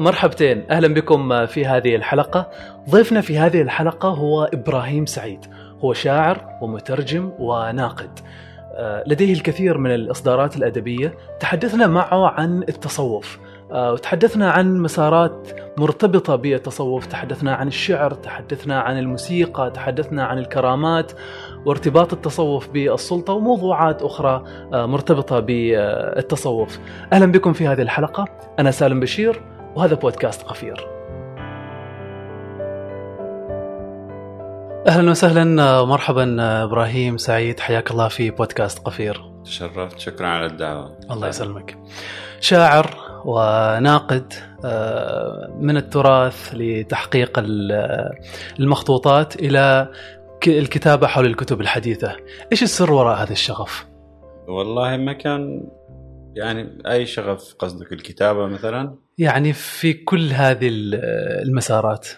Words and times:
مرحبتين. 0.00 0.64
أهلا 0.70 0.94
بكم 0.94 1.46
في 1.46 1.66
هذه 1.66 1.96
الحلقة. 1.96 2.50
ضيفنا 2.90 3.20
في 3.20 3.38
هذه 3.38 3.62
الحلقة 3.62 4.08
هو 4.08 4.44
إبراهيم 4.44 5.06
سعيد. 5.06 5.46
هو 5.84 5.92
شاعر 5.92 6.58
ومترجم 6.62 7.32
وناقد. 7.38 8.18
آه، 8.74 9.04
لديه 9.06 9.32
الكثير 9.32 9.78
من 9.78 9.94
الإصدارات 9.94 10.56
الأدبية. 10.56 11.14
تحدثنا 11.40 11.86
معه 11.86 12.26
عن 12.26 12.62
التصوف. 12.62 13.38
آه، 13.72 13.92
وتحدثنا 13.92 14.50
عن 14.50 14.78
مسارات 14.78 15.48
مرتبطة 15.78 16.36
بالتصوف. 16.36 17.06
تحدثنا 17.06 17.54
عن 17.54 17.68
الشعر 17.68 18.14
تحدثنا 18.14 18.80
عن 18.80 18.98
الموسيقى 18.98 19.70
تحدثنا 19.70 20.24
عن 20.24 20.38
الكرامات 20.38 21.12
وارتباط 21.66 22.12
التصوف 22.12 22.68
بالسلطة 22.68 23.32
وموضوعات 23.32 24.02
أخرى 24.02 24.44
آه، 24.72 24.86
مرتبطة 24.86 25.40
بالتصوف. 25.40 26.78
أهلا 27.12 27.32
بكم 27.32 27.52
في 27.52 27.66
هذه 27.66 27.82
الحلقة. 27.82 28.28
أنا 28.58 28.70
سالم 28.70 29.00
بشير. 29.00 29.59
وهذا 29.76 29.94
بودكاست 29.94 30.42
قفير. 30.42 30.86
أهلا 34.86 35.10
وسهلا 35.10 35.84
مرحبا 35.84 36.36
إبراهيم 36.64 37.16
سعيد 37.16 37.60
حياك 37.60 37.90
الله 37.90 38.08
في 38.08 38.30
بودكاست 38.30 38.78
قفير. 38.78 39.32
تشرفت 39.44 39.98
شكرا 39.98 40.26
على 40.26 40.46
الدعوة. 40.46 40.98
الله 41.10 41.28
يسلمك. 41.28 41.78
شاعر 42.40 42.96
وناقد 43.24 44.32
آه، 44.64 45.56
من 45.60 45.76
التراث 45.76 46.54
لتحقيق 46.54 47.42
المخطوطات 48.60 49.36
إلى 49.36 49.88
الكتابة 50.46 51.06
حول 51.06 51.26
الكتب 51.26 51.60
الحديثة. 51.60 52.16
إيش 52.52 52.62
السر 52.62 52.92
وراء 52.92 53.22
هذا 53.22 53.32
الشغف؟ 53.32 53.86
والله 54.48 54.96
ما 54.96 55.12
كان 55.12 55.68
يعني 56.36 56.82
أي 56.86 57.06
شغف 57.06 57.54
قصدك 57.58 57.92
الكتابة 57.92 58.46
مثلا؟ 58.46 58.94
يعني 59.20 59.52
في 59.52 59.92
كل 59.92 60.28
هذه 60.32 60.68
المسارات. 61.42 62.08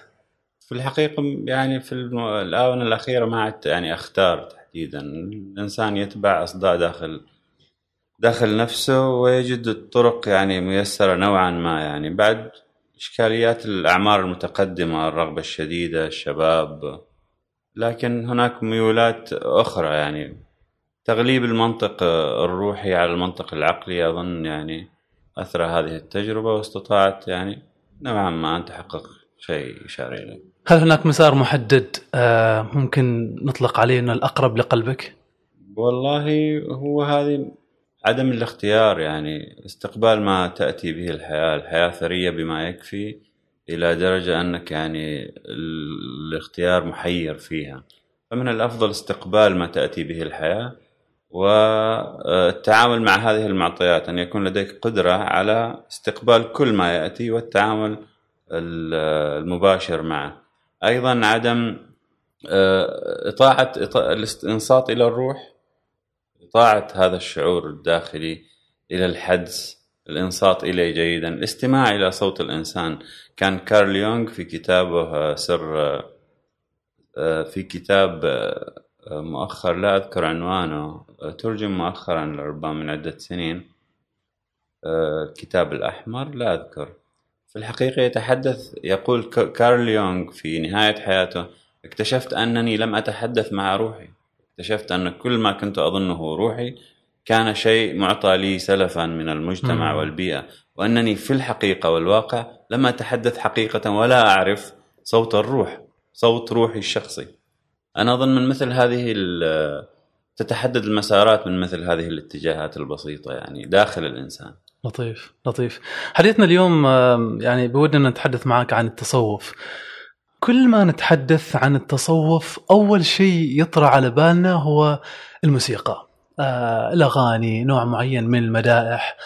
في 0.69 0.73
الحقيقة 0.73 1.23
يعني 1.45 1.81
في 1.81 1.93
الآونة 1.93 2.83
الأخيرة 2.83 3.27
ما 3.27 3.43
عدت 3.43 3.67
يعني 3.67 3.95
أختار 3.95 4.43
تحديدا. 4.43 5.01
الإنسان 5.01 5.97
يتبع 5.97 6.43
أصداء 6.43 6.77
داخل 6.77 7.21
داخل 8.19 8.57
نفسه 8.57 9.09
ويجد 9.09 9.67
الطرق 9.67 10.29
يعني 10.29 10.61
ميسرة 10.61 11.15
نوعا 11.15 11.51
ما. 11.51 11.81
يعني 11.81 12.11
بعد 12.11 12.51
إشكاليات 12.97 13.67
الأعمار 13.67 14.21
المتقدمة 14.21 15.09
الرغبة 15.09 15.41
الشديدة 15.41 16.07
الشباب. 16.07 17.01
لكن 17.77 18.29
هناك 18.29 18.63
ميولات 18.63 19.33
أخرى 19.33 19.89
يعني. 19.95 20.37
تغليب 21.05 21.45
المنطق 21.45 22.03
الروحي 22.45 22.95
على 22.95 23.13
المنطق 23.13 23.55
العقلي 23.55 24.09
أظن 24.09 24.47
يعني 24.47 24.89
أثر 25.39 25.65
هذه 25.65 25.97
التجربة 25.97 26.55
واستطاعت 26.55 27.29
يعني 27.29 27.63
نوعا 28.03 28.31
ما 28.31 28.57
أن 28.57 28.65
تحقق 28.65 29.07
شيء 29.39 29.85
يشار 29.85 30.15
إليه 30.15 30.43
هل 30.67 30.79
هناك 30.79 31.07
مسار 31.07 31.35
محدد 31.35 31.97
آه، 32.15 32.63
ممكن 32.73 33.37
نطلق 33.43 33.81
عليه 33.81 33.99
انه 33.99 34.13
الأقرب 34.13 34.57
لقلبك؟ 34.57 35.15
والله 35.77 36.59
هو 36.71 37.03
هذه 37.03 37.53
عدم 38.05 38.31
الاختيار 38.31 39.01
يعني 39.01 39.65
استقبال 39.67 40.21
ما 40.21 40.47
تأتي 40.47 40.93
به 40.93 41.11
الحياة، 41.11 41.57
الحياة 41.57 41.91
ثرية 41.91 42.31
بما 42.31 42.69
يكفي 42.69 43.19
إلى 43.69 43.95
درجة 43.95 44.41
أنك 44.41 44.71
يعني 44.71 45.35
الاختيار 45.49 46.85
محير 46.85 47.35
فيها. 47.35 47.85
فمن 48.31 48.49
الأفضل 48.49 48.91
استقبال 48.91 49.57
ما 49.57 49.67
تأتي 49.67 50.05
به 50.05 50.23
الحياة 50.23 50.77
والتعامل 51.33 53.03
مع 53.03 53.15
هذه 53.15 53.47
المعطيات 53.47 54.09
أن 54.09 54.19
يكون 54.19 54.45
لديك 54.45 54.79
قدرة 54.83 55.13
على 55.13 55.85
استقبال 55.91 56.53
كل 56.53 56.73
ما 56.73 56.97
يأتي 56.97 57.31
والتعامل 57.31 57.99
المباشر 58.53 60.03
معه. 60.03 60.43
أيضا 60.85 61.21
عدم 61.27 61.77
آه، 62.49 63.29
إطاعة 63.29 63.73
الانصات 64.45 64.91
إلى 64.91 65.07
الروح 65.07 65.53
إطاعة 66.43 66.89
هذا 66.95 67.17
الشعور 67.17 67.67
الداخلي 67.71 68.43
إلى 68.91 69.07
الحدس 69.07 69.83
الإنصات 70.09 70.65
إليه 70.65 70.95
جيدا 70.95 71.29
الاستماع 71.29 71.95
إلى 71.95 72.11
صوت 72.11 72.41
الإنسان 72.41 72.99
كان 73.37 73.59
كارل 73.59 73.97
يونغ 73.97 74.31
في 74.31 74.45
كتابه 74.45 75.03
آه، 75.03 75.35
سر 75.35 76.03
آه، 77.17 77.43
في 77.43 77.63
كتاب 77.63 78.25
مؤخر 79.11 79.73
لا 79.73 79.97
أذكر 79.97 80.25
عنوانه. 80.25 81.05
ترجم 81.39 81.71
مؤخرا 81.71 82.25
ربما 82.25 82.73
من 82.73 82.91
عدة 82.91 83.19
سنين. 83.19 83.71
الكتاب 84.87 85.73
الأحمر 85.73 86.35
لا 86.35 86.55
أذكر. 86.55 86.89
في 87.49 87.59
الحقيقة 87.59 88.03
يتحدث 88.03 88.75
يقول 88.85 89.25
كارل 89.31 89.89
يونغ 89.89 90.31
في 90.31 90.59
نهاية 90.59 90.95
حياته 90.95 91.47
اكتشفت 91.85 92.33
أنني 92.33 92.77
لم 92.77 92.95
أتحدث 92.95 93.53
مع 93.53 93.77
روحي. 93.77 94.09
اكتشفت 94.51 94.93
أن 94.93 95.09
كل 95.09 95.39
ما 95.39 95.53
كنت 95.53 95.79
أظنه 95.79 96.37
روحي 96.37 96.75
كان 97.25 97.55
شيء 97.55 97.99
معطى 97.99 98.37
لي 98.37 98.59
سلفا 98.59 99.07
من 99.07 99.29
المجتمع. 99.29 99.95
والبيئة 99.95 100.47
وأنني 100.77 101.15
في 101.15 101.33
الحقيقة 101.33 101.91
والواقع 101.91 102.47
لم 102.71 102.87
أتحدث 102.87 103.39
حقيقة 103.39 103.91
ولا 103.91 104.29
أعرف 104.29 104.73
صوت 105.05 105.35
الروح 105.35 105.81
صوت 106.13 106.53
روحي 106.53 106.79
الشخصي. 106.79 107.42
أنا 107.97 108.15
أظن 108.15 108.35
من 108.35 108.49
مثل 108.49 108.73
هذه 108.73 109.15
تتحدد 110.37 110.85
المسارات 110.85 111.47
من 111.47 111.61
مثل 111.61 111.83
هذه 111.83 112.07
الاتجاهات 112.07 112.77
البسيطة 112.77 113.33
يعني 113.33 113.67
داخل 113.67 114.05
الإنسان. 114.05 114.53
لطيف 114.85 115.33
لطيف. 115.47 115.81
حديثنا 116.15 116.45
اليوم 116.45 116.87
يعني 117.41 117.69
بودنا 117.69 118.11
نتحدث 118.11 118.47
معك 118.47 118.73
عن 118.73 118.87
التصوف. 118.87 119.55
كل 120.41 120.69
ما 120.69 120.85
نتحدث 120.85 121.57
عن 121.57 121.77
التصوف 121.77 122.61
أول 122.71 123.05
شيء 123.05 123.61
يطرى 123.61 123.87
على 123.87 124.11
بالنا 124.11 124.53
هو 124.53 125.01
الموسيقى. 125.45 126.09
آه، 126.41 126.93
الأغاني 126.93 127.65
نوع 127.65 127.85
معين 127.85 128.25
من 128.25 128.39
المدائح. 128.39 129.17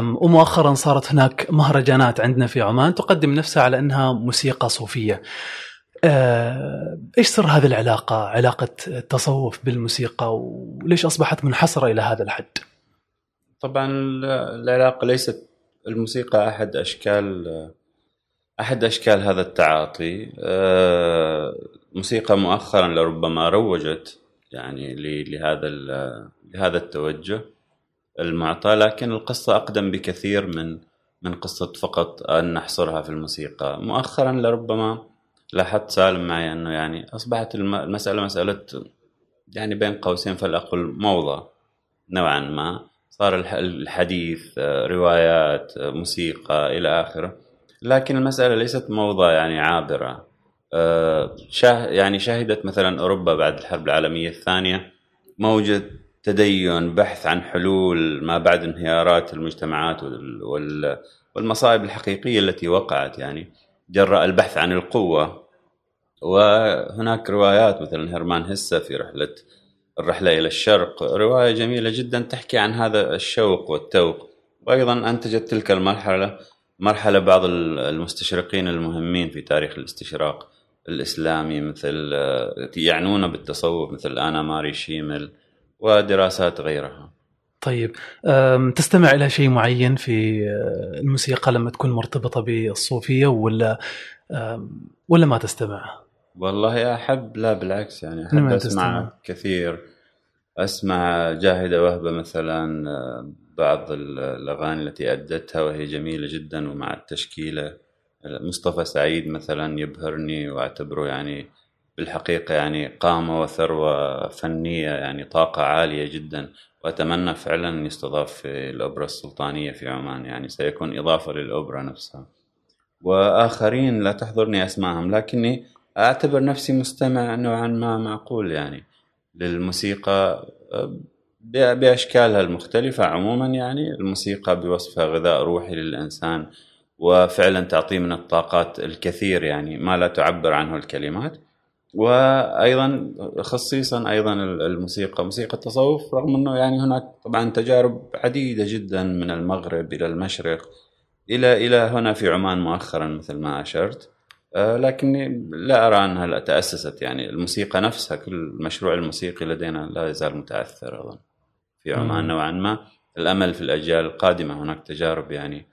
ومؤخرا 0.00 0.74
صارت 0.74 1.12
هناك 1.12 1.46
مهرجانات 1.50 2.20
عندنا 2.20 2.46
في 2.46 2.60
عمان 2.60 2.94
تقدم 2.94 3.34
نفسها 3.34 3.62
على 3.62 3.78
أنها 3.78 4.12
موسيقى 4.12 4.68
صوفية. 4.68 5.22
إيش 7.18 7.28
سر 7.28 7.46
هذه 7.46 7.66
العلاقة؟ 7.66 8.16
علاقة 8.16 8.68
التصوف 8.86 9.64
بالموسيقى 9.64 10.36
وليش 10.36 11.06
أصبحت 11.06 11.44
منحصرة 11.44 11.86
إلى 11.86 12.00
هذا 12.02 12.22
الحد؟ 12.22 12.58
طبعا 13.60 13.90
العلاقة 14.54 15.06
ليست 15.06 15.48
الموسيقى 15.86 16.48
أحد 16.48 16.76
أشكال 16.76 17.46
أحد 18.60 18.84
أشكال 18.84 19.20
هذا 19.20 19.40
التعاطي. 19.40 20.32
آه، 20.38 21.54
موسيقى 21.94 22.38
مؤخرا 22.38 22.88
لربما 22.88 23.48
روجت 23.48 24.18
يعني 24.52 24.94
لهذا 25.24 25.68
لهذا 26.54 26.76
التوجه 26.76 27.40
المعطى 28.20 28.74
لكن 28.74 29.12
القصة 29.12 29.56
أقدم 29.56 29.90
بكثير 29.90 30.46
من 30.46 30.78
من 31.22 31.34
قصة 31.34 31.72
فقط 31.72 32.30
أن 32.30 32.54
نحصرها 32.54 33.02
في 33.02 33.08
الموسيقى. 33.08 33.82
مؤخرا 33.82 34.32
لربما 34.32 35.04
لاحظت 35.52 35.90
سالم 35.90 36.28
معي 36.28 36.52
إنه 36.52 36.70
يعني 36.70 37.06
أصبحت 37.14 37.54
المسألة 37.54 38.22
مسألة 38.22 38.60
يعني 39.48 39.74
بين 39.74 39.94
قوسين 39.94 40.34
فلاقل 40.34 40.78
موضة 40.78 41.48
نوعا 42.10 42.40
ما. 42.40 42.90
صار 43.10 43.34
الحديث 43.58 44.58
روايات 44.58 45.72
موسيقى 45.78 46.78
إلى 46.78 47.00
آخره. 47.00 47.36
لكن 47.82 48.16
المسألة 48.16 48.54
ليست 48.54 48.90
موضة 48.90 49.30
يعني 49.30 49.60
عابرة. 49.60 50.26
شاه 51.48 51.86
يعني 51.86 52.18
شهدت 52.18 52.64
مثلا 52.64 53.00
أوروبا 53.00 53.34
بعد 53.34 53.58
الحرب 53.58 53.86
العالمية 53.86 54.28
الثانية 54.28 54.92
موجه 55.38 55.82
تدين 56.22 56.94
بحث 56.94 57.26
عن 57.26 57.42
حلول 57.42 58.24
ما 58.24 58.38
بعد 58.38 58.64
انهيارات 58.64 59.34
المجتمعات 59.34 60.00
والمصائب 61.34 61.84
الحقيقية 61.84 62.38
التي 62.38 62.68
وقعت 62.68 63.18
يعني. 63.18 63.52
جراء 63.90 64.24
البحث 64.24 64.58
عن 64.58 64.72
القوة. 64.72 65.48
وهناك 66.22 67.30
روايات 67.30 67.82
مثلا 67.82 68.16
هرمان 68.16 68.42
هسة 68.42 68.78
في 68.78 68.96
رحلة 68.96 69.34
الرحلة 69.98 70.38
إلى 70.38 70.46
الشرق 70.46 71.02
رواية 71.02 71.52
جميلة 71.52 71.90
جدا 71.90 72.20
تحكي 72.20 72.58
عن 72.58 72.72
هذا 72.72 73.14
الشوق 73.14 73.70
والتوق. 73.70 74.30
وأيضا 74.66 75.10
أنتجت 75.10 75.48
تلك 75.48 75.70
المرحلة 75.70 76.38
مرحلة 76.78 77.18
بعض 77.18 77.44
المستشرقين 77.44 78.68
المهمين 78.68 79.30
في 79.30 79.40
تاريخ 79.40 79.78
الاستشراق 79.78 80.50
الإسلامي 80.88 81.60
مثل 81.60 82.12
يعنون 82.76 83.26
بالتصوف 83.32 83.92
مثل 83.92 84.18
آنا 84.18 84.42
ماري 84.42 84.72
شيمل 84.72 85.32
ودراسات 85.80 86.60
غيرها. 86.60 87.12
طيب 87.60 87.96
تستمع 88.76 89.10
إلى 89.10 89.30
شيء 89.30 89.48
معين 89.48 89.96
في 89.96 90.44
الموسيقى 91.00 91.52
لما 91.52 91.70
تكون 91.70 91.90
مرتبطة 91.90 92.40
بالصوفية 92.40 93.26
ولا 93.26 93.78
ولا 95.08 95.26
ما 95.26 95.38
تستمع؟ 95.38 96.00
والله 96.36 96.94
أحب 96.94 97.36
لا 97.36 97.52
بالعكس 97.52 98.02
يعني 98.02 98.26
أحب 98.26 98.52
أسمع 98.52 99.12
كثير. 99.24 99.80
أسمع 100.58 101.32
جاهدة 101.32 101.82
وهبة 101.82 102.10
مثلا 102.10 102.84
بعض 103.58 103.92
الأغاني 103.92 104.82
التي 104.82 105.12
أدتها 105.12 105.62
وهي 105.62 105.86
جميلة 105.86 106.28
جدا 106.30 106.70
ومع 106.70 106.94
التشكيلة. 106.94 107.76
مصطفى 108.24 108.84
سعيد 108.84 109.28
مثلا 109.28 109.80
يبهرني 109.80 110.50
وأعتبره 110.50 111.06
يعني 111.06 111.46
بالحقيقة 111.96 112.54
يعني 112.54 112.86
قامة 112.86 113.40
وثروة 113.40 114.28
فنية 114.28 114.90
يعني 114.90 115.24
طاقة 115.24 115.62
عالية 115.62 116.12
جدا. 116.14 116.52
وأتمنى 116.84 117.34
فعلا 117.34 117.68
أن 117.68 117.86
يستضاف 117.86 118.32
في 118.32 118.70
الأوبرا 118.70 119.04
السلطانية 119.04 119.72
في 119.72 119.88
عمان 119.88 120.24
يعني 120.24 120.48
سيكون 120.48 120.98
إضافة 120.98 121.32
للأوبرا 121.32 121.82
نفسها. 121.82 122.26
وآخرين 123.02 124.02
لا 124.02 124.12
تحضرني 124.12 124.64
أسمائهم 124.64 125.10
لكني 125.10 125.64
أعتبر 125.98 126.44
نفسي 126.44 126.72
مستمع 126.72 127.34
نوعا 127.34 127.66
ما 127.66 127.98
معقول 127.98 128.50
يعني 128.52 128.84
للموسيقى 129.34 130.48
بأشكالها 131.50 132.40
المختلفة 132.40 133.04
عموما 133.04 133.46
يعني 133.46 133.90
الموسيقى 133.90 134.60
بوصفها 134.60 135.04
غذاء 135.04 135.42
روحي 135.42 135.74
للإنسان 135.74 136.46
وفعلا 136.98 137.60
تعطيه 137.60 137.98
من 137.98 138.12
الطاقات 138.12 138.80
الكثير 138.80 139.44
يعني 139.44 139.78
ما 139.78 139.96
لا 139.96 140.08
تعبر 140.08 140.52
عنه 140.52 140.76
الكلمات. 140.76 141.36
وأيضا 141.94 143.12
خصيصا 143.40 144.10
أيضا 144.10 144.32
الموسيقى. 144.32 145.24
موسيقى 145.24 145.54
التصوف 145.54 146.14
رغم 146.14 146.34
إنه 146.34 146.56
يعني 146.56 146.80
هناك 146.80 147.04
طبعا 147.24 147.50
تجارب 147.50 148.10
عديدة 148.14 148.64
جدا 148.66 149.02
من 149.02 149.30
المغرب 149.30 149.92
إلى 149.92 150.06
المشرق 150.06 150.68
إلى 151.30 151.66
إلى 151.66 151.76
هنا 151.76 152.12
في 152.12 152.28
عمان 152.28 152.60
مؤخرا 152.60 153.06
مثل 153.06 153.38
ما 153.38 153.60
أشرت. 153.60 154.10
آه، 154.56 154.76
لكني 154.76 155.48
لا 155.50 155.86
أرى 155.86 155.96
أنها 155.96 156.38
تأسست 156.38 157.02
يعني. 157.02 157.30
الموسيقى 157.30 157.80
نفسها 157.80 158.16
كل 158.16 158.34
المشروع 158.34 158.94
الموسيقي 158.94 159.46
لدينا 159.46 159.88
لا 159.92 160.08
يزال 160.08 160.36
متأثر 160.36 161.00
أظن 161.00 161.18
في 161.82 161.92
عمان 161.92 162.26
نوعا 162.26 162.50
ما. 162.50 162.78
الأمل 163.18 163.54
في 163.54 163.60
الأجيال 163.60 164.04
القادمة 164.04 164.62
هناك 164.62 164.86
تجارب 164.86 165.32
يعني 165.32 165.66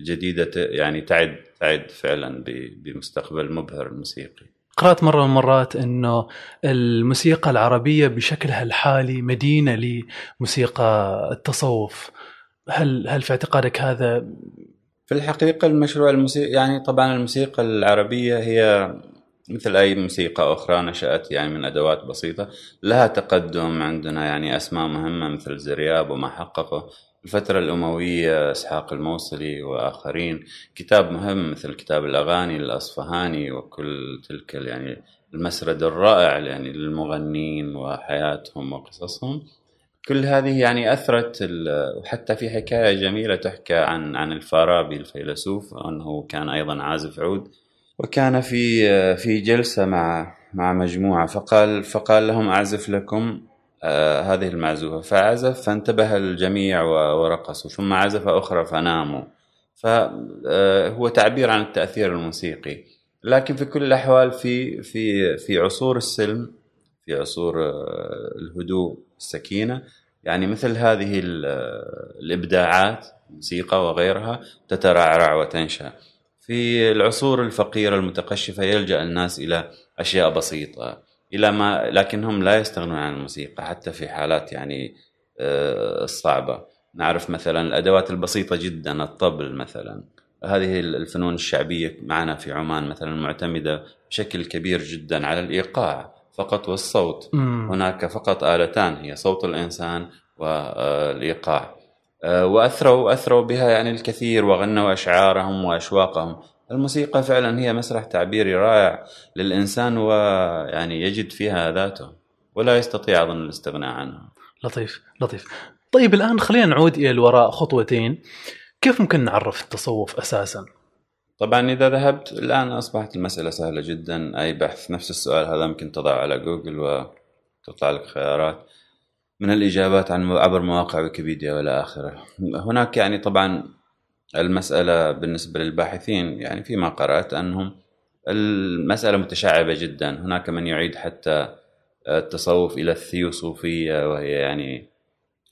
جديدة 0.00 0.50
يعني 0.56 1.00
تعد 1.00 1.36
تعد 1.60 1.90
فعلا 1.90 2.44
بمستقبل 2.76 3.52
مبهر 3.52 3.86
الموسيقي. 3.86 4.46
قرأت 4.80 5.04
مرة 5.04 5.20
من 5.20 5.30
المرات 5.30 5.76
أنه 5.76 6.28
الموسيقى 6.64 7.50
العربية 7.50 8.08
بشكلها 8.08 8.62
الحالي 8.62 9.22
مدينة 9.22 10.02
لموسيقى 10.40 11.28
التصوف. 11.32 12.10
هل 12.68 13.08
هل 13.08 13.22
في 13.22 13.30
اعتقادك 13.30 13.80
هذا؟ 13.80 14.26
في 15.06 15.14
الحقيقة 15.14 15.66
المشروع 15.66 16.10
الموسيقى 16.10 16.50
يعني 16.50 16.80
طبعا 16.80 17.14
الموسيقى 17.14 17.62
العربية 17.62 18.38
هي 18.38 18.94
مثل 19.50 19.76
أي 19.76 19.94
موسيقى 19.94 20.52
أخرى 20.52 20.82
نشأت 20.82 21.30
يعني 21.30 21.54
من 21.54 21.64
أدوات 21.64 22.04
بسيطة. 22.04 22.48
لها 22.82 23.06
تقدم 23.06 23.82
عندنا 23.82 24.24
يعني 24.24 24.56
أسماء 24.56 24.86
مهمة 24.86 25.28
مثل 25.28 25.58
زرياب 25.58 26.10
وما 26.10 26.28
حققه. 26.28 26.90
الفترة 27.24 27.58
الأموية 27.58 28.50
إسحاق 28.50 28.92
الموصلي 28.92 29.62
وآخرين. 29.62 30.44
كتاب 30.74 31.12
مهم 31.12 31.50
مثل 31.50 31.74
كتاب 31.74 32.04
الأغاني 32.04 32.56
الأصفهاني 32.56 33.50
وكل 33.50 34.22
تلك 34.28 34.54
يعني 34.54 35.02
المسرد 35.34 35.82
الرائع 35.82 36.38
يعني 36.38 36.72
للمغنين 36.72 37.76
وحياتهم 37.76 38.72
وقصصهم. 38.72 39.42
كل 40.08 40.24
هذه 40.24 40.60
يعني 40.60 40.92
أثرت 40.92 41.48
وحتى 41.96 42.36
في 42.36 42.50
حكاية 42.50 42.94
جميلة 42.94 43.36
تحكى 43.36 43.74
عن 43.74 44.16
عن 44.16 44.32
الفارابي 44.32 44.96
الفيلسوف 44.96 45.74
أنه 45.74 46.26
كان 46.28 46.48
أيضا 46.48 46.82
عازف 46.82 47.20
عود 47.20 47.48
وكان 47.98 48.40
في 48.40 49.16
في 49.16 49.40
جلسة 49.40 49.84
مع 49.84 50.36
مع 50.54 50.72
مجموعة 50.72 51.26
فقال 51.26 51.84
فقال 51.84 52.26
لهم 52.26 52.48
أعزف 52.48 52.88
لكم 52.88 53.40
هذه 54.22 54.48
المعزوفة. 54.48 55.00
فعزف 55.00 55.60
فانتبه 55.62 56.16
الجميع 56.16 56.82
ورقصوا. 57.14 57.70
ثم 57.70 57.92
عزف 57.92 58.28
أخرى 58.28 58.64
فناموا. 58.64 59.22
فهو 59.74 61.06
آه 61.06 61.10
تعبير 61.14 61.50
عن 61.50 61.60
التأثير 61.60 62.12
الموسيقي. 62.12 62.84
لكن 63.24 63.56
في 63.56 63.64
كل 63.64 63.82
الأحوال 63.82 64.32
في 64.32 64.82
في 64.82 65.36
في 65.36 65.58
عصور 65.58 65.96
السلم 65.96 66.52
في 67.04 67.14
عصور 67.14 67.64
آه 67.64 68.32
الهدوء 68.38 68.98
السكينة 69.18 69.82
يعني 70.24 70.46
مثل 70.46 70.76
هذه 70.76 71.22
آه، 71.46 72.14
الإبداعات 72.20 73.06
الموسيقى 73.30 73.84
وغيرها 73.84 74.40
تترعرع 74.68 75.34
وتنشأ. 75.34 75.92
في 76.40 76.90
العصور 76.92 77.42
الفقيرة 77.42 77.96
المتقشفة 77.96 78.62
يلجأ 78.62 79.02
الناس 79.02 79.38
إلى 79.38 79.70
أشياء 79.98 80.30
بسيطة. 80.30 81.02
إلى 81.32 81.52
ما 81.52 81.90
لكنهم 81.90 82.42
لا 82.42 82.58
يستغنون 82.58 82.96
عن 82.96 83.14
الموسيقى 83.14 83.66
حتى 83.66 83.92
في 83.92 84.08
حالات 84.08 84.52
يعني 84.52 84.94
آه، 85.40 86.04
الصعبه 86.04 86.64
نعرف 86.94 87.30
مثلا 87.30 87.60
الأدوات 87.60 88.10
البسيطة 88.10 88.56
جدا 88.56 89.02
الطبل 89.02 89.54
مثلا. 89.54 90.04
هذه 90.44 90.80
الفنون 90.80 91.34
الشعبية 91.34 91.98
معنا 92.02 92.34
في 92.34 92.52
عمان 92.52 92.88
مثلا 92.88 93.14
معتمدة 93.14 93.84
بشكل 94.10 94.44
كبير 94.44 94.82
جدا 94.82 95.26
على 95.26 95.40
الإيقاع 95.40 96.14
فقط 96.34 96.68
والصوت. 96.68 97.30
مم. 97.32 97.68
هناك 97.72 98.06
فقط 98.06 98.44
آلتان 98.44 98.96
هي 98.96 99.16
صوت 99.16 99.44
الإنسان 99.44 100.06
والإيقاع. 100.36 101.74
آه، 102.24 102.46
وأثروا 102.46 103.12
أثروا 103.12 103.42
بها 103.42 103.70
يعني 103.70 103.90
الكثير 103.90 104.44
وغنوا 104.44 104.92
أشعارهم 104.92 105.64
وأشواقهم. 105.64 106.36
الموسيقى 106.70 107.22
فعلا 107.22 107.60
هي 107.60 107.72
مسرح 107.72 108.04
تعبيري 108.04 108.54
رائع 108.54 109.06
للإنسان 109.36 109.96
ويعني 109.96 111.02
يجد 111.02 111.32
فيها 111.32 111.72
ذاته 111.72 112.12
ولا 112.54 112.78
يستطيع 112.78 113.22
أظن 113.22 113.44
الاستغناء 113.44 113.90
عنها. 113.90 114.32
لطيف 114.64 115.02
لطيف. 115.20 115.44
طيب 115.92 116.14
الآن 116.14 116.40
خلينا 116.40 116.66
نعود 116.66 116.96
إلى 116.96 117.10
الوراء 117.10 117.50
خطوتين. 117.50 118.22
كيف 118.80 119.00
ممكن 119.00 119.24
نعرف 119.24 119.62
التصوف 119.62 120.16
أساسا؟ 120.18 120.64
طبعا 121.38 121.70
إذا 121.70 121.88
ذهبت 121.88 122.32
الآن 122.32 122.72
أصبحت 122.72 123.16
المسألة 123.16 123.50
سهلة 123.50 123.80
جدا 123.80 124.42
أي 124.42 124.52
بحث؟ 124.52 124.90
نفس 124.90 125.10
السؤال 125.10 125.46
هذا 125.46 125.66
ممكن 125.66 125.92
تضع 125.92 126.20
على 126.20 126.38
جوجل 126.38 126.78
وتطلع 126.78 127.90
لك 127.90 128.06
خيارات. 128.06 128.66
من 129.40 129.50
الإجابات 129.50 130.10
عن 130.10 130.32
عبر 130.32 130.62
مواقع 130.62 131.00
ويكيبيديا 131.00 131.54
وإلى 131.54 131.80
آخره. 131.80 132.24
هناك 132.40 132.96
يعني 132.96 133.18
طبعا 133.18 133.79
المسألة 134.36 135.12
بالنسبة 135.12 135.60
للباحثين 135.60 136.40
يعني 136.40 136.64
فيما 136.64 136.88
قرأت 136.88 137.34
أنهم 137.34 137.76
المسألة 138.28 139.16
متشعبة 139.16 139.74
جدا. 139.74 140.10
هناك 140.10 140.50
من 140.50 140.66
يعيد 140.66 140.94
حتى 140.94 141.56
التصوف 142.08 142.78
إلى 142.78 142.92
الثيوصوفية 142.92 144.12
وهي 144.12 144.30
يعني 144.30 144.88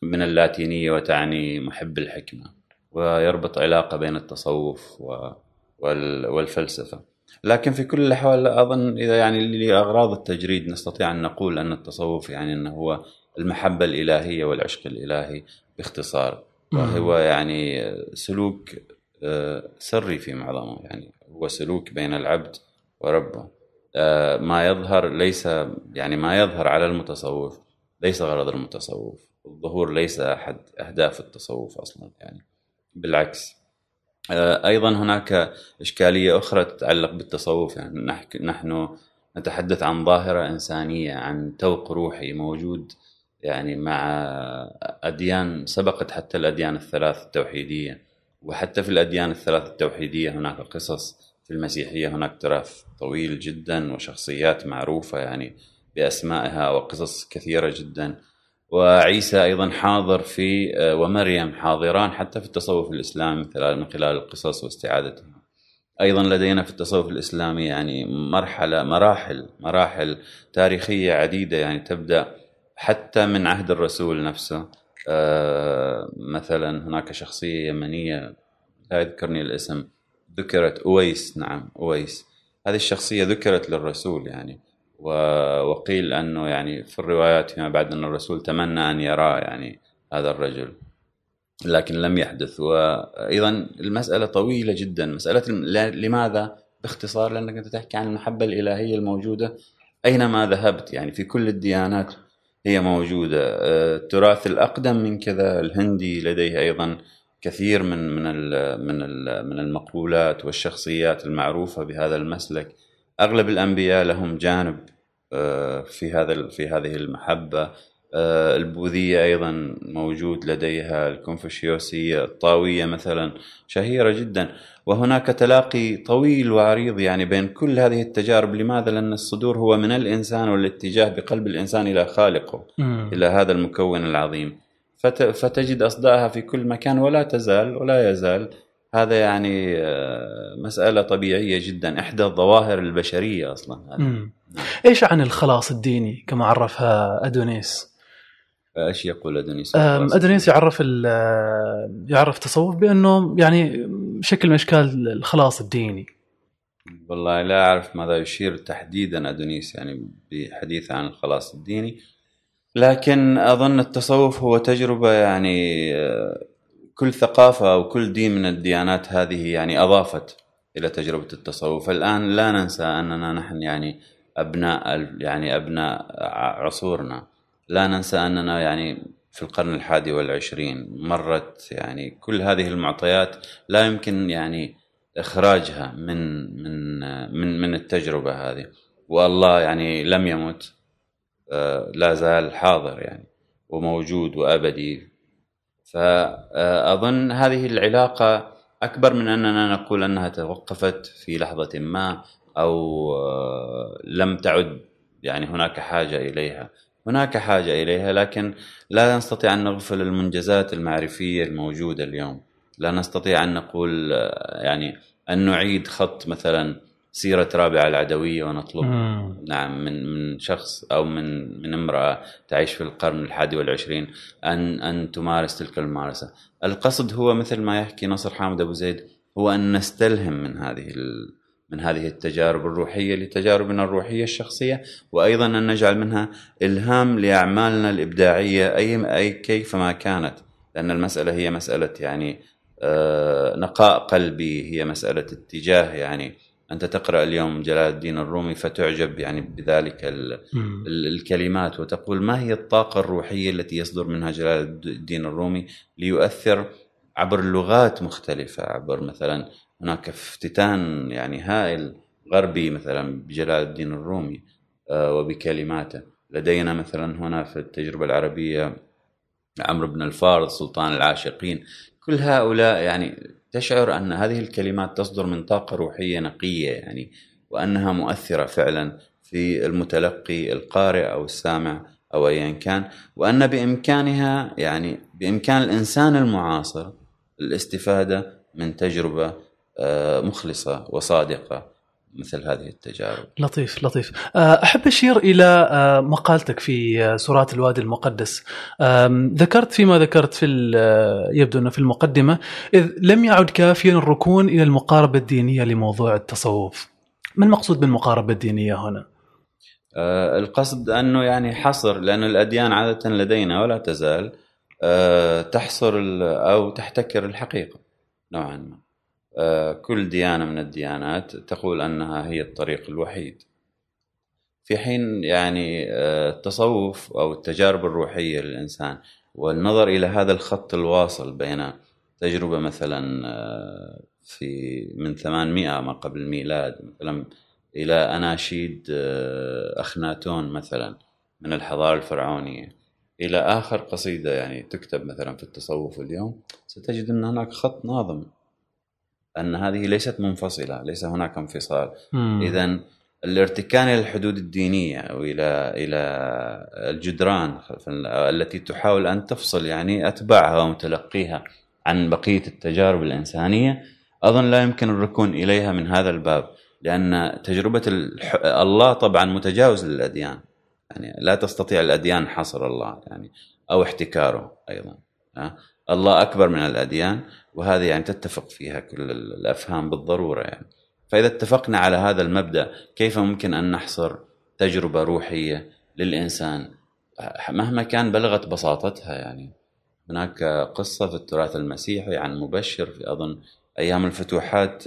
من 0.03 0.23
اللاتينية 0.23 0.91
وتعني 0.91 1.61
محب 1.61 1.99
الحكمة 1.99 2.45
ويربط 2.93 3.59
علاقة 3.59 3.97
بين 3.97 4.17
التصوف 4.17 5.01
والفلسفة. 6.29 7.01
لكن 7.45 7.73
في 7.73 7.85
كل 7.85 8.01
الأحوال 8.01 8.47
أظن 8.47 8.99
إذا 8.99 9.19
يعني 9.19 9.67
لأغراض 9.67 10.13
التجريد 10.13 10.69
نستطيع 10.69 11.11
أن 11.11 11.23
نقول 11.23 11.59
أن 11.59 11.73
التصوف 11.73 12.31
يعني 12.31 12.53
أنه 12.53 12.71
هو 12.71 13.05
المحبة 13.39 13.85
الإلهية 13.85 14.45
والعشق 14.45 14.81
الإلهي 14.87 15.43
باختصار. 15.79 16.48
وهو 16.73 17.17
يعني 17.17 17.93
سلوك 18.15 18.71
آه، 19.23 19.71
سري 19.79 20.19
في 20.19 20.35
معظمه. 20.35 20.79
يعني 20.83 21.13
هو 21.31 21.49
سلوك 21.49 21.93
بين 21.93 22.15
العبد 22.15 22.57
وربه. 23.01 23.49
آه، 23.97 24.37
ما 24.37 24.69
يظهر 24.69 25.09
ليس 25.09 25.47
يعني 25.93 26.17
ما 26.17 26.41
يظهر 26.41 26.69
على 26.69 26.87
المتصوف 26.87 27.61
ليس 28.03 28.23
غرض 28.23 28.49
المتصوف. 28.49 29.29
الظهور 29.47 29.93
ليس 29.93 30.21
أحد 30.21 30.57
أهداف 30.81 31.21
التصوف 31.21 31.79
أصلا 31.79 32.11
يعني. 32.21 32.45
بالعكس. 32.95 33.57
آه، 34.31 34.67
أيضا 34.67 34.91
هناك 34.91 35.53
إشكالية 35.81 36.39
أخرى 36.39 36.65
تتعلق 36.65 37.11
بالتصوف. 37.11 37.77
يعني 37.77 38.23
نحن 38.41 38.89
نتحدث 39.37 39.83
عن 39.83 40.05
ظاهرة 40.05 40.47
إنسانية 40.47 41.15
عن 41.15 41.57
توق 41.57 41.93
روحي 41.93 42.33
موجود 42.33 42.93
يعني 43.43 43.77
مع 43.77 44.01
أديان 45.03 45.67
سبقت 45.67 46.11
حتى 46.11 46.37
الأديان 46.37 46.77
الثلاث 46.77 47.23
التوحيدية. 47.23 48.03
وحتى 48.43 48.83
في 48.83 48.89
الأديان 48.89 49.31
الثلاث 49.31 49.67
التوحيدية 49.67 50.31
هناك 50.31 50.61
قصص. 50.61 51.29
في 51.45 51.55
المسيحية 51.55 52.09
هناك 52.09 52.37
تراث 52.41 52.83
طويل 52.99 53.39
جدا 53.39 53.95
وشخصيات 53.95 54.67
معروفة 54.67 55.19
يعني 55.19 55.57
بأسمائها 55.97 56.71
وقصص 56.71 57.29
كثيرة 57.29 57.75
جدا. 57.77 58.21
وعيسى 58.71 59.45
أيضا 59.45 59.71
حاضر 59.71 60.23
في 60.23 60.73
ومريم 60.79 61.53
حاضران 61.53 62.11
حتى 62.11 62.41
في 62.41 62.47
التصوف 62.47 62.91
الإسلامي 62.93 63.45
من 63.57 63.85
خلال 63.85 64.17
القصص 64.17 64.65
واستعادتها. 64.65 65.39
أيضا 66.01 66.23
لدينا 66.23 66.63
في 66.63 66.71
التصوف 66.71 67.09
الإسلامي 67.09 67.67
يعني 67.67 68.05
مرحلة 68.05 68.83
مراحل 68.83 69.49
مراحل 69.61 70.19
تاريخية 70.53 71.13
عديدة 71.13 71.57
يعني 71.57 71.79
تبدأ 71.81 72.35
حتى 72.81 73.27
من 73.27 73.47
عهد 73.47 73.71
الرسول 73.71 74.25
نفسه. 74.25 74.69
آه، 75.09 76.13
مثلا 76.17 76.87
هناك 76.87 77.13
شخصية 77.13 77.69
يمنية 77.69 78.37
لا 78.91 79.01
يذكرني 79.01 79.43
الاسم 79.43 79.85
ذكرت 80.39 80.79
أويس. 80.79 81.39
نعم 81.39 81.71
أويس. 81.79 82.25
هذه 82.67 82.77
الشخصية 82.77 83.25
ذكرت 83.25 83.71
للرسول 83.71 84.27
يعني 84.27 84.61
وقيل 84.99 86.13
أنه 86.13 86.49
يعني 86.49 86.85
في 86.85 86.99
الروايات 86.99 87.51
فيما 87.51 87.69
بعد 87.69 87.93
أن 87.93 88.05
الرسول 88.05 88.43
تمنى 88.43 88.91
أن 88.91 89.01
يرى 89.01 89.39
يعني 89.39 89.81
هذا 90.13 90.31
الرجل 90.31 90.73
لكن 91.65 91.95
لم 91.95 92.19
يحدث. 92.19 92.61
وأيضا 92.61 93.69
المسألة 93.81 94.27
طويلة 94.27 94.75
جدا. 94.77 95.07
مسألة 95.07 95.43
لماذا؟ 95.91 96.57
باختصار 96.83 97.33
لأنك 97.33 97.57
أنت 97.57 97.67
تحكي 97.69 97.97
عن 97.97 98.07
المحبة 98.07 98.45
الإلهية 98.45 98.95
الموجودة 98.95 99.57
أينما 100.05 100.47
ذهبت 100.47 100.93
يعني 100.93 101.13
في 101.13 101.25
كل 101.25 101.49
الديانات. 101.49 102.15
هي 102.69 102.81
موجودة. 102.81 103.41
آه، 103.43 103.97
التراث 103.97 104.47
الأقدم 104.47 104.97
من 104.97 105.19
كذا 105.19 105.61
الهندي 105.61 106.21
لديه 106.21 106.59
أيضا 106.61 106.99
كثير 107.43 107.83
من 107.83 108.09
من 108.11 108.23
من 108.87 108.99
من 109.49 109.59
المقولات 109.59 110.45
والشخصيات 110.45 111.27
المعروفة 111.27 111.85
بهذا 111.85 112.17
المسلك. 112.17 112.77
أغلب 113.21 113.49
الأنبياء 113.49 114.05
لهم 114.05 114.39
جانب 114.39 114.79
آه، 115.33 115.83
في 115.83 116.13
هذا 116.13 116.49
في 116.49 116.69
هذه 116.69 116.95
المحبة. 116.97 117.71
آه، 118.15 118.57
البوذية 118.57 119.25
أيضا 119.25 119.75
موجود 119.83 120.45
لديها 120.45 121.09
الكونفوشيوسيه 121.09 122.25
الطاوية 122.25 122.85
مثلا 122.85 123.33
شهيرة 123.67 124.11
جدا. 124.11 124.49
وهناك 124.87 125.27
تلاقي 125.27 125.97
طويل 125.97 126.53
وعريض 126.53 127.01
يعني 127.01 127.25
بين 127.25 127.49
كل 127.49 127.79
هذه 127.79 128.03
التجارب. 128.03 128.55
لماذا؟ 128.55 128.91
لأن 128.91 129.13
الصدور 129.13 129.59
هو 129.59 129.77
من 129.77 129.93
الإنسان 129.93 130.49
والاتجاه 130.49 131.09
بقلب 131.09 131.47
الإنسان 131.47 131.87
إلى 131.87 132.07
خالقه 132.07 132.65
م. 132.79 133.09
إلى 133.13 133.27
هذا 133.27 133.53
المكون 133.53 134.05
العظيم. 134.05 134.59
فتجد 135.35 135.83
أصداءها 135.83 136.29
في 136.29 136.43
كل 136.43 136.67
مكان 136.67 136.99
ولا 136.99 137.23
تزال 137.23 137.77
ولا 137.77 138.11
يزال. 138.11 138.51
هذا 138.95 139.21
يعني 139.21 139.77
آه، 139.79 140.55
مسألة 140.59 141.03
طبيعية 141.03 141.69
جدا 141.69 142.01
إحدى 142.01 142.25
الظواهر 142.25 142.79
البشرية 142.79 143.53
أصلا 143.53 143.81
هذا. 143.89 144.29
إيش 144.87 145.05
عن 145.05 145.21
الخلاص 145.21 145.71
الديني 145.71 146.25
كما 146.27 146.45
عرفها 146.45 147.27
أدونيس؟ 147.27 147.98
إيش 148.87 149.07
يقول 149.07 149.39
ادونيس؟ 149.39 149.73
ادونيس 149.77 150.49
يعرف 150.49 150.81
يعرف 152.09 152.39
تصوف 152.39 152.77
بأنه 152.77 153.37
يعني 153.39 153.91
شكل 154.21 154.49
من 154.49 154.55
أشكال 154.55 155.09
الخلاص 155.09 155.61
الديني. 155.61 156.07
والله 157.09 157.43
لا 157.43 157.67
أعرف 157.67 157.97
ماذا 157.97 158.17
يشير 158.17 158.57
تحديدا 158.57 159.31
ادونيس 159.31 159.75
يعني 159.75 160.09
بحديث 160.33 160.91
عن 160.91 161.07
الخلاص 161.07 161.55
الديني. 161.55 161.99
لكن 162.77 163.39
أظن 163.39 163.81
التصوف 163.81 164.43
هو 164.43 164.59
تجربة 164.59 165.13
يعني 165.13 165.95
آه، 165.97 166.45
كل 166.95 167.13
ثقافة 167.13 167.73
أو 167.73 167.89
كل 167.89 168.13
دين 168.13 168.35
من 168.35 168.47
الديانات 168.47 169.13
هذه 169.13 169.53
يعني 169.53 169.83
أضافت 169.83 170.37
إلى 170.77 170.89
تجربة 170.89 171.29
التصوف. 171.33 171.91
الآن 171.91 172.29
لا 172.29 172.53
ننسى 172.53 172.85
أننا 172.85 173.33
نحن 173.33 173.63
يعني 173.63 174.01
أبناء 174.37 175.09
يعني 175.19 175.57
أبناء 175.57 176.07
عصورنا. 176.65 177.27
لا 177.69 177.87
ننسى 177.87 178.17
أننا 178.17 178.61
يعني 178.61 179.13
في 179.33 179.43
القرن 179.43 179.75
الحادي 179.75 180.13
والعشرين 180.13 180.89
مرت 180.91 181.73
يعني 181.73 182.11
كل 182.11 182.43
هذه 182.43 182.69
المعطيات 182.69 183.47
لا 183.69 183.87
يمكن 183.87 184.31
يعني 184.31 184.77
إخراجها 185.17 185.95
من 185.97 186.41
من 186.63 187.01
من 187.41 187.61
من 187.61 187.75
التجربة 187.75 188.33
هذه. 188.33 188.67
والله 189.09 189.61
يعني 189.61 190.05
لم 190.05 190.27
يمت 190.27 190.73
آه، 191.53 191.93
لا 191.95 192.15
زال 192.15 192.55
حاضر 192.55 193.03
يعني 193.03 193.27
وموجود 193.69 194.37
وأبدي. 194.37 195.09
فأظن 195.93 197.33
هذه 197.33 197.67
العلاقة 197.67 198.53
أكبر 198.83 199.15
من 199.15 199.29
أننا 199.29 199.73
نقول 199.73 200.03
أنها 200.03 200.29
توقفت 200.29 201.07
في 201.07 201.39
لحظة 201.39 201.79
ما 201.79 202.25
أو 202.59 203.13
آه، 203.15 203.99
لم 204.05 204.37
تعد 204.37 204.81
يعني 205.23 205.47
هناك 205.47 205.81
حاجة 205.81 206.17
إليها. 206.17 206.71
هناك 207.09 207.37
حاجة 207.37 207.83
إليها 207.83 208.13
لكن 208.13 208.55
لا 208.91 209.17
نستطيع 209.17 209.55
أن 209.55 209.65
نغفل 209.65 210.01
المنجزات 210.01 210.73
المعرفية 210.73 211.43
الموجودة 211.45 212.05
اليوم 212.05 212.41
لا 212.79 212.91
نستطيع 212.91 213.45
أن 213.45 213.55
نقول 213.55 214.11
يعني 214.51 214.97
أن 215.31 215.39
نعيد 215.39 215.87
خط 215.87 216.29
مثلا 216.29 216.81
سيرة 217.13 217.49
رابعة 217.55 217.89
العدوية 217.89 218.45
ونطلب 218.45 218.85
مم. 218.85 219.45
نعم 219.49 219.85
من 219.85 220.07
من 220.07 220.39
شخص 220.39 220.85
أو 220.85 221.05
من 221.05 221.61
من 221.63 221.75
امرأة 221.75 222.23
تعيش 222.49 222.73
في 222.73 222.81
القرن 222.81 223.23
الحادي 223.25 223.57
والعشرين 223.57 224.07
أن 224.45 224.81
أن 224.81 225.11
تمارس 225.11 225.59
تلك 225.59 225.79
الممارسة 225.79 226.33
القصد 226.65 227.15
هو 227.15 227.35
مثل 227.35 227.61
ما 227.61 227.81
يحكي 227.81 228.07
نصر 228.07 228.31
حامد 228.31 228.61
أبو 228.61 228.73
زيد 228.73 229.05
هو 229.39 229.51
أن 229.51 229.77
نستلهم 229.77 230.33
من 230.33 230.57
هذه 230.57 230.93
من 231.71 231.81
هذه 231.81 232.07
التجارب 232.07 232.67
الروحية 232.67 233.15
لتجاربنا 233.15 233.85
الروحية 233.85 234.25
الشخصية 234.25 234.83
وأيضا 235.13 235.47
أن 235.47 235.67
نجعل 235.67 235.99
منها 235.99 236.31
إلهام 236.63 237.19
لأعمالنا 237.19 237.91
الإبداعية 237.91 238.77
أي 238.77 239.15
أي 239.17 239.33
كيفما 239.33 239.93
كانت 239.93 240.35
لأن 240.75 240.91
المسألة 240.91 241.33
هي 241.33 241.51
مسألة 241.51 241.91
يعني 242.01 242.41
آه، 242.83 243.57
نقاء 243.57 243.99
قلبي 243.99 244.75
هي 244.75 244.85
مسألة 244.85 245.21
اتجاه 245.21 245.95
يعني. 245.95 246.35
أنت 246.73 246.85
تقرأ 246.85 247.23
اليوم 247.23 247.63
جلال 247.63 247.95
الدين 247.95 248.19
الرومي 248.19 248.55
فتعجب 248.55 249.19
يعني 249.19 249.41
بذلك 249.41 250.01
الكلمات 250.87 251.81
وتقول 251.81 252.23
ما 252.23 252.41
هي 252.41 252.53
الطاقة 252.53 253.01
الروحية 253.01 253.51
التي 253.51 253.77
يصدر 253.77 254.07
منها 254.07 254.31
جلال 254.31 254.81
الدين 254.87 255.27
الرومي 255.27 255.67
ليؤثر 255.99 256.67
عبر 257.17 257.45
لغات 257.45 258.03
مختلفة 258.03 258.63
عبر 258.63 259.01
مثلا 259.01 259.49
هناك 259.83 260.09
افتتان 260.09 261.11
يعني 261.11 261.41
هائل 261.41 261.95
غربي 262.33 262.71
مثلا 262.71 263.23
بجلال 263.23 263.69
الدين 263.69 263.93
الرومي 263.93 264.43
آه، 264.91 265.15
وبكلماته. 265.15 266.03
لدينا 266.31 266.73
مثلا 266.73 267.19
هنا 267.19 267.45
في 267.45 267.59
التجربة 267.59 268.05
العربية 268.05 268.77
عمرو 269.61 269.87
بن 269.87 270.03
الفارض 270.03 270.49
سلطان 270.49 270.93
العاشقين. 270.93 271.65
كل 272.05 272.15
هؤلاء 272.15 272.83
يعني 272.83 273.37
تشعر 273.53 273.97
أن 273.97 274.13
هذه 274.13 274.39
الكلمات 274.39 274.99
تصدر 274.99 275.27
من 275.27 275.45
طاقة 275.45 275.77
روحية 275.77 276.21
نقية 276.21 276.71
يعني 276.71 277.13
وأنها 277.51 277.93
مؤثرة 277.93 278.47
فعلا 278.47 278.99
في 279.23 279.67
المتلقي 279.67 280.53
القارئ 280.53 281.13
أو 281.13 281.25
السامع 281.25 281.87
أو 282.15 282.29
أيا 282.29 282.53
كان. 282.53 282.85
وأن 283.17 283.47
بإمكانها 283.47 284.55
يعني 284.59 285.01
بإمكان 285.15 285.63
الإنسان 285.63 286.17
المعاصر 286.17 286.93
الاستفادة 287.41 288.39
من 288.55 288.77
تجربة 288.77 289.48
مخلصة 290.23 290.85
وصادقة 290.89 291.79
مثل 292.15 292.49
هذه 292.49 292.67
التجارب. 292.67 293.25
لطيف 293.39 293.85
لطيف. 293.85 294.13
آه، 294.37 294.63
أحب 294.63 294.87
أشير 294.87 295.17
إلى 295.17 295.69
آه، 295.71 296.01
مقالتك 296.01 296.61
في 296.61 297.19
سورات 297.19 297.55
الوادي 297.55 297.81
المقدس. 297.81 298.45
ذكرت 299.35 299.73
فيما 299.73 299.99
ذكرت 299.99 300.35
في 300.35 300.47
يبدو 301.33 301.59
أنه 301.59 301.71
في 301.71 301.79
المقدمة 301.79 302.39
إذ 302.75 302.91
لم 303.03 303.25
يعد 303.25 303.51
كافيا 303.51 303.93
الركون 303.93 304.49
إلى 304.49 304.63
المقاربة 304.63 305.19
الدينية 305.19 305.65
لموضوع 305.65 306.15
التصوف. 306.15 306.89
ما 307.37 307.45
المقصود 307.45 307.81
بالمقاربة 307.81 308.33
الدينية 308.33 308.89
هنا؟ 308.89 309.07
القصد 310.39 310.91
أنه 310.91 311.23
يعني 311.23 311.55
حصر 311.55 311.99
لأن 311.99 312.25
الأديان 312.25 312.73
عادة 312.73 313.11
لدينا 313.11 313.63
ولا 313.63 313.79
تزال 313.79 314.33
تحصر 315.51 315.95
أو 316.23 316.71
تحتكر 316.71 317.25
الحقيقة 317.25 317.81
نوعا 318.33 318.57
ما. 318.57 318.77
آه، 318.77 318.88
كل 319.83 320.09
ديانة 320.09 320.45
من 320.45 320.59
الديانات 320.59 321.37
تقول 321.37 321.81
أنها 321.81 322.27
هي 322.27 322.41
الطريق 322.41 322.89
الوحيد. 322.89 323.43
في 324.69 324.79
حين 324.79 325.25
يعني 325.25 325.93
آه، 325.93 326.31
التصوف 326.31 327.13
أو 327.13 327.33
التجارب 327.33 327.85
الروحية 327.87 328.41
للإنسان 328.41 328.99
والنظر 329.35 329.89
إلى 329.89 330.07
هذا 330.07 330.33
الخط 330.33 330.75
الواصل 330.75 331.33
بين 331.33 331.73
تجربة 332.21 332.59
مثلا 332.59 333.29
آه، 333.29 334.03
في 334.23 334.93
من 334.97 335.15
800 335.17 335.81
ما 335.81 335.93
قبل 335.93 336.21
الميلاد 336.21 336.75
مثلا 336.83 337.25
إلى 337.77 337.95
أناشيد 337.95 338.87
أخناتون 339.77 340.51
مثلا 340.53 340.99
من 341.41 341.53
الحضارة 341.53 341.97
الفرعونية 341.97 342.69
إلى 343.21 343.39
آخر 343.39 343.77
قصيدة 343.77 344.35
يعني 344.35 344.63
تكتب 344.63 345.07
مثلا 345.07 345.37
في 345.37 345.43
التصوف 345.43 346.01
اليوم 346.01 346.41
ستجد 346.67 347.11
أن 347.11 347.25
هناك 347.25 347.53
خط 347.53 347.85
ناظم. 347.85 348.25
أن 349.41 349.55
هذه 349.55 349.87
ليست 349.87 350.21
منفصلة 350.21 350.83
ليس 350.83 351.05
هناك 351.05 351.39
انفصال. 351.39 351.91
اذا 352.43 352.81
الارتكان 353.25 353.89
إلى 353.89 354.01
الحدود 354.01 354.37
الدينية 354.37 354.99
أو 354.99 355.23
إلى 355.23 355.73
إلى 355.77 355.99
الجدران 356.91 357.59
التي 358.07 358.59
تحاول 358.59 359.07
أن 359.07 359.27
تفصل 359.27 359.67
يعني 359.67 360.09
أتباعها 360.09 360.59
ومتلقيها 360.59 361.45
عن 361.87 362.11
بقية 362.11 362.43
التجارب 362.47 363.03
الإنسانية 363.03 363.83
أظن 364.23 364.51
لا 364.51 364.63
يمكن 364.63 364.91
الركون 364.91 365.35
إليها 365.35 365.73
من 365.73 365.87
هذا 365.87 366.11
الباب 366.11 366.51
لأن 366.83 367.39
تجربة 367.45 367.83
الله 368.45 368.93
طبعا 368.93 369.25
متجاوز 369.25 369.85
للأديان. 369.85 370.39
يعني 370.91 371.15
لا 371.19 371.35
تستطيع 371.35 371.81
الأديان 371.81 372.29
حصر 372.29 372.67
الله 372.67 373.01
يعني 373.07 373.33
أو 373.71 373.83
احتكاره 373.83 374.53
أيضا. 374.71 374.95
الله 375.91 376.23
أكبر 376.23 376.49
من 376.49 376.59
الأديان 376.59 377.21
وهذه 377.59 377.85
يعني 377.85 378.03
تتفق 378.03 378.51
فيها 378.51 378.81
كل 378.81 379.11
الأفهام 379.11 379.91
بالضرورة 379.91 380.43
يعني. 380.43 380.67
فإذا 381.09 381.27
اتفقنا 381.27 381.79
على 381.79 381.97
هذا 381.97 382.23
المبدأ 382.23 382.73
كيف 382.97 383.19
ممكن 383.19 383.55
أن 383.55 383.71
نحصر 383.71 384.17
تجربة 384.59 385.03
روحية 385.03 385.71
للإنسان؟ 385.97 386.71
مهما 387.51 387.83
كان 387.83 388.13
بلغت 388.13 388.47
بساطتها 388.47 389.15
يعني. 389.15 389.53
هناك 390.11 390.43
قصة 390.75 391.07
في 391.07 391.15
التراث 391.15 391.57
المسيحي 391.57 392.17
عن 392.17 392.39
مبشر 392.41 392.87
في 392.87 393.13
أظن 393.13 393.41
أيام 393.79 394.07
الفتوحات 394.07 394.85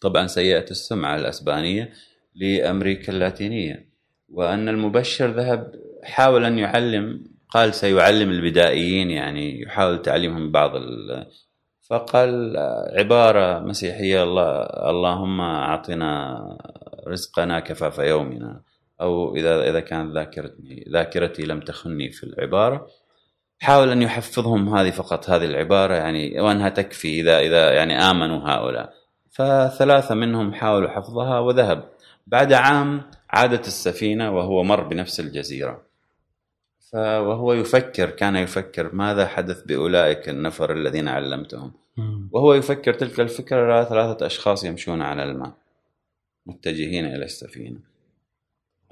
طبعا 0.00 0.26
سيئة 0.26 0.70
السمعة 0.70 1.16
الأسبانية 1.16 1.92
لأمريكا 2.34 3.12
اللاتينية. 3.12 3.88
وأن 4.28 4.68
المبشر 4.68 5.30
ذهب 5.30 5.74
حاول 6.02 6.44
أن 6.44 6.58
يعلم 6.58 7.33
قال 7.54 7.74
سيعلم 7.74 8.30
البدائيين 8.30 9.10
يعني 9.10 9.62
يحاول 9.62 10.02
تعليمهم 10.02 10.52
بعض 10.52 10.76
ال... 10.76 11.26
فقال 11.90 12.56
عبارة 12.98 13.60
مسيحية 13.60 14.22
الله 14.22 14.62
اللهم 14.90 15.40
أعطنا 15.40 16.38
رزقنا 17.08 17.60
كفاف 17.60 17.98
يومنا 17.98 18.62
أو 19.00 19.36
إذا 19.36 19.70
إذا 19.70 19.80
كانت 19.80 20.14
ذاكرتي 20.14 20.84
ذاكرتي 20.92 21.42
لم 21.42 21.60
تخني 21.60 22.10
في 22.10 22.24
العبارة. 22.24 22.86
حاول 23.60 23.90
أن 23.90 24.02
يحفظهم 24.02 24.76
هذه 24.76 24.90
فقط 24.90 25.30
هذه 25.30 25.44
العبارة 25.44 25.94
يعني 25.94 26.40
وأنها 26.40 26.68
تكفي 26.68 27.20
إذا 27.20 27.38
إذا 27.38 27.72
يعني 27.72 27.94
آمنوا 28.10 28.48
هؤلاء. 28.48 28.92
فثلاثة 29.30 30.14
منهم 30.14 30.54
حاولوا 30.54 30.88
حفظها 30.90 31.38
وذهب. 31.38 31.88
بعد 32.26 32.52
عام 32.52 33.02
عادت 33.30 33.66
السفينة 33.66 34.36
وهو 34.36 34.62
مر 34.62 34.82
بنفس 34.82 35.20
الجزيرة. 35.20 35.93
وهو 36.94 37.52
يفكر 37.52 38.10
كان 38.10 38.36
يفكر 38.36 38.94
ماذا 38.94 39.26
حدث 39.26 39.62
بأولئك 39.62 40.28
النفر 40.28 40.72
الذين 40.72 41.08
علمتهم. 41.08 41.72
وهو 42.32 42.54
يفكر 42.54 42.94
تلك 42.94 43.20
الفكرة 43.20 43.84
ثلاثة 43.84 44.26
أشخاص 44.26 44.64
يمشون 44.64 45.02
على 45.02 45.22
الماء 45.22 45.52
متجهين 46.46 47.06
إلى 47.06 47.24
السفينة. 47.24 47.78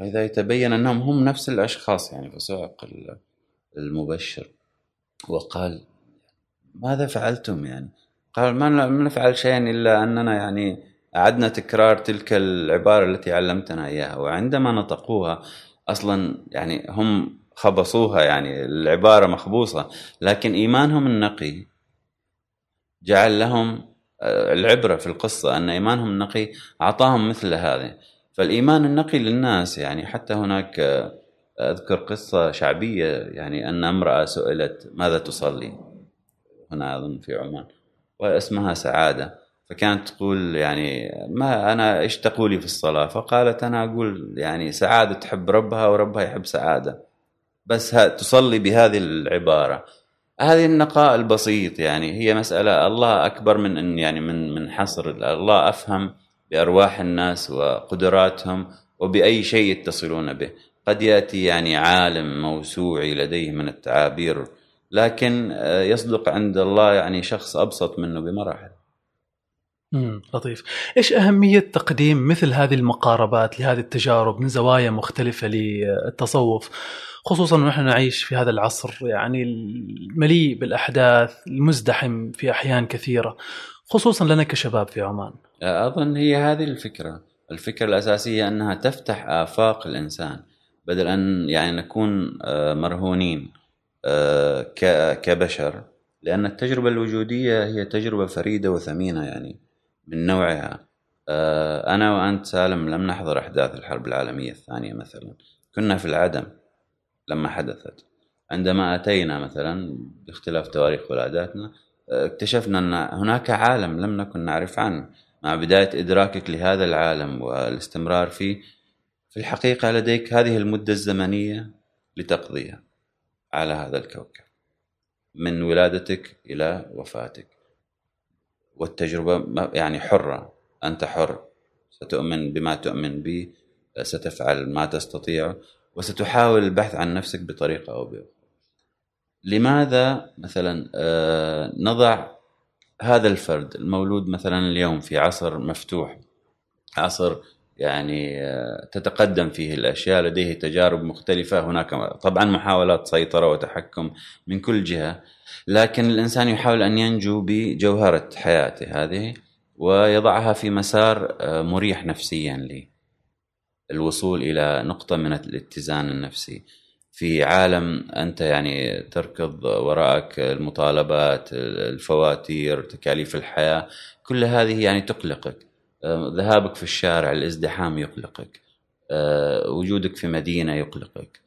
وإذا 0.00 0.24
يتبين 0.24 0.72
أنهم 0.72 1.00
هم 1.00 1.24
نفس 1.24 1.48
الأشخاص 1.48 2.12
يعني 2.12 2.30
فصعق 2.30 2.84
المبشر 3.78 4.48
وقال 5.28 5.84
ماذا 6.74 7.06
فعلتم 7.06 7.64
يعني؟ 7.64 7.88
قال 8.32 8.54
ما 8.54 8.86
نفعل 8.86 9.36
شيئا 9.36 9.58
إلا 9.58 10.02
أننا 10.02 10.34
يعني 10.34 10.82
أعدنا 11.16 11.48
تكرار 11.48 11.96
تلك 11.96 12.32
العبارة 12.32 13.04
التي 13.04 13.32
علمتنا 13.32 13.86
إياها. 13.86 14.16
وعندما 14.16 14.72
نطقوها 14.72 15.42
أصلا 15.88 16.44
يعني 16.50 16.86
هم 16.88 17.41
خبصوها 17.54 18.22
يعني 18.22 18.64
العبارة 18.64 19.26
مخبوصة 19.26 19.90
لكن 20.20 20.54
إيمانهم 20.54 21.06
النقي 21.06 21.66
جعل 23.02 23.38
لهم 23.38 23.92
آه، 24.22 24.52
العبرة 24.52 24.96
في 24.96 25.06
القصة 25.06 25.56
أن 25.56 25.70
إيمانهم 25.70 26.08
النقي 26.08 26.52
أعطاهم 26.82 27.28
مثل 27.28 27.54
هذه. 27.54 27.94
فالإيمان 28.32 28.84
النقي 28.84 29.18
للناس 29.18 29.78
يعني 29.78 30.06
حتى 30.06 30.34
هناك 30.34 30.80
آه، 30.80 31.12
أذكر 31.60 31.94
قصة 31.96 32.50
شعبية 32.50 33.16
يعني 33.16 33.68
أن 33.68 33.84
امرأة 33.84 34.24
سئلت 34.24 34.90
ماذا 34.94 35.18
تصلي؟ 35.18 35.72
هنا 36.72 36.96
أظن 36.98 37.18
في 37.18 37.34
عمان 37.34 37.64
واسمها 38.18 38.74
سعادة. 38.74 39.38
فكانت 39.70 40.08
تقول 40.08 40.56
يعني 40.56 41.12
ما 41.30 41.72
أنا 41.72 42.00
إيش 42.00 42.18
تقولي 42.18 42.58
في 42.58 42.64
الصلاة؟ 42.64 43.06
فقالت 43.06 43.64
أنا 43.64 43.84
أقول 43.84 44.34
يعني 44.36 44.72
سعادة 44.72 45.14
تحب 45.14 45.50
ربها 45.50 45.86
وربها 45.86 46.22
يحب 46.22 46.46
سعادة. 46.46 47.11
بس 47.66 47.90
تصلي 47.90 48.58
بهذه 48.58 48.98
العبارة. 48.98 49.84
هذه 50.40 50.66
النقاء 50.66 51.14
البسيط 51.14 51.78
يعني 51.78 52.12
هي 52.12 52.34
مسألة 52.34 52.86
الله 52.86 53.26
أكبر 53.26 53.58
من 53.58 53.76
أن 53.76 53.98
يعني 53.98 54.20
من 54.20 54.54
من 54.54 54.70
حصر. 54.70 55.10
الله 55.10 55.68
أفهم 55.68 56.14
بأرواح 56.50 57.00
الناس 57.00 57.50
وقدراتهم 57.50 58.66
وبأي 58.98 59.42
شيء 59.42 59.72
يتصلون 59.72 60.32
به. 60.32 60.50
قد 60.88 61.02
يأتي 61.02 61.44
يعني 61.44 61.76
عالم 61.76 62.42
موسوعي 62.42 63.14
لديه 63.14 63.50
من 63.50 63.68
التعابير 63.68 64.46
لكن 64.90 65.50
آه، 65.52 65.82
يصدق 65.82 66.28
عند 66.28 66.58
الله 66.58 66.92
يعني 66.92 67.22
شخص 67.22 67.56
أبسط 67.56 67.98
منه 67.98 68.20
بمراحل. 68.20 68.70
امم 69.94 70.22
لطيف. 70.34 70.62
إيش 70.96 71.12
أهمية 71.12 71.58
تقديم 71.58 72.28
مثل 72.28 72.52
هذه 72.52 72.74
المقاربات 72.74 73.60
لهذه 73.60 73.80
التجارب 73.80 74.40
من 74.40 74.48
زوايا 74.48 74.90
مختلفة 74.90 75.48
للتصوف 75.48 76.70
خصوصا 77.24 77.56
ونحن 77.56 77.84
نعيش 77.84 78.24
في 78.24 78.36
هذا 78.36 78.50
العصر 78.50 79.06
يعني 79.06 79.42
المليء 79.42 80.58
بالأحداث 80.58 81.34
المزدحم 81.46 82.32
في 82.32 82.50
أحيان 82.50 82.86
كثيرة 82.86 83.36
خصوصا 83.90 84.24
لنا 84.24 84.42
كشباب 84.42 84.88
في 84.88 85.00
عمان. 85.00 85.32
أظن 85.62 86.16
هي 86.16 86.36
هذه 86.36 86.64
الفكرة، 86.64 87.20
الفكرة 87.50 87.86
الأساسية 87.86 88.48
أنها 88.48 88.74
تفتح 88.74 89.28
آفاق 89.28 89.86
الإنسان 89.86 90.40
بدل 90.86 91.06
أن 91.06 91.48
يعني 91.48 91.76
نكون 91.76 92.38
مرهونين 92.72 93.52
كبشر 95.22 95.82
لأن 96.22 96.46
التجربة 96.46 96.88
الوجودية 96.88 97.64
هي 97.64 97.84
تجربة 97.84 98.26
فريدة 98.26 98.70
وثمينة 98.70 99.24
يعني 99.24 99.60
من 100.06 100.26
نوعها. 100.26 100.86
آه، 101.28 101.94
أنا 101.94 102.16
وأنت 102.16 102.46
سالم 102.46 102.88
لم 102.88 103.06
نحضر 103.06 103.38
أحداث 103.38 103.74
الحرب 103.74 104.06
العالمية 104.06 104.50
الثانية 104.50 104.92
مثلا. 104.92 105.34
كنا 105.74 105.96
في 105.96 106.04
العدم 106.04 106.44
لما 107.28 107.48
حدثت. 107.48 108.04
عندما 108.50 108.94
أتينا 108.94 109.38
مثلا 109.38 109.98
باختلاف 110.26 110.68
تواريخ 110.68 111.10
ولاداتنا 111.10 111.72
اكتشفنا 112.08 112.78
أن 112.78 112.94
هناك 113.18 113.50
عالم 113.50 114.00
لم 114.00 114.16
نكن 114.16 114.40
نعرف 114.40 114.78
عنه. 114.78 115.08
مع 115.42 115.54
بداية 115.54 116.00
إدراكك 116.00 116.50
لهذا 116.50 116.84
العالم 116.84 117.42
والاستمرار 117.42 118.30
فيه 118.30 118.62
في 119.30 119.40
الحقيقة 119.40 119.90
لديك 119.90 120.32
هذه 120.32 120.56
المدة 120.56 120.92
الزمنية 120.92 121.70
لتقضيها 122.16 122.82
على 123.52 123.72
هذا 123.72 123.98
الكوكب. 123.98 124.44
من 125.34 125.62
ولادتك 125.62 126.36
إلى 126.46 126.90
وفاتك. 126.94 127.51
والتجربة 128.76 129.70
يعني 129.74 130.00
حرة. 130.00 130.52
أنت 130.84 131.04
حر 131.04 131.44
ستؤمن 131.90 132.52
بما 132.52 132.74
تؤمن 132.74 133.22
به 133.22 133.48
ستفعل 134.02 134.72
ما 134.72 134.86
تستطيع 134.86 135.54
وستحاول 135.96 136.64
البحث 136.64 136.94
عن 136.94 137.14
نفسك 137.14 137.40
بطريقة 137.40 137.92
أو 137.92 138.04
بأخرى. 138.04 138.26
لماذا 139.44 140.30
مثلا 140.38 140.90
آه، 140.94 141.72
نضع 141.76 142.30
هذا 143.02 143.28
الفرد 143.28 143.74
المولود 143.74 144.28
مثلا 144.28 144.58
اليوم 144.58 145.00
في 145.00 145.18
عصر 145.18 145.58
مفتوح 145.58 146.20
عصر 146.96 147.36
يعني 147.82 148.40
آه، 148.42 148.88
تتقدم 148.92 149.50
فيه 149.50 149.74
الأشياء 149.74 150.22
لديه 150.22 150.52
تجارب 150.58 151.02
مختلفة. 151.04 151.60
هناك 151.60 151.90
طبعا 152.22 152.44
محاولات 152.44 153.06
سيطرة 153.06 153.50
وتحكم 153.50 154.10
من 154.46 154.60
كل 154.60 154.84
جهة 154.84 155.22
لكن 155.68 156.04
الإنسان 156.10 156.48
يحاول 156.48 156.82
أن 156.82 156.98
ينجو 156.98 157.40
بجوهرة 157.46 158.28
حياته 158.36 159.04
هذه 159.04 159.34
ويضعها 159.76 160.52
في 160.52 160.70
مسار 160.70 161.36
آه، 161.40 161.62
مريح 161.62 162.04
نفسيا 162.06 162.56
لي. 162.56 162.88
الوصول 163.90 164.42
إلى 164.42 164.82
نقطة 164.86 165.16
من 165.16 165.32
الاتزان 165.32 166.08
النفسي. 166.10 166.64
في 167.12 167.42
عالم 167.44 168.10
أنت 168.16 168.40
يعني 168.40 169.02
تركض 169.02 169.64
وراءك 169.64 170.38
المطالبات 170.38 171.48
الفواتير 171.52 172.82
تكاليف 172.82 173.36
الحياة 173.36 173.88
كل 174.26 174.44
هذه 174.44 174.82
يعني 174.84 175.00
تقلقك. 175.00 175.71
ذهابك 176.36 176.74
في 176.74 176.82
الشارع 176.82 177.32
الازدحام 177.32 177.98
يقلقك. 177.98 178.60
آه، 179.10 179.70
وجودك 179.70 180.16
في 180.16 180.28
مدينة 180.28 180.74
يقلقك. 180.74 181.40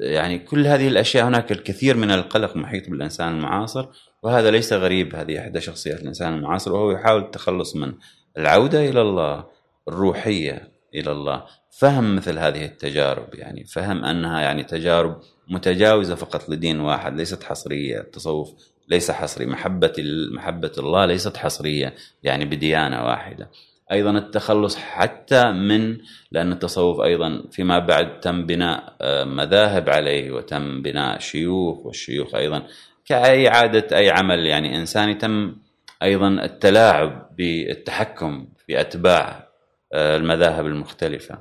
يعني 0.00 0.38
كل 0.38 0.66
هذه 0.66 0.88
الأشياء 0.88 1.28
هناك 1.28 1.52
الكثير 1.52 1.96
من 1.96 2.10
القلق 2.10 2.56
محيط 2.56 2.90
بالإنسان 2.90 3.28
المعاصر 3.28 3.86
وهذا 4.22 4.50
ليس 4.50 4.72
غريب 4.72 5.14
هذه 5.14 5.40
إحدى 5.40 5.60
شخصيات 5.60 6.00
الإنسان 6.00 6.34
المعاصر 6.34 6.72
وهو 6.72 6.90
يحاول 6.90 7.22
التخلص 7.22 7.76
منه 7.76 7.94
العودة 8.38 8.88
إلى 8.88 9.02
الله 9.02 9.44
الروحية 9.88 10.68
إلى 10.94 11.12
الله. 11.12 11.44
فهم 11.78 12.16
مثل 12.16 12.38
هذه 12.38 12.64
التجارب 12.64 13.34
يعني 13.34 13.64
فهم 13.64 14.04
أنها 14.04 14.40
يعني 14.40 14.64
تجارب 14.64 15.20
متجاوزة 15.48 16.14
فقط 16.14 16.48
لدين 16.48 16.80
واحد 16.80 17.16
ليست 17.16 17.42
حصرية 17.42 18.00
التصوف 18.00 18.52
ليس 18.90 19.10
حصري 19.10 19.46
محبة 19.46 19.92
محبة 20.32 20.72
الله 20.78 21.06
ليست 21.06 21.36
حصريه 21.36 21.94
يعني 22.22 22.44
بديانة 22.44 23.04
واحدة. 23.04 23.50
أيضا 23.92 24.10
التخلص 24.10 24.76
حتى 24.76 25.52
من 25.52 25.96
لأن 26.32 26.52
التصوف 26.52 27.00
أيضا 27.00 27.42
فيما 27.50 27.78
بعد 27.78 28.20
تم 28.20 28.46
بناء 28.46 28.96
آه، 29.00 29.24
مذاهب 29.24 29.90
عليه 29.90 30.30
وتم 30.30 30.82
بناء 30.82 31.18
شيوخ 31.18 31.86
والشيوخ 31.86 32.34
أيضا 32.34 32.62
كأي 33.06 33.48
عادة 33.48 33.96
أي 33.98 34.10
عمل 34.10 34.46
يعني 34.46 34.78
انساني 34.78 35.14
تم 35.14 35.56
أيضا 36.02 36.28
التلاعب 36.28 37.30
بالتحكم 37.36 38.48
في 38.66 38.80
أتباع 38.80 39.48
آه، 39.92 40.16
المذاهب 40.16 40.66
المختلفة. 40.66 41.38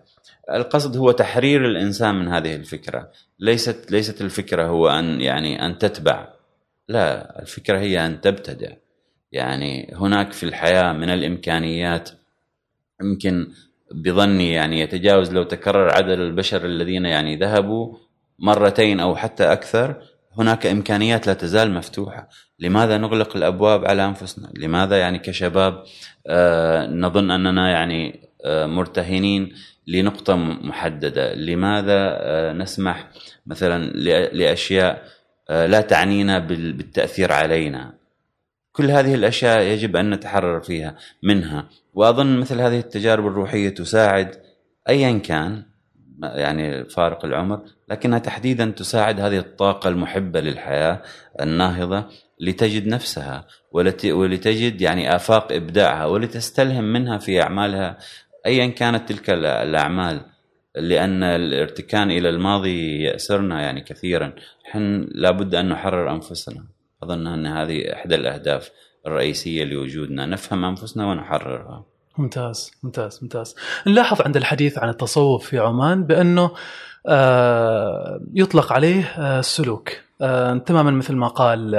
القصد 0.53 0.97
هو 0.97 1.11
تحرير 1.11 1.65
الإنسان 1.65 2.15
من 2.15 2.27
هذه 2.27 2.55
الفكرة. 2.55 3.11
ليست 3.39 3.91
ليست 3.91 4.21
الفكرة 4.21 4.63
هو 4.63 4.89
أن 4.89 5.21
يعني 5.21 5.65
أن 5.65 5.77
تتبع. 5.77 6.38
لا 6.89 7.41
الفكرة 7.41 7.79
هي 7.79 8.05
أن 8.05 8.21
تبتدع. 8.21 8.71
يعني 9.31 9.93
هناك 9.95 10.31
في 10.31 10.43
الحياة 10.43 10.93
من 10.93 11.09
الإمكانيات 11.09 12.09
يمكن 13.01 13.47
بظني 13.91 14.53
يعني 14.53 14.79
يتجاوز 14.79 15.33
لو 15.33 15.43
تكرر 15.43 15.95
عدد 15.95 16.19
البشر 16.19 16.65
الذين 16.65 17.05
يعني 17.05 17.35
ذهبوا 17.35 17.97
مرتين 18.39 18.99
أو 18.99 19.15
حتى 19.15 19.53
أكثر 19.53 20.01
هناك 20.37 20.65
إمكانيات 20.65 21.27
لا 21.27 21.33
تزال 21.33 21.71
مفتوحة، 21.71 22.29
لماذا 22.59 22.97
نغلق 22.97 23.35
الأبواب 23.35 23.85
على 23.85 24.05
أنفسنا؟ 24.05 24.49
لماذا 24.57 24.97
يعني 24.97 25.19
كشباب 25.19 25.83
آه، 26.27 26.87
نظن 26.87 27.31
أننا 27.31 27.71
يعني 27.71 28.29
آه، 28.45 28.65
مرتهنين 28.65 29.53
لنقطة 29.87 30.35
محددة، 30.35 31.33
لماذا 31.33 32.17
آه، 32.21 32.53
نسمح 32.53 33.07
مثلا 33.45 33.85
لأشياء 34.33 35.03
لا 35.49 35.81
تعنينا 35.81 36.39
بالتأثير 36.39 37.31
علينا؟ 37.31 37.93
كل 38.71 38.91
هذه 38.91 39.15
الأشياء 39.15 39.61
يجب 39.61 39.95
أن 39.95 40.09
نتحرر 40.09 40.59
فيها 40.59 40.95
منها، 41.23 41.69
وأظن 41.93 42.39
مثل 42.39 42.61
هذه 42.61 42.79
التجارب 42.79 43.27
الروحية 43.27 43.69
تساعد 43.69 44.35
ايا 44.89 45.17
كان 45.17 45.63
يعني 46.23 46.85
فارق 46.85 47.25
العمر 47.25 47.61
لكنها 47.89 48.19
تحديدا 48.19 48.65
تساعد 48.71 49.19
هذه 49.19 49.37
الطاقة 49.37 49.87
المحبة 49.87 50.39
للحياة 50.39 51.01
الناهضة 51.41 52.05
لتجد 52.39 52.87
نفسها 52.87 53.47
ولتجد 54.05 54.81
يعني 54.81 55.15
آفاق 55.15 55.51
إبداعها 55.51 56.05
ولتستلهم 56.05 56.83
منها 56.83 57.17
في 57.17 57.41
أعمالها 57.41 57.97
أيا 58.45 58.67
كانت 58.67 59.09
تلك 59.09 59.29
الأعمال 59.29 60.21
لأن 60.75 61.23
الارتكان 61.23 62.11
إلى 62.11 62.29
الماضي 62.29 63.03
يأسرنا 63.03 63.61
يعني 63.61 63.81
كثيرا. 63.81 64.33
نحن 64.67 65.07
لابد 65.11 65.55
أن 65.55 65.69
نحرر 65.69 66.11
أنفسنا. 66.11 66.65
أظن 67.03 67.27
أن 67.27 67.45
هذه 67.45 67.93
إحدى 67.93 68.15
الأهداف 68.15 68.71
الرئيسية 69.07 69.63
لوجودنا. 69.63 70.25
نفهم 70.25 70.65
أنفسنا 70.65 71.07
ونحررها. 71.07 71.85
ممتاز 72.17 72.71
ممتاز 72.83 73.19
ممتاز. 73.21 73.55
نلاحظ 73.87 74.21
عند 74.21 74.37
الحديث 74.37 74.77
عن 74.77 74.89
التصوف 74.89 75.45
في 75.45 75.59
عمان 75.59 76.03
بأنه 76.03 76.51
آه، 77.07 78.21
يطلق 78.33 78.73
عليه 78.73 79.03
آه، 79.03 79.39
السلوك. 79.39 80.08
آه، 80.21 80.57
تماما 80.57 80.91
مثل 80.91 81.15
ما 81.15 81.27
قال 81.27 81.75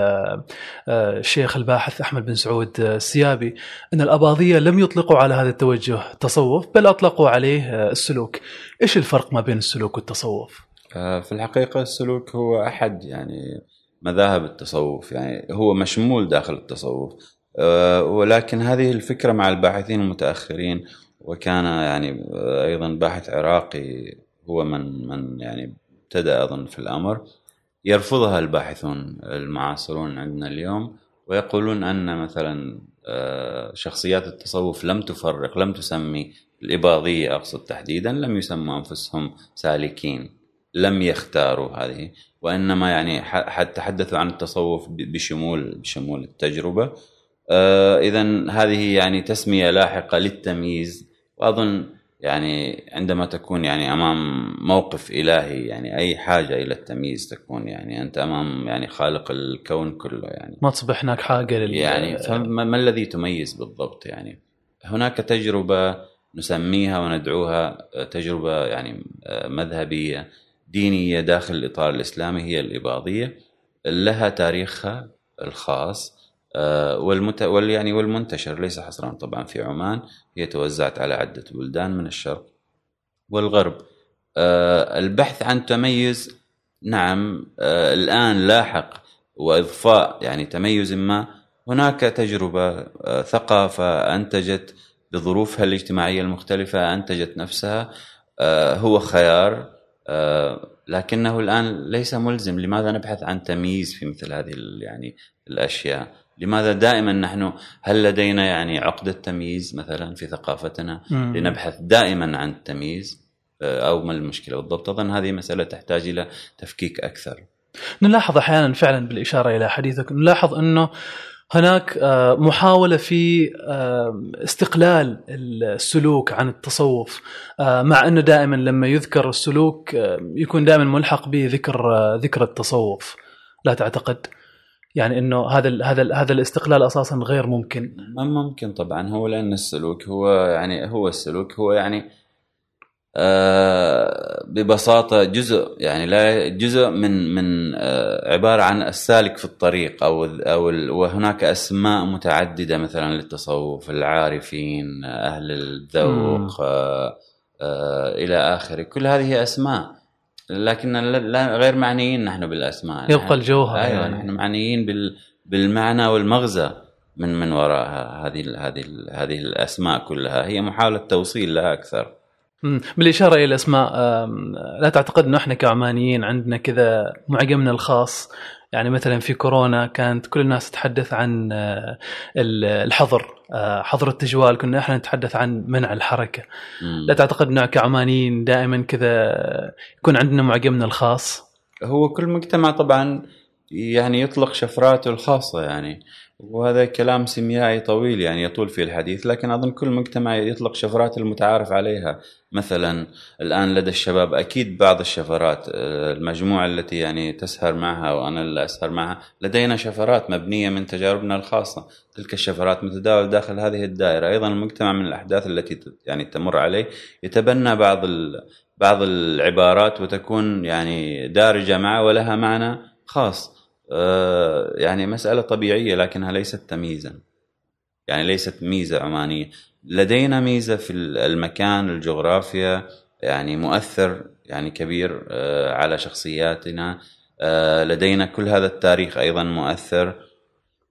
الشيخ 0.88 1.56
الباحث 1.56 2.00
أحمد 2.00 2.26
بن 2.26 2.34
سعود 2.34 2.80
السيابي 2.80 3.54
أن 3.94 4.00
الأباضية 4.00 4.58
لم 4.58 4.78
يطلقوا 4.78 5.18
على 5.18 5.34
هذا 5.34 5.48
التوجه 5.48 6.12
تصوف 6.20 6.66
بل 6.74 6.86
أطلقوا 6.86 7.28
عليه 7.28 7.90
السلوك. 7.90 8.36
إيش 8.82 8.96
الفرق 8.96 9.32
ما 9.32 9.40
بين 9.40 9.58
السلوك 9.58 9.96
والتصوف؟ 9.96 10.60
في 10.92 11.32
الحقيقة 11.32 11.82
السلوك 11.82 12.36
هو 12.36 12.62
أحد 12.62 13.04
يعني 13.04 13.60
مذاهب 14.02 14.44
التصوف 14.44 15.12
يعني 15.12 15.46
هو 15.52 15.74
مشمول 15.74 16.28
داخل 16.28 16.54
التصوف 16.54 17.12
ولكن 18.02 18.62
هذه 18.62 18.90
الفكرة 18.92 19.32
مع 19.32 19.48
الباحثين 19.48 20.00
المتأخرين 20.00 20.84
وكان 21.20 21.64
يعني 21.64 22.24
أيضا 22.64 22.88
باحث 22.88 23.30
عراقي 23.30 24.16
هو 24.50 24.64
من 24.64 25.06
من 25.06 25.40
يعني 25.40 25.76
ابتدأ 26.02 26.44
أظن 26.44 26.66
في 26.66 26.78
الأمر 26.78 27.20
يرفضها 27.84 28.38
الباحثون 28.38 29.18
المعاصرون 29.22 30.18
عندنا 30.18 30.46
اليوم 30.46 30.96
ويقولون 31.26 31.84
أن 31.84 32.16
مثلا 32.16 32.80
آه، 33.06 33.74
شخصيات 33.74 34.26
التصوف 34.26 34.84
لم 34.84 35.02
تفرق 35.02 35.58
لم 35.58 35.72
تسمي 35.72 36.32
الإباضية 36.62 37.36
أقصد 37.36 37.64
تحديدا 37.64 38.12
لم 38.12 38.36
يسموا 38.36 38.78
أنفسهم 38.78 39.34
سالكين 39.54 40.30
لم 40.74 41.02
يختاروا 41.02 41.76
هذه 41.76 42.10
وإنما 42.42 42.90
يعني 42.90 43.20
تحدثوا 43.64 44.18
عن 44.18 44.28
التصوف 44.28 44.86
بشمول 44.88 45.74
بشمول 45.74 46.24
التجربة. 46.24 46.92
آه، 47.50 47.98
إذا 47.98 48.50
هذه 48.50 48.94
يعني 48.94 49.22
تسمية 49.22 49.70
لاحقة 49.70 50.18
للتمييز 50.18 51.10
وأظن 51.36 51.86
يعني 52.20 52.84
عندما 52.92 53.26
تكون 53.26 53.64
يعني 53.64 53.92
أمام 53.92 54.50
موقف 54.66 55.10
إلهي 55.10 55.66
يعني 55.66 55.96
أي 55.96 56.16
حاجة 56.16 56.62
إلى 56.62 56.74
التمييز 56.74 57.28
تكون 57.28 57.68
يعني 57.68 58.02
أنت 58.02 58.18
أمام 58.18 58.68
يعني 58.68 58.86
خالق 58.88 59.30
الكون 59.30 59.98
كله 59.98 60.28
يعني. 60.28 60.56
ما 60.62 60.70
تصبح 60.70 61.04
هناك 61.04 61.20
حاجة 61.20 61.58
لل 61.58 61.74
يعني 61.74 62.18
فما 62.18 62.64
ما 62.64 62.76
الذي 62.76 63.06
تميز 63.06 63.54
بالضبط 63.54 64.06
يعني؟ 64.06 64.38
هناك 64.84 65.16
تجربة 65.16 65.96
نسميها 66.34 66.98
وندعوها 66.98 67.88
تجربة 68.10 68.66
يعني 68.66 69.04
مذهبية 69.44 70.28
دينية 70.68 71.20
داخل 71.20 71.54
الإطار 71.54 71.90
الإسلامي 71.90 72.42
هي 72.42 72.60
الإباضية 72.60 73.38
لها 73.86 74.28
تاريخها 74.28 75.08
الخاص 75.42 76.16
آه، 76.16 76.19
والمت... 76.96 77.42
وال 77.42 77.70
يعني 77.70 77.92
والمنتشر 77.92 78.60
ليس 78.60 78.80
حصرا 78.80 79.10
طبعا 79.10 79.44
في 79.44 79.62
عمان 79.62 80.02
هي 80.36 80.46
توزعت 80.46 80.98
على 80.98 81.14
عدة 81.14 81.44
بلدان 81.54 81.96
من 81.96 82.06
الشرق 82.06 82.46
والغرب. 83.28 83.78
آه، 84.36 84.98
البحث 84.98 85.42
عن 85.42 85.66
تميز 85.66 86.40
نعم 86.82 87.46
آه، 87.60 87.94
الآن 87.94 88.46
لاحق 88.46 89.02
وإضفاء 89.36 90.18
يعني 90.22 90.46
تميز 90.46 90.92
ما 90.92 91.26
هناك 91.68 92.00
تجربة 92.00 92.82
ثقافة 93.22 94.14
أنتجت 94.16 94.74
بظروفها 95.12 95.64
الاجتماعية 95.64 96.22
المختلفة 96.22 96.94
أنتجت 96.94 97.36
نفسها 97.36 97.90
هو 98.76 98.98
خيار 98.98 99.70
لكنه 100.88 101.40
الآن 101.40 101.90
ليس 101.90 102.14
ملزم. 102.14 102.60
لماذا 102.60 102.92
نبحث 102.92 103.22
عن 103.22 103.42
تمييز 103.42 103.94
في 103.94 104.06
مثل 104.06 104.32
هذه 104.32 104.52
يعني 104.80 105.16
الأشياء؟ 105.48 106.14
لماذا 106.40 106.72
دائما 106.72 107.12
نحن 107.12 107.52
هل 107.82 108.02
لدينا 108.02 108.46
يعني 108.46 108.78
عقدة 108.78 109.12
تمييز 109.12 109.76
مثلا 109.76 110.14
في 110.14 110.26
ثقافتنا 110.26 111.00
مم. 111.10 111.36
لنبحث 111.36 111.76
دائما 111.80 112.38
عن 112.38 112.50
التمييز 112.50 113.30
آه، 113.62 113.88
أو 113.88 114.02
ما 114.02 114.12
المشكلة 114.12 114.60
بالضبط 114.60 114.88
أظن 114.88 115.10
هذه 115.10 115.32
مسألة 115.32 115.64
تحتاج 115.64 116.08
إلى 116.08 116.28
تفكيك 116.58 117.00
أكثر 117.00 117.44
نلاحظ 118.02 118.38
أحيانا 118.38 118.72
فعلا 118.72 119.08
بالإشارة 119.08 119.56
إلى 119.56 119.70
حديثك 119.70 120.12
نلاحظ 120.12 120.54
أنه 120.54 120.88
هناك 121.52 121.98
آه، 121.98 122.34
محاولة 122.34 122.96
في 122.96 123.50
آه، 123.68 124.22
استقلال 124.44 125.20
السلوك 125.28 126.32
عن 126.32 126.48
التصوف 126.48 127.22
مع 127.60 128.08
أنه 128.08 128.20
دائما 128.20 128.56
لما 128.56 128.86
يذكر 128.86 129.28
السلوك 129.28 129.94
يكون 130.34 130.64
دائما 130.64 130.84
ملحق 130.84 131.28
به 131.28 131.48
ذكر 131.52 132.16
ذكر 132.16 132.42
التصوف 132.42 133.16
لا 133.64 133.74
تعتقد؟ 133.74 134.26
يعني 134.94 135.18
إنه 135.18 135.46
هذا 135.46 135.84
هذا 135.84 136.14
هذا 136.14 136.32
الاستقلال 136.32 136.82
أساسا 136.82 137.16
غير 137.16 137.46
ممكن. 137.46 137.96
ما 138.16 138.24
ممكن 138.24 138.72
طبعا 138.72 139.08
هو 139.08 139.26
لأن 139.28 139.52
السلوك 139.52 140.08
هو 140.08 140.32
يعني 140.32 140.90
هو 140.90 141.08
السلوك 141.08 141.52
هو 141.54 141.72
يعني 141.72 142.10
آه 143.16 144.44
ببساطة 144.46 145.24
جزء 145.24 145.76
يعني 145.78 146.06
لا 146.06 146.48
جزء 146.48 146.90
من 146.90 147.34
من 147.34 147.74
آه 147.74 148.32
عبارة 148.32 148.62
عن 148.62 148.82
السالك 148.82 149.38
في 149.38 149.44
الطريق 149.44 150.04
أو 150.04 150.24
أو 150.24 150.64
وهناك 151.00 151.44
أسماء 151.44 152.04
متعددة 152.04 152.78
مثلا 152.78 153.14
للتصوف 153.14 153.90
العارفين 153.90 155.04
أهل 155.04 155.50
الذوق 155.50 156.60
آه 156.60 157.16
آه 157.60 158.14
إلى 158.14 158.36
آخره. 158.36 158.82
كل 158.82 159.06
هذه 159.06 159.42
أسماء. 159.42 159.99
لكن 160.50 160.92
لا 160.92 161.56
غير 161.56 161.76
معنيين 161.76 162.24
نحن 162.24 162.46
بالأسماء. 162.46 163.10
يبقى 163.10 163.34
الجوهر 163.34 163.78
أيوه 163.78 164.00
يعني. 164.00 164.14
نحن 164.14 164.30
معنيين 164.30 164.86
بال 164.86 165.16
بالمعنى 165.46 166.06
والمغزى 166.06 166.70
من 167.16 167.40
من 167.40 167.52
وراء 167.52 167.86
هذه 168.26 168.40
هذه 168.58 168.84
هذه 169.10 169.38
الأسماء 169.38 170.04
كلها. 170.04 170.46
هي 170.46 170.60
محاولة 170.60 170.98
توصيل 170.98 171.54
لا 171.54 171.72
أكثر. 171.72 172.14
بالإشارة 172.96 173.34
إلى 173.34 173.44
الأسماء 173.44 173.92
لا 174.80 174.88
تعتقد 174.88 175.24
إنه 175.24 175.36
إحنا 175.36 175.54
كعمانيين 175.54 176.24
عندنا 176.24 176.56
كذا 176.56 177.12
معجمنا 177.28 177.70
الخاص 177.70 178.30
يعني 178.72 178.90
مثلا 178.90 179.18
في 179.18 179.34
كورونا 179.34 179.86
كانت 179.86 180.26
كل 180.26 180.40
الناس 180.40 180.70
تتحدث 180.70 181.12
عن 181.12 181.52
آه، 181.52 181.98
الحظر 182.36 183.34
آه، 183.54 183.82
حظر 183.82 184.08
التجوال 184.08 184.58
كنا 184.58 184.78
إحنا 184.78 184.96
نتحدث 184.96 185.36
عن 185.36 185.64
منع 185.66 185.92
الحركة. 185.92 186.42
مم. 186.82 187.04
لا 187.08 187.14
تعتقد 187.14 187.48
انه 187.48 187.66
كعمانيين 187.66 188.44
دائما 188.44 188.82
كذا 188.82 189.34
يكون 189.98 190.16
عندنا 190.16 190.42
معجمنا 190.42 190.84
الخاص؟ 190.84 191.42
هو 191.84 192.08
كل 192.08 192.26
مجتمع 192.26 192.70
طبعا 192.70 193.22
يعني 193.70 194.20
يطلق 194.20 194.52
شفراته 194.52 195.10
الخاصة 195.10 195.62
يعني. 195.62 196.00
وهذا 196.42 196.84
كلام 196.84 197.26
سيميائي 197.26 197.80
طويل 197.80 198.20
يعني 198.20 198.42
يطول 198.42 198.68
فيه 198.68 198.84
الحديث 198.84 199.26
لكن 199.26 199.50
أظن 199.50 199.70
كل 199.70 199.88
مجتمع 199.90 200.36
يطلق 200.36 200.74
شفرات 200.74 201.18
المتعارف 201.18 201.72
عليها. 201.72 202.20
مثلا 202.52 203.06
الآن 203.40 203.74
لدى 203.74 203.90
الشباب 203.90 204.34
أكيد 204.34 204.78
بعض 204.78 205.00
الشفرات 205.00 205.66
آه، 205.74 206.12
المجموعة 206.12 206.66
التي 206.66 206.98
يعني 206.98 207.32
تسهر 207.32 207.74
معها 207.74 208.12
وأنا 208.12 208.42
اللي 208.42 208.64
أسهر 208.64 208.90
معها 208.90 209.20
لدينا 209.40 209.76
شفرات 209.76 210.30
مبنية 210.30 210.70
من 210.70 210.86
تجاربنا 210.86 211.36
الخاصة. 211.36 211.88
تلك 212.14 212.32
الشفرات 212.32 212.84
متداول 212.84 213.30
داخل 213.30 213.60
هذه 213.60 213.84
الدائرة. 213.84 214.28
أيضا 214.28 214.48
المجتمع 214.48 214.92
من 214.92 215.06
الأحداث 215.06 215.46
التي 215.46 215.80
يعني 216.06 216.24
تمر 216.24 216.56
عليه 216.56 216.88
يتبنى 217.22 217.76
بعض 217.76 218.06
بعض 218.78 219.02
العبارات 219.02 220.00
وتكون 220.00 220.64
يعني 220.64 221.28
دارجة 221.28 221.78
معه 221.78 222.04
ولها 222.04 222.36
معنى 222.36 222.78
خاص. 223.06 223.59
يعني 224.74 225.06
مسألة 225.06 225.40
طبيعية 225.40 225.94
لكنها 225.94 226.32
ليست 226.32 226.70
تمييزا. 226.70 227.20
يعني 228.08 228.26
ليست 228.26 228.62
ميزة 228.62 229.00
عمانية. 229.00 229.50
لدينا 229.84 230.40
ميزة 230.40 230.76
في 230.76 230.92
المكان 230.92 231.90
الجغرافيا 231.90 232.88
يعني 233.22 233.56
مؤثر 233.56 234.24
يعني 234.46 234.70
كبير 234.70 235.26
آه، 235.30 235.72
على 235.72 235.98
شخصياتنا. 235.98 236.98
آه، 237.40 237.84
لدينا 237.84 238.26
كل 238.26 238.48
هذا 238.48 238.66
التاريخ 238.66 239.18
أيضا 239.18 239.42
مؤثر. 239.42 240.14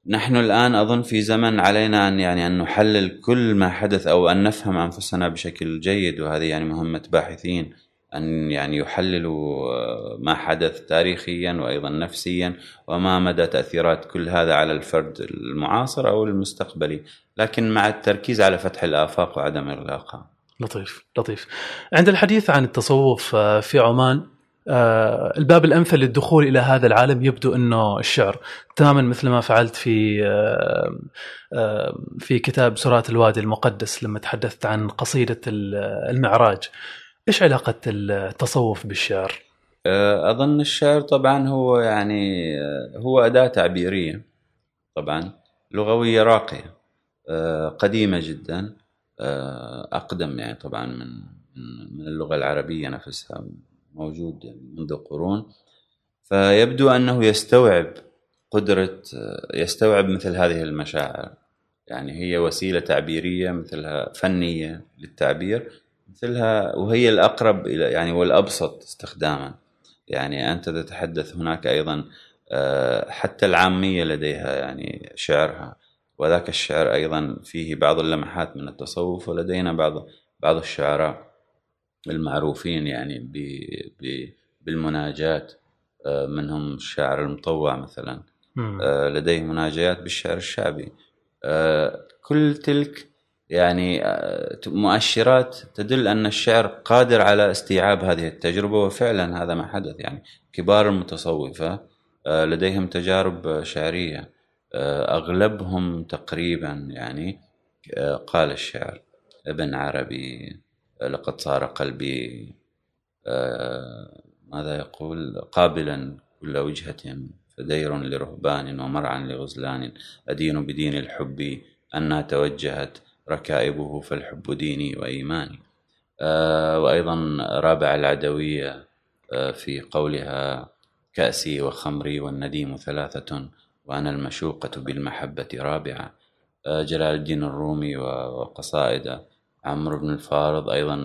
نحن 0.08 0.36
الآن 0.36 0.76
أظن 0.76 1.02
في 1.02 1.22
زمن 1.22 1.60
علينا 1.60 2.08
أن 2.08 2.20
يعني 2.20 2.48
أن 2.48 2.58
نحلل 2.58 3.22
كل 3.22 3.56
ما 3.56 3.70
حدث 3.70 4.08
أو 4.08 4.30
أن 4.30 4.44
نفهم 4.44 4.78
أنفسنا 4.78 5.28
بشكل 5.28 5.80
جيد 5.80 6.20
وهذه 6.20 6.44
يعني 6.44 6.66
مهمة 6.66 7.02
باحثين. 7.12 7.74
أن 8.16 8.52
يعني 8.52 8.78
يحللوا 8.78 9.74
آه، 9.74 10.18
ما 10.20 10.34
حدث 10.36 10.82
تاريخيا 10.82 11.54
وأيضا 11.54 11.90
نفسيا 11.90 12.54
وما 12.88 13.20
مدى 13.20 13.48
تأثيرات 13.48 14.06
كل 14.06 14.30
هذا 14.30 14.54
على 14.54 14.72
الفرد 14.72 15.22
المعاصر 15.22 16.10
أو 16.10 16.24
المستقبلي. 16.24 17.02
لكن 17.38 17.72
مع 17.72 17.88
التركيز 17.88 18.42
على 18.42 18.58
فتح 18.58 18.84
الآفاق 18.84 19.38
وعدم 19.38 19.70
اغلاقها 19.70 20.26
لطيف 20.60 21.06
لطيف. 21.18 21.48
عند 21.94 22.10
الحديث 22.10 22.50
عن 22.50 22.64
التصوف 22.64 23.36
آه، 23.36 23.60
في 23.60 23.80
عمان 23.80 24.24
آه، 24.68 25.34
الباب 25.38 25.66
الأمثل 25.66 25.98
للدخول 25.98 26.48
إلى 26.48 26.60
هذا 26.60 26.88
العالم 26.88 27.26
يبدو 27.26 27.56
إنه 27.56 28.00
الشعر. 28.00 28.38
تماما 28.76 29.02
مثل 29.02 29.30
ما 29.30 29.42
فعلت 29.42 29.76
في 29.76 30.20
في 32.20 32.40
كتاب 32.40 32.78
سرات 32.78 33.10
الوادي 33.10 33.40
المقدس 33.40 34.04
لما 34.04 34.20
تحدثت 34.20 34.66
عن 34.66 34.88
قصيدة 34.88 35.42
المعراج. 35.48 36.70
إيش 37.30 37.44
علاقة 37.44 37.76
التصوف 37.88 38.88
بالشعر؟ 38.88 39.42
أه، 39.86 40.32
أظن 40.32 40.62
الشعر 40.62 41.02
طبعا 41.02 41.48
هو 41.48 41.80
يعني 41.80 42.54
أه، 42.62 42.98
هو 42.98 43.20
أداة 43.20 43.48
تعبيرية 43.48 44.26
طبعا 44.96 45.32
لغوية 45.72 46.24
راقية 46.24 46.74
أه، 47.30 47.70
قديمة 47.70 48.20
جدا 48.20 48.76
أقدم 49.92 50.40
يعني 50.40 50.56
طبعا 50.56 50.86
من 50.86 51.08
من 51.98 52.08
اللغة 52.08 52.36
العربية 52.36 52.90
نفسها 52.90 53.46
موجود 53.94 54.44
يعني 54.44 54.62
منذ 54.74 54.96
قرون. 54.96 55.52
فيبدو 56.24 56.90
أنه 56.90 57.26
يستوعب 57.26 57.94
قدرة 58.52 59.02
يستوعب 59.54 60.10
مثل 60.10 60.36
هذه 60.36 60.62
المشاعر. 60.62 61.34
يعني 61.88 62.12
هي 62.12 62.38
وسيلة 62.38 62.80
تعبيرية 62.80 63.52
مثلها 63.52 64.14
فنية 64.14 64.86
للتعبير. 64.98 65.82
مثلها 66.12 66.76
وهي 66.76 67.10
الأقرب 67.10 67.68
إلى 67.68 67.84
يعني 67.84 68.12
والأبسط 68.12 68.84
استخداما. 68.84 69.56
يعني 70.08 70.52
أنت 70.52 70.70
تتحدث 70.70 71.36
هناك 71.36 71.68
أيضا 71.68 72.06
آه، 72.52 73.12
حتى 73.12 73.46
العامية 73.46 74.04
لديها 74.04 74.56
يعني 74.56 75.12
شعرها. 75.16 75.76
وذاك 76.18 76.50
الشعر 76.50 76.94
أيضا 76.94 77.36
فيه 77.44 77.76
بعض 77.76 78.00
اللمحات 78.00 78.58
من 78.58 78.68
التصوف 78.68 79.30
ولدينا 79.30 79.74
بعض 79.74 80.08
بعض 80.40 80.56
الشعراء 80.56 81.32
المعروفين 82.08 82.88
يعني 82.88 83.32
بالمناجات 84.62 85.54
آه، 86.06 86.26
منهم 86.26 86.74
الشاعر 86.74 87.26
المطوع 87.26 87.76
مثلا. 87.76 88.24
آه، 88.82 89.10
لديه 89.10 89.42
مناجات 89.42 90.00
بالشعر 90.00 90.38
الشعبي. 90.38 90.92
كل 92.22 92.56
تلك 92.64 93.09
يعني 93.50 94.06
آه، 94.06 94.60
مؤشرات 94.68 95.58
تدل 95.76 96.08
أن 96.08 96.26
الشعر 96.26 96.68
قادر 96.68 97.22
على 97.22 97.52
استيعاب 97.52 98.04
هذه 98.04 98.28
التجربة 98.28 98.84
وفعلا 98.84 99.44
هذا 99.44 99.54
ما 99.54 99.68
حدث. 99.68 99.96
يعني 100.00 100.24
كبار 100.54 100.90
المتصوفة 100.90 101.80
آه، 102.28 102.46
لديهم 102.46 102.88
تجارب 102.88 103.64
شعرية 103.64 104.30
آه، 104.74 105.18
أغلبهم 105.18 106.04
تقريبا 106.04 106.88
يعني 106.90 107.40
قال 108.28 108.52
الشعر 108.52 109.02
ابن 109.48 109.74
عربي 109.74 110.60
لقد 111.02 111.42
صار 111.42 111.66
قلبي 111.66 112.56
ماذا 114.48 114.78
يقول؟ 114.78 115.42
قابلا 115.52 116.18
كل 116.42 116.58
وجهة 116.58 117.18
فدير 117.58 117.98
لرهبان 117.98 118.80
ومرعا 118.80 119.20
لغزلان 119.20 119.92
أدين 120.30 120.66
بدين 120.66 120.94
الحب 120.98 121.62
أنها 121.96 122.22
توجهت 122.22 122.98
ركائبه 123.30 124.02
فالحب 124.02 124.54
ديني 124.54 124.96
وإيماني. 124.98 125.60
آه، 126.22 126.80
وأيضا 126.80 127.38
رابع 127.40 127.96
العدوية 127.96 128.88
آه، 129.34 129.52
في 129.52 129.82
قولها 129.82 130.70
كأسي 131.14 131.62
وخمري 131.62 132.20
والنديم 132.20 132.76
ثلاثة 132.76 133.50
وأنا 133.86 134.10
المشوقة 134.10 134.82
بالمحبة 134.82 135.48
رابعة. 135.56 136.14
آه، 136.68 136.84
جلال 136.84 137.16
الدين 137.16 137.44
الرومي 137.44 137.98
وقصائد 137.98 139.20
عمرو 139.66 140.00
بن 140.00 140.10
الفارض 140.10 140.70
أيضا 140.70 140.96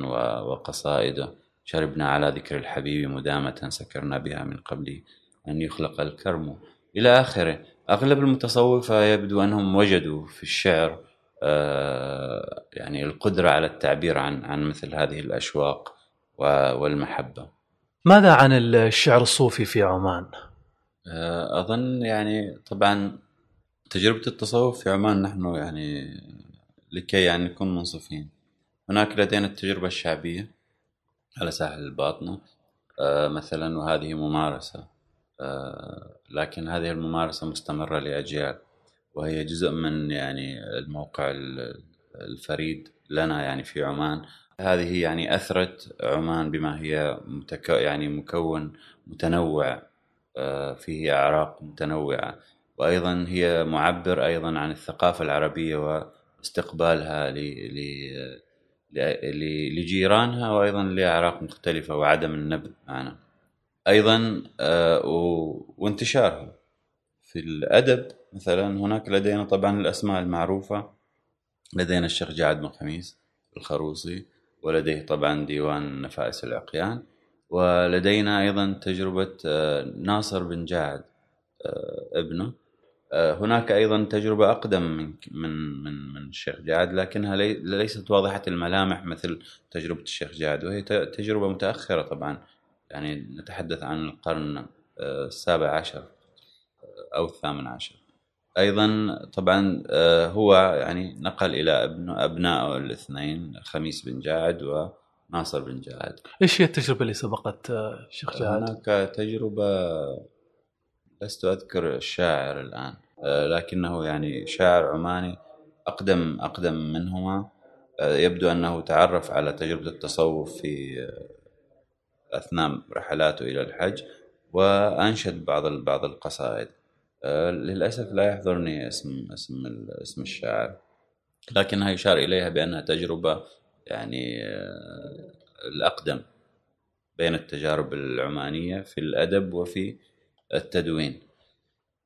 وقصائده 0.40 1.34
شربنا 1.64 2.08
على 2.08 2.28
ذكر 2.28 2.56
الحبيب 2.56 3.10
مدامة 3.10 3.68
سكرنا 3.68 4.18
بها 4.18 4.44
من 4.44 4.56
قبل 4.56 5.02
أن 5.48 5.62
يخلق 5.62 6.00
الكرم. 6.00 6.56
إلى 6.96 7.20
آخره 7.20 7.58
أغلب 7.90 8.18
المتصوفة 8.18 9.04
يبدو 9.04 9.42
أنهم 9.42 9.76
وجدوا 9.76 10.26
في 10.26 10.42
الشعر 10.42 10.98
يعني 12.72 13.04
القدرة 13.04 13.50
على 13.50 13.66
التعبير 13.66 14.18
عن 14.18 14.44
عن 14.44 14.62
مثل 14.62 14.94
هذه 14.94 15.20
الأشواق 15.20 15.94
والمحبة. 16.38 17.48
ماذا 18.04 18.32
عن 18.34 18.52
الشعر 18.52 19.22
الصوفي 19.22 19.64
في 19.64 19.82
عمان؟ 19.82 20.26
آه، 21.06 21.60
أظن 21.60 22.02
يعني 22.02 22.58
طبعا 22.70 23.18
تجربة 23.90 24.22
التصوف 24.26 24.82
في 24.82 24.90
عمان 24.90 25.22
نحن 25.22 25.54
يعني 25.54 26.20
لكي 26.92 27.22
يعني 27.22 27.44
نكون 27.44 27.74
منصفين. 27.74 28.28
هناك 28.90 29.18
لدينا 29.18 29.46
التجربة 29.46 29.86
الشعبية 29.86 30.50
على 31.40 31.50
ساحل 31.50 31.78
الباطنة 31.78 32.38
آه، 33.00 33.28
مثلا 33.28 33.78
وهذه 33.78 34.14
ممارسة 34.14 34.94
لكن 36.30 36.68
هذه 36.68 36.90
الممارسة 36.90 37.46
مستمرة 37.46 37.98
لأجيال. 37.98 38.58
وهي 39.14 39.44
جزء 39.44 39.70
من 39.70 40.10
يعني 40.10 40.64
الموقع 40.78 41.32
الفريد 42.20 42.88
لنا 43.10 43.42
يعني 43.42 43.64
في 43.64 43.84
عمان. 43.84 44.22
هذه 44.60 45.02
يعني 45.02 45.34
أثرت 45.34 45.96
عمان 46.02 46.50
بما 46.50 46.80
هي 46.82 47.20
متك... 47.26 47.68
يعني 47.68 48.08
مكون 48.08 48.72
متنوع 49.06 49.82
آه، 50.36 50.74
فيه 50.74 51.12
أعراق 51.12 51.62
متنوعة. 51.62 52.38
وأيضا 52.78 53.24
هي 53.28 53.64
معبر 53.64 54.26
أيضا 54.26 54.58
عن 54.58 54.70
الثقافة 54.70 55.24
العربية 55.24 56.06
واستقبالها 56.38 57.30
ل... 57.30 57.38
ل... 58.92 59.78
لجيرانها 59.80 60.50
وأيضا 60.50 60.82
لأعراق 60.82 61.42
مختلفة 61.42 61.96
وعدم 61.96 62.34
النبذ 62.34 62.70
معنا. 62.88 63.16
أيضا 63.88 64.42
آه، 64.60 65.00
وانتشارها. 65.78 66.63
في 67.34 67.40
الأدب 67.40 68.08
مثلا 68.32 68.66
هناك 68.66 69.08
لدينا 69.08 69.44
طبعا 69.44 69.80
الأسماء 69.80 70.22
المعروفة 70.22 70.90
لدينا 71.76 72.06
الشيخ 72.06 72.30
جعد 72.30 72.60
بن 72.60 72.68
خميس 72.68 73.18
الخروصي 73.56 74.26
ولديه 74.62 75.06
طبعا 75.06 75.46
ديوان 75.46 76.02
نفائس 76.02 76.44
العقيان 76.44 77.02
ولدينا 77.50 78.42
أيضا 78.42 78.72
تجربة 78.82 79.36
آه، 79.46 79.92
ناصر 79.96 80.42
بن 80.42 80.64
جعد 80.64 81.04
آه، 81.66 82.08
ابنه. 82.12 82.52
آه، 83.12 83.34
هناك 83.34 83.72
أيضا 83.72 84.04
تجربة 84.04 84.50
أقدم 84.50 84.82
من 84.82 85.14
من 85.30 85.84
من 85.84 86.14
من 86.14 86.28
الشيخ 86.28 86.60
جعد 86.60 86.92
لكنها 86.92 87.36
ليست 87.36 88.10
واضحة 88.10 88.42
الملامح 88.48 89.04
مثل 89.04 89.42
تجربة 89.70 90.02
الشيخ 90.02 90.32
جعد 90.32 90.64
وهي 90.64 90.82
تجربة 90.82 91.48
متأخرة 91.48 92.02
طبعا. 92.02 92.42
يعني 92.90 93.14
نتحدث 93.14 93.82
عن 93.82 94.04
القرن 94.04 94.66
السابع 95.00 95.70
عشر. 95.70 96.04
أو 97.16 97.24
الثامن 97.24 97.66
عشر. 97.66 98.04
أيضا 98.58 99.18
طبعا 99.32 99.82
آه، 99.90 100.26
هو 100.26 100.54
يعني 100.54 101.20
نقل 101.20 101.54
إلى 101.54 101.72
ابنائه 102.08 102.76
الاثنين 102.76 103.60
خميس 103.62 104.08
بن 104.08 104.20
جاعد 104.20 104.62
وناصر 104.62 105.60
بن 105.60 105.80
جاعد. 105.80 106.20
إيش 106.42 106.60
هي 106.60 106.64
التجربة 106.64 107.02
اللي 107.02 107.14
سبقت 107.14 107.70
آه، 107.70 108.06
شيخ 108.10 108.38
جاعد؟ 108.38 108.62
هناك 108.62 109.10
تجربة 109.14 109.98
لست 111.22 111.44
أذكر 111.44 111.94
الشاعر 111.96 112.60
الآن 112.60 112.94
آه، 113.24 113.46
لكنه 113.46 114.04
يعني 114.04 114.46
شاعر 114.46 114.84
عماني 114.84 115.38
أقدم 115.86 116.40
أقدم 116.40 116.74
منهما. 116.74 117.54
يبدو 118.00 118.50
أنه 118.50 118.80
تعرف 118.80 119.30
على 119.30 119.52
تجربة 119.52 119.88
التصوف 119.88 120.60
في 120.60 120.96
أثناء 122.32 122.80
رحلاته 122.96 123.42
إلى 123.42 123.60
الحج 123.60 124.02
وأنشد 124.52 125.44
بعض 125.44 125.66
بعض 125.66 126.04
القصائد. 126.04 126.68
للأسف 127.50 128.12
لا 128.12 128.28
يحضرني 128.28 128.88
اسم 128.88 129.28
اسم 129.32 129.54
اسم 130.02 130.22
الشاعر. 130.22 130.76
لكنها 131.52 131.90
يشار 131.90 132.18
إليها 132.18 132.48
بأنها 132.48 132.80
تجربة 132.80 133.42
يعني 133.86 134.44
آه، 134.44 135.32
الأقدم 135.68 136.20
بين 137.18 137.34
التجارب 137.34 137.94
العمانية 137.94 138.80
في 138.80 138.98
الأدب 139.00 139.54
وفي 139.54 139.96
التدوين. 140.54 141.20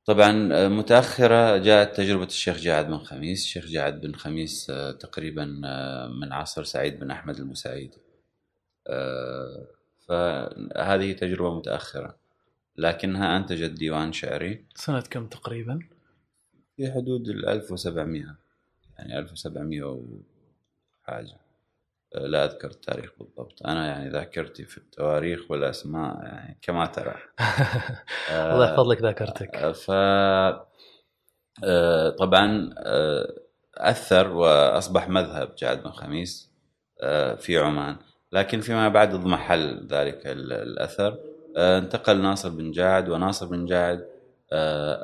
طبعا 0.04 0.48
آه، 0.52 0.68
متأخرة 0.68 1.56
جاءت 1.56 1.96
تجربة 1.96 2.24
الشيخ 2.26 2.56
جاعد 2.58 2.86
بن 2.86 2.98
خميس. 2.98 3.44
الشيخ 3.44 3.66
جاعد 3.66 4.00
بن 4.00 4.14
خميس 4.14 4.66
تقريبا 5.00 5.44
من 6.20 6.32
عصر 6.32 6.64
سعيد 6.64 7.00
بن 7.00 7.10
أحمد 7.10 7.38
المساعيد 7.38 7.94
فهذه 10.08 11.12
تجربة 11.12 11.58
متأخرة. 11.58 12.27
لكنها 12.78 13.36
أنتجت 13.36 13.70
ديوان 13.70 14.12
شعري. 14.12 14.64
سنة 14.74 15.00
كم 15.00 15.26
تقريبا؟ 15.26 15.78
في 16.76 16.92
حدود 16.92 17.28
ال 17.28 17.48
1700 17.48 18.36
يعني 18.98 19.18
1700 19.18 19.82
وحاجة 21.02 21.36
لا 22.14 22.44
أذكر 22.44 22.70
التاريخ 22.70 23.10
بالضبط. 23.18 23.66
أنا 23.66 23.86
يعني 23.86 24.10
ذاكرتي 24.10 24.64
في 24.64 24.78
التواريخ 24.78 25.50
والأسماء 25.50 26.22
يعني 26.22 26.58
كما 26.62 26.86
ترى. 26.86 27.14
الله 28.30 28.70
يحفظ 28.70 28.88
لك 28.88 29.02
ذاكرتك 29.02 29.72
ف 29.72 29.90
آه، 31.64 32.10
طبعا 32.10 32.74
أثر 33.74 34.32
وأصبح 34.32 35.08
مذهب 35.08 35.54
جعد 35.58 35.82
بن 35.82 35.90
خميس 35.90 36.50
في 37.36 37.58
عمان. 37.58 37.96
لكن 38.32 38.60
فيما 38.60 38.88
بعد 38.88 39.14
اضمحل 39.14 39.86
ذلك 39.86 40.26
الأثر. 40.26 41.27
انتقل 41.58 42.22
ناصر 42.22 42.48
بن 42.48 42.70
جعد 42.70 43.08
وناصر 43.08 43.46
بن 43.46 43.66
جعد 43.66 44.06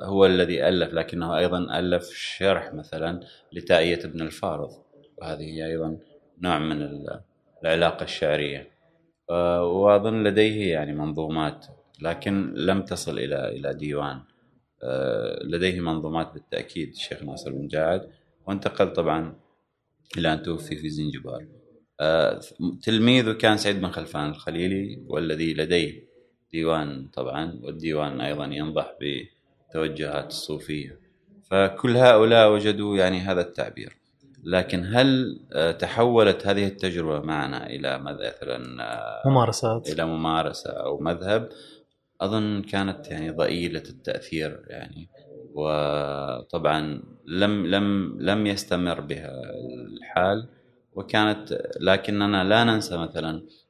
هو 0.03 0.27
الذي 0.27 0.69
ألف 0.69 0.95
لكنه 0.95 1.39
أيضا 1.39 1.79
ألف 1.79 2.11
شرح 2.15 2.75
مثلا 2.75 3.21
لتائية 3.53 4.05
ابن 4.05 4.21
الفارض. 4.21 4.71
وهذه 5.19 5.67
أيضا 5.67 5.99
نوع 6.41 6.59
من 6.59 6.89
العلاقة 7.63 8.05
الشعرية. 8.05 8.71
وأظن 9.61 10.25
لديه 10.25 10.73
يعني 10.73 10.93
منظومات 10.93 11.67
لكن 12.03 12.55
لم 12.55 12.83
تصل 12.83 13.19
إلى 13.19 13.49
إلى 13.49 13.75
ديوان. 13.75 14.21
آه، 14.83 15.43
لديه 15.45 15.81
منظومات 15.81 16.33
بالتأكيد 16.35 16.89
الشيخ 16.89 17.23
ناصر 17.23 17.53
بن 17.53 17.69
جاعد 17.69 18.11
وانتقل 18.47 18.93
طبعا 18.93 19.35
إلى 20.19 20.33
أن 20.33 20.43
توفي 20.43 20.77
في 20.77 20.89
زنجبار. 20.89 21.47
آه، 22.01 22.41
تلميذه 22.83 23.33
كان 23.33 23.57
سعيد 23.57 23.81
بن 23.81 23.91
خلفان 23.91 24.31
الخليلي 24.31 25.05
والذي 25.09 25.55
لديه 25.55 26.14
ديوان 26.55 27.09
طبعا 27.15 27.61
والديوان 27.63 28.21
أيضا 28.21 28.45
ينضح 28.45 28.95
بتوجهات 29.01 30.27
الصوفية. 30.27 31.01
فكل 31.51 31.97
هؤلاء 31.97 32.53
وجدوا 32.53 32.97
يعني 32.97 33.19
هذا 33.19 33.41
التعبير. 33.41 33.97
لكن 34.45 34.85
هل 34.95 35.41
آه، 35.53 35.73
تحولت 35.73 36.47
هذه 36.47 36.67
التجربة 36.67 37.21
معنا 37.21 37.67
إلى 37.67 37.99
مثلا 37.99 38.59
ممارسات؟ 39.27 39.91
إلى 39.91 40.05
ممارسة 40.07 40.71
أو 40.71 41.01
مذهب؟ 41.01 41.49
أظن 42.21 42.63
كانت 42.63 43.11
يعني 43.11 43.31
ضئيلة 43.31 43.83
التأثير 43.91 44.65
يعني. 44.67 45.09
وطبعا 45.55 47.03
لم 47.27 47.67
لم 47.67 48.17
لم 48.21 48.47
يستمر 48.47 49.01
بها 49.01 49.31
الحال. 49.97 50.49
وكانت 50.93 51.59
لكننا 51.81 52.45
لا 52.45 52.65
ننسى 52.65 52.97
مثلا 52.97 53.35
آه، 53.37 53.64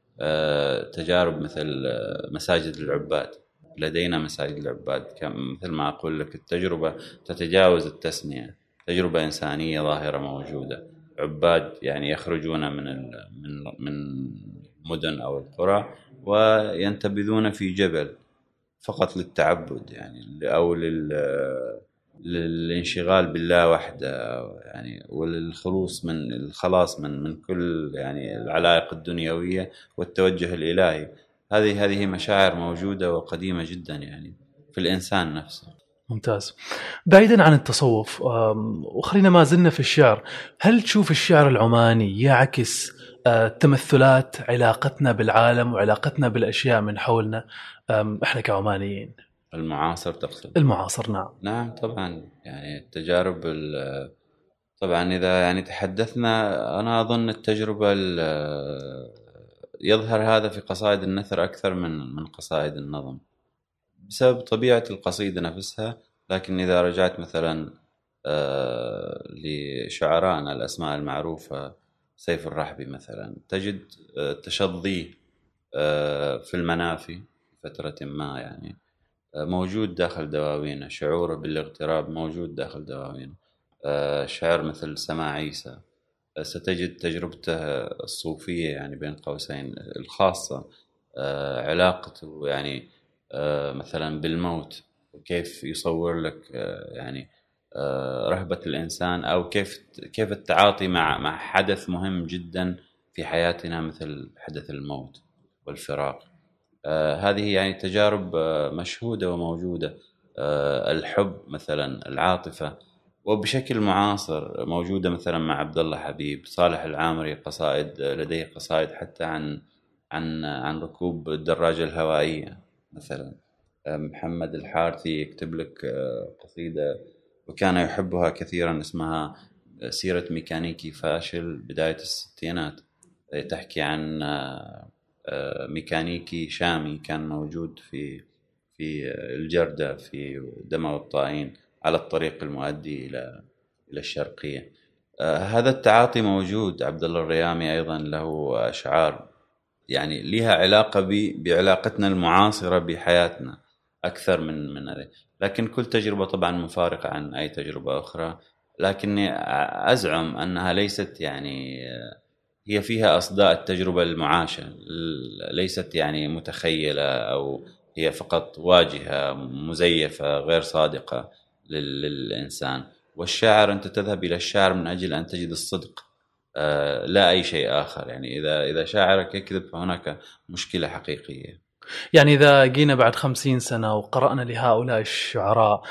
تجارب 0.92 1.40
مثل 1.40 1.86
آه، 1.86 2.28
مساجد 2.32 2.76
العباد. 2.76 3.30
لدينا 3.78 4.18
مساجد 4.18 4.56
العباد. 4.56 5.06
مثل 5.22 5.70
ما 5.70 5.88
أقول 5.88 6.20
لك 6.20 6.34
التجربة 6.34 6.94
تتجاوز 7.24 7.86
التسمية. 7.86 8.56
تجربة 8.86 9.24
إنسانية 9.24 9.80
ظاهرة 9.80 10.18
موجودة. 10.18 10.86
عباد 11.18 11.72
يعني 11.82 12.10
يخرجون 12.10 12.72
من 12.72 12.84
من 13.42 13.64
من 13.78 13.94
مدن 14.84 15.20
أو 15.20 15.38
القرى 15.38 15.94
وينتبذون 16.22 17.50
في 17.50 17.72
جبل 17.72 18.16
فقط 18.80 19.16
للتعبد 19.16 19.90
يعني 19.90 20.38
أو 20.42 20.74
لل 20.74 21.12
للانشغال 22.20 23.26
بالله 23.26 23.70
وحده 23.70 24.40
يعني 24.64 25.06
وللخلوص 25.08 26.04
من 26.04 26.32
الخلاص 26.32 27.00
من 27.00 27.22
من 27.22 27.36
كل 27.36 27.92
يعني 27.94 28.36
العلائق 28.36 28.94
الدنيوية 28.94 29.70
والتوجه 29.96 30.54
الإلهي. 30.54 31.08
هذه 31.52 31.84
هذه 31.84 32.06
مشاعر 32.06 32.54
موجودة 32.54 33.12
وقديمة 33.12 33.64
جدا 33.64 33.94
يعني 33.94 34.34
في 34.72 34.80
الإنسان 34.80 35.34
نفسه. 35.34 35.68
ممتاز. 36.08 36.56
بعيدا 37.06 37.42
عن 37.42 37.52
التصوف 37.52 38.22
وخلينا 38.84 39.30
ما 39.30 39.44
زلنا 39.44 39.70
في 39.70 39.80
الشعر. 39.80 40.22
هل 40.60 40.82
تشوف 40.82 41.10
الشعر 41.10 41.48
العماني 41.48 42.20
يعكس 42.20 42.92
آه، 43.26 43.48
تمثلات 43.48 44.36
علاقتنا 44.50 45.12
بالعالم 45.12 45.74
وعلاقتنا 45.74 46.28
بالأشياء 46.28 46.80
من 46.80 46.98
حولنا؟ 46.98 47.44
إحنا 48.22 48.40
كعمانيين. 48.40 49.14
المعاصر 49.54 50.12
تقصد؟ 50.12 50.58
المعاصر 50.58 51.12
نعم. 51.12 51.28
نعم 51.42 51.74
طبعا. 51.74 52.30
يعني 52.44 52.78
التجارب 52.78 53.40
طبعا 54.80 55.16
إذا 55.16 55.40
يعني 55.40 55.62
تحدثنا 55.62 56.80
أنا 56.80 57.00
أظن 57.00 57.28
التجربة 57.28 57.92
يظهر 59.80 60.22
هذا 60.22 60.48
في 60.48 60.60
قصائد 60.60 61.02
النثر 61.02 61.44
أكثر 61.44 61.74
من 61.74 62.14
من 62.14 62.26
قصائد 62.26 62.76
النظم. 62.76 63.18
بسبب 64.08 64.40
طبيعة 64.40 64.84
القصيده 64.90 65.40
نفسها 65.40 65.98
لكن 66.30 66.60
إذا 66.60 66.82
رجعت 66.82 67.20
مثلا 67.20 67.84
آه، 68.26 69.24
لشعرائنا 69.30 70.52
الأسماء 70.52 70.96
المعروفة 70.96 71.74
سيف 72.16 72.46
الرحبي 72.46 72.84
مثلا 72.86 73.36
تجد 73.48 73.80
آه، 74.18 74.32
تشظيه 74.32 75.14
آه، 75.74 76.38
في 76.38 76.54
المنافي 76.54 77.20
فترة 77.64 77.94
ما 78.00 78.40
يعني. 78.40 78.76
موجود 79.36 79.94
داخل 79.94 80.30
دواوينه 80.30 80.88
شعوره 80.88 81.34
بالاغتراب 81.34 82.10
موجود 82.10 82.54
داخل 82.54 82.84
دواوينه. 82.84 83.34
شعر 84.26 84.62
مثل 84.62 84.98
سماع 84.98 85.30
عيسى. 85.30 85.78
ستجد 86.42 86.96
تجربته 86.96 87.56
الصوفية 87.86 88.70
يعني 88.70 88.96
بين 88.96 89.14
قوسين 89.14 89.74
الخاصة 89.96 90.68
علاقته 91.58 92.48
يعني 92.48 92.88
مثلا 93.74 94.20
بالموت 94.20 94.82
وكيف 95.12 95.64
يصور 95.64 96.20
لك 96.20 96.50
يعني 96.92 97.28
آه، 97.76 98.28
رهبة 98.28 98.60
الإنسان 98.66 99.24
أو 99.24 99.48
كيف 99.48 99.78
كيف 100.12 100.32
التعاطي 100.32 100.88
مع 100.88 101.18
مع 101.18 101.36
حدث 101.36 101.90
مهم 101.90 102.26
جدا 102.26 102.76
في 103.14 103.24
حياتنا 103.24 103.80
مثل 103.80 104.30
حدث 104.38 104.70
الموت 104.70 105.22
والفراق. 105.66 106.22
آه، 106.22 106.33
هذه 107.14 107.54
يعني 107.54 107.74
تجارب 107.74 108.36
آه، 108.36 108.70
مشهودة 108.70 109.32
وموجودة. 109.32 109.96
الحب 110.38 111.34
مثلا 111.48 112.08
العاطفة 112.08 112.78
وبشكل 113.24 113.80
معاصر 113.80 114.66
موجودة 114.66 115.10
مثلا 115.10 115.38
مع 115.38 115.58
عبد 115.60 115.78
الله 115.78 115.96
حبيب 115.96 116.46
صالح 116.46 116.82
العامري 116.82 117.34
قصائد 117.34 118.00
لديه 118.00 118.50
قصائد 118.54 118.88
حتى 118.92 119.24
عن 119.24 119.62
عن 120.12 120.44
عن 120.44 120.80
ركوب 120.80 121.28
الدراجة 121.28 121.84
الهوائية 121.84 122.60
مثلا. 122.92 123.34
محمد 123.88 124.54
الحارثي 124.54 125.20
يكتب 125.20 125.54
لك 125.54 125.86
قصيدة 126.40 127.00
وكان 127.46 127.76
يحبها 127.76 128.30
كثيرا 128.30 128.80
اسمها 128.80 129.34
سيرة 129.88 130.24
ميكانيكي 130.30 130.90
فاشل 130.90 131.56
بداية 131.56 131.96
الستينات. 131.96 132.80
تحكي 133.48 133.80
عن 133.80 134.22
آه، 134.22 134.88
ميكانيكي 135.68 136.50
شامي 136.50 136.98
كان 136.98 137.28
موجود 137.28 137.78
في 137.90 138.20
في 138.76 139.10
الجردة 139.10 139.96
في 139.96 140.50
دمى 140.64 140.88
والطائين 140.88 141.54
على 141.84 141.96
الطريق 141.96 142.42
المؤدي 142.42 143.06
إلى 143.06 143.42
إلى 143.92 144.00
الشرقية. 144.00 144.72
آه، 145.20 145.36
هذا 145.36 145.70
التعاطي 145.70 146.22
موجود 146.22 146.82
عبد 146.82 147.04
الله 147.04 147.20
الريامي 147.20 147.72
أيضا 147.72 147.98
له 147.98 148.54
أشعار 148.68 149.28
يعني 149.88 150.22
لها 150.22 150.54
علاقة 150.54 151.08
بعلاقتنا 151.36 152.08
المعاصرة 152.08 152.78
بحياتنا 152.78 153.58
أكثر 154.04 154.40
من 154.40 154.74
من 154.74 154.82
لكن 155.40 155.66
كل 155.66 155.84
تجربة 155.84 156.24
طبعا 156.24 156.52
مفارقة 156.52 157.08
عن 157.08 157.34
أي 157.34 157.48
تجربة 157.48 157.98
أخرى. 157.98 158.38
لكني 158.80 159.30
أزعم 159.92 160.36
أنها 160.36 160.72
ليست 160.72 161.20
يعني 161.20 161.80
هي 162.66 162.82
فيها 162.82 163.18
أصداء 163.18 163.52
التجربة 163.52 164.02
المعاشة 164.02 164.72
ليست 165.50 165.94
يعني 165.94 166.28
متخيلة 166.28 167.02
أو 167.02 167.64
هي 167.96 168.12
فقط 168.12 168.58
واجهة 168.58 169.32
مزيفة 169.34 170.38
غير 170.38 170.60
صادقة 170.60 171.30
للإنسان. 171.70 172.84
والشاعر 173.16 173.72
أنت 173.72 173.86
تذهب 173.86 174.24
إلى 174.24 174.36
الشاعر 174.36 174.74
من 174.74 174.86
أجل 174.86 175.14
أن 175.14 175.26
تجد 175.26 175.50
الصدق 175.50 176.04
آه، 176.56 177.06
لا 177.06 177.30
أي 177.30 177.42
شيء 177.44 177.70
آخر. 177.70 178.08
يعني 178.08 178.38
إذا 178.38 178.64
إذا 178.64 178.84
شاعرك 178.84 179.34
يكذب 179.34 179.68
فهناك 179.72 180.18
مشكلة 180.48 180.88
حقيقية. 180.88 181.60
يعني 182.12 182.34
إذا 182.34 182.66
جينا 182.66 182.94
بعد 182.94 183.16
خمسين 183.16 183.58
سنة 183.58 183.96
وقرأنا 183.96 184.42
لهؤلاء 184.42 185.00
الشعراء 185.00 185.82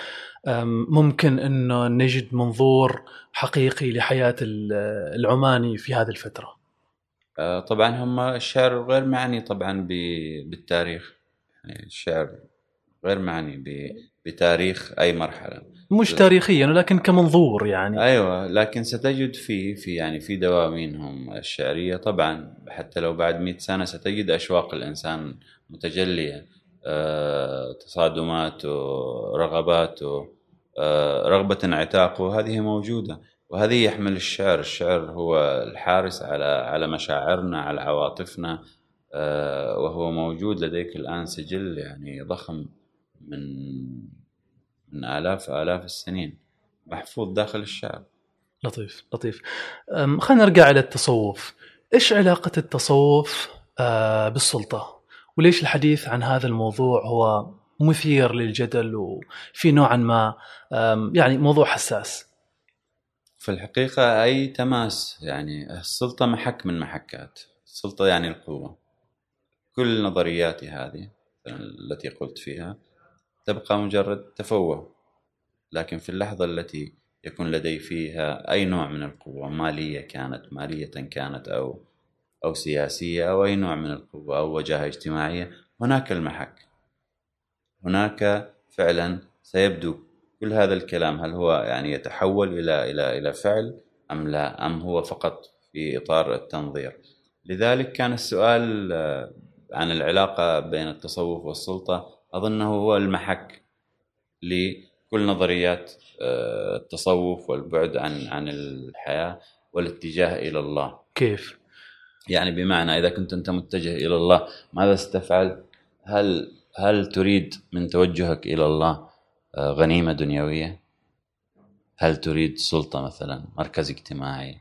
ممكن 0.90 1.40
أنه 1.40 1.88
نجد 1.88 2.36
منظور 2.36 3.02
حقيقي 3.34 3.92
لحياة 3.92 4.36
العماني 4.42 5.78
في 5.78 5.94
هذه 5.94 6.10
الفترة. 6.10 6.48
آه، 6.48 6.63
طبعا 7.68 7.90
هم 8.04 8.20
الشعر 8.20 8.84
غير 8.84 9.06
معني 9.06 9.42
طبعا 9.42 9.88
بالتاريخ. 10.50 11.14
يعني 11.64 11.86
الشعر 11.86 12.30
غير 13.06 13.20
معني 13.20 13.64
بتاريخ 14.26 14.94
أي 15.00 15.14
مرحلة. 15.14 15.62
مش 15.92 16.14
تاريخيا 16.14 16.68
ولكن 16.68 17.00
كمنظور 17.00 17.68
يعني. 17.68 18.04
أيوه 18.04 18.48
لكن 18.48 18.84
ستجد 18.84 19.36
في 19.36 19.76
في 19.76 19.96
يعني 19.96 20.20
في 20.20 20.36
دواوينهم 20.36 21.34
الشعرية. 21.34 21.98
طبعا 21.98 22.58
حتى 22.70 23.00
لو 23.00 23.14
بعد 23.14 23.42
100 23.42 23.58
سنة 23.58 23.86
ستجد 23.86 24.30
أشواق 24.30 24.74
الإنسان 24.74 25.36
متجلية. 25.70 26.46
آه، 26.86 27.74
تصادماته 27.74 28.70
رغباته 29.38 30.28
آه، 30.80 31.30
رغبة 31.30 31.58
انعتاقه 31.64 32.40
هذه 32.40 32.60
موجودة. 32.60 33.20
وهذه 33.54 33.84
يحمل 33.84 34.16
الشعر. 34.16 34.60
الشعر 34.60 35.12
هو 35.12 35.38
الحارس 35.68 36.22
على 36.22 36.46
على 36.46 36.88
مشاعرنا 36.88 37.62
على 37.62 37.82
عواطفنا 37.82 38.64
آه، 39.14 39.78
وهو 39.78 40.12
موجود 40.12 40.64
لديك 40.64 40.96
الآن 40.96 41.26
سجل 41.26 41.78
يعني 41.78 42.22
ضخم 42.22 42.66
من 43.28 43.40
من 44.92 45.06
آلاف 45.06 45.50
آلاف 45.50 45.86
السنين. 45.86 46.38
محفوظ 46.88 47.34
داخل 47.34 47.60
الشعر. 47.60 48.04
لطيف 48.64 49.06
لطيف. 49.14 49.42
خلينا 50.20 50.46
نرجع 50.46 50.70
إلى 50.70 50.80
التصوف. 50.80 51.54
إيش 51.94 52.14
علاقة 52.14 52.52
التصوف 52.58 53.50
آه، 53.80 54.30
بالسلطة؟ 54.30 55.00
وليش 55.38 55.62
الحديث 55.62 56.08
عن 56.08 56.24
هذا 56.24 56.48
الموضوع 56.48 57.06
هو 57.06 57.54
مثير 57.80 58.34
للجدل 58.34 58.96
وفي 58.96 59.72
نوعا 59.72 59.98
ما 59.98 60.36
يعني 61.14 61.38
موضوع 61.38 61.66
حساس؟ 61.66 62.33
في 63.44 63.52
الحقيقة 63.52 64.24
أي 64.24 64.48
تماس 64.48 65.20
يعني 65.22 65.80
السلطة 65.80 66.26
محك 66.26 66.66
من 66.66 66.80
محكات 66.80 67.40
السلطة 67.66 68.08
يعني 68.08 68.28
القوة. 68.28 68.78
كل 69.76 70.04
نظرياتي 70.04 70.70
هذه 70.70 71.10
التي 71.48 72.10
قلت 72.10 72.38
فيها 72.38 72.78
تبقى 73.46 73.78
مجرد 73.78 74.34
تفوه 74.36 74.96
لكن 75.72 75.98
في 75.98 76.10
اللحظة 76.10 76.46
التي 76.46 76.94
يكون 77.24 77.52
لدي 77.52 77.80
فيها 77.80 78.52
أي 78.52 78.66
نوع 78.66 78.90
من 78.90 79.04
القوة 79.04 79.50
مالية 79.50 80.02
كانت 80.02 80.54
مالية 80.54 80.92
كانت 80.92 81.48
أو 81.48 81.86
أو 82.46 82.54
سياسية 82.54 83.32
أو 83.32 83.46
أي 83.46 83.56
نوع 83.56 83.76
من 83.76 83.92
القوة 83.92 84.38
أو 84.38 84.58
وجاهة 84.58 84.86
اجتماعية 84.86 85.52
هناك 85.82 86.12
المحك. 86.12 86.68
هناك 87.86 88.54
فعلا 88.70 89.20
سيبدو 89.42 90.13
كل 90.44 90.54
هذا 90.54 90.74
الكلام 90.74 91.20
هل 91.20 91.32
هو 91.32 91.54
يعني 91.54 91.92
يتحول 91.92 92.60
إلى 92.60 92.92
إلى 92.92 93.18
إلى 93.18 93.34
فعل 93.34 93.80
أم 94.12 94.28
لا 94.28 94.66
أم 94.66 94.82
هو 94.82 95.02
فقط 95.02 95.46
في 95.72 95.98
إطار 95.98 96.36
التنظير 96.36 96.98
لذلك 97.46 97.92
كان 97.92 98.14
السؤال 98.14 98.92
آه، 98.94 99.34
عن 99.74 99.92
العلاقة 99.92 100.60
بين 100.60 100.88
التصوف 100.88 101.46
والسلطة 101.46 102.20
أظنه 102.34 102.76
هو 102.76 102.98
المحك 102.98 103.64
لكل 104.42 105.26
نظريات 105.26 105.92
آه، 106.22 106.76
التصوف 106.76 107.50
والبعد 107.50 107.98
عن 107.98 108.28
عن 108.28 108.50
الحياة 108.50 109.40
والاتجاه 109.74 110.50
إلى 110.50 110.60
الله 110.60 111.00
كيف؟ 111.16 111.60
يعني 112.30 112.52
بمعنى 112.52 113.00
إذا 113.00 113.10
كنت 113.10 113.34
أنت 113.34 113.50
متجه 113.50 113.96
إلى 113.96 114.16
الله 114.16 114.48
ماذا 114.74 114.96
ستفعل؟ 114.96 115.64
هل 116.04 116.52
هل 116.76 117.06
تريد 117.06 117.54
من 117.74 117.90
توجهك 117.90 118.46
إلى 118.46 118.66
الله 118.66 119.13
غنيمة 119.58 120.14
دنيوية؟ 120.14 120.80
هل 121.98 122.18
تريد 122.18 122.58
سلطة 122.58 123.02
مثلا 123.02 123.46
مركز 123.58 123.90
اجتماعي؟ 123.92 124.58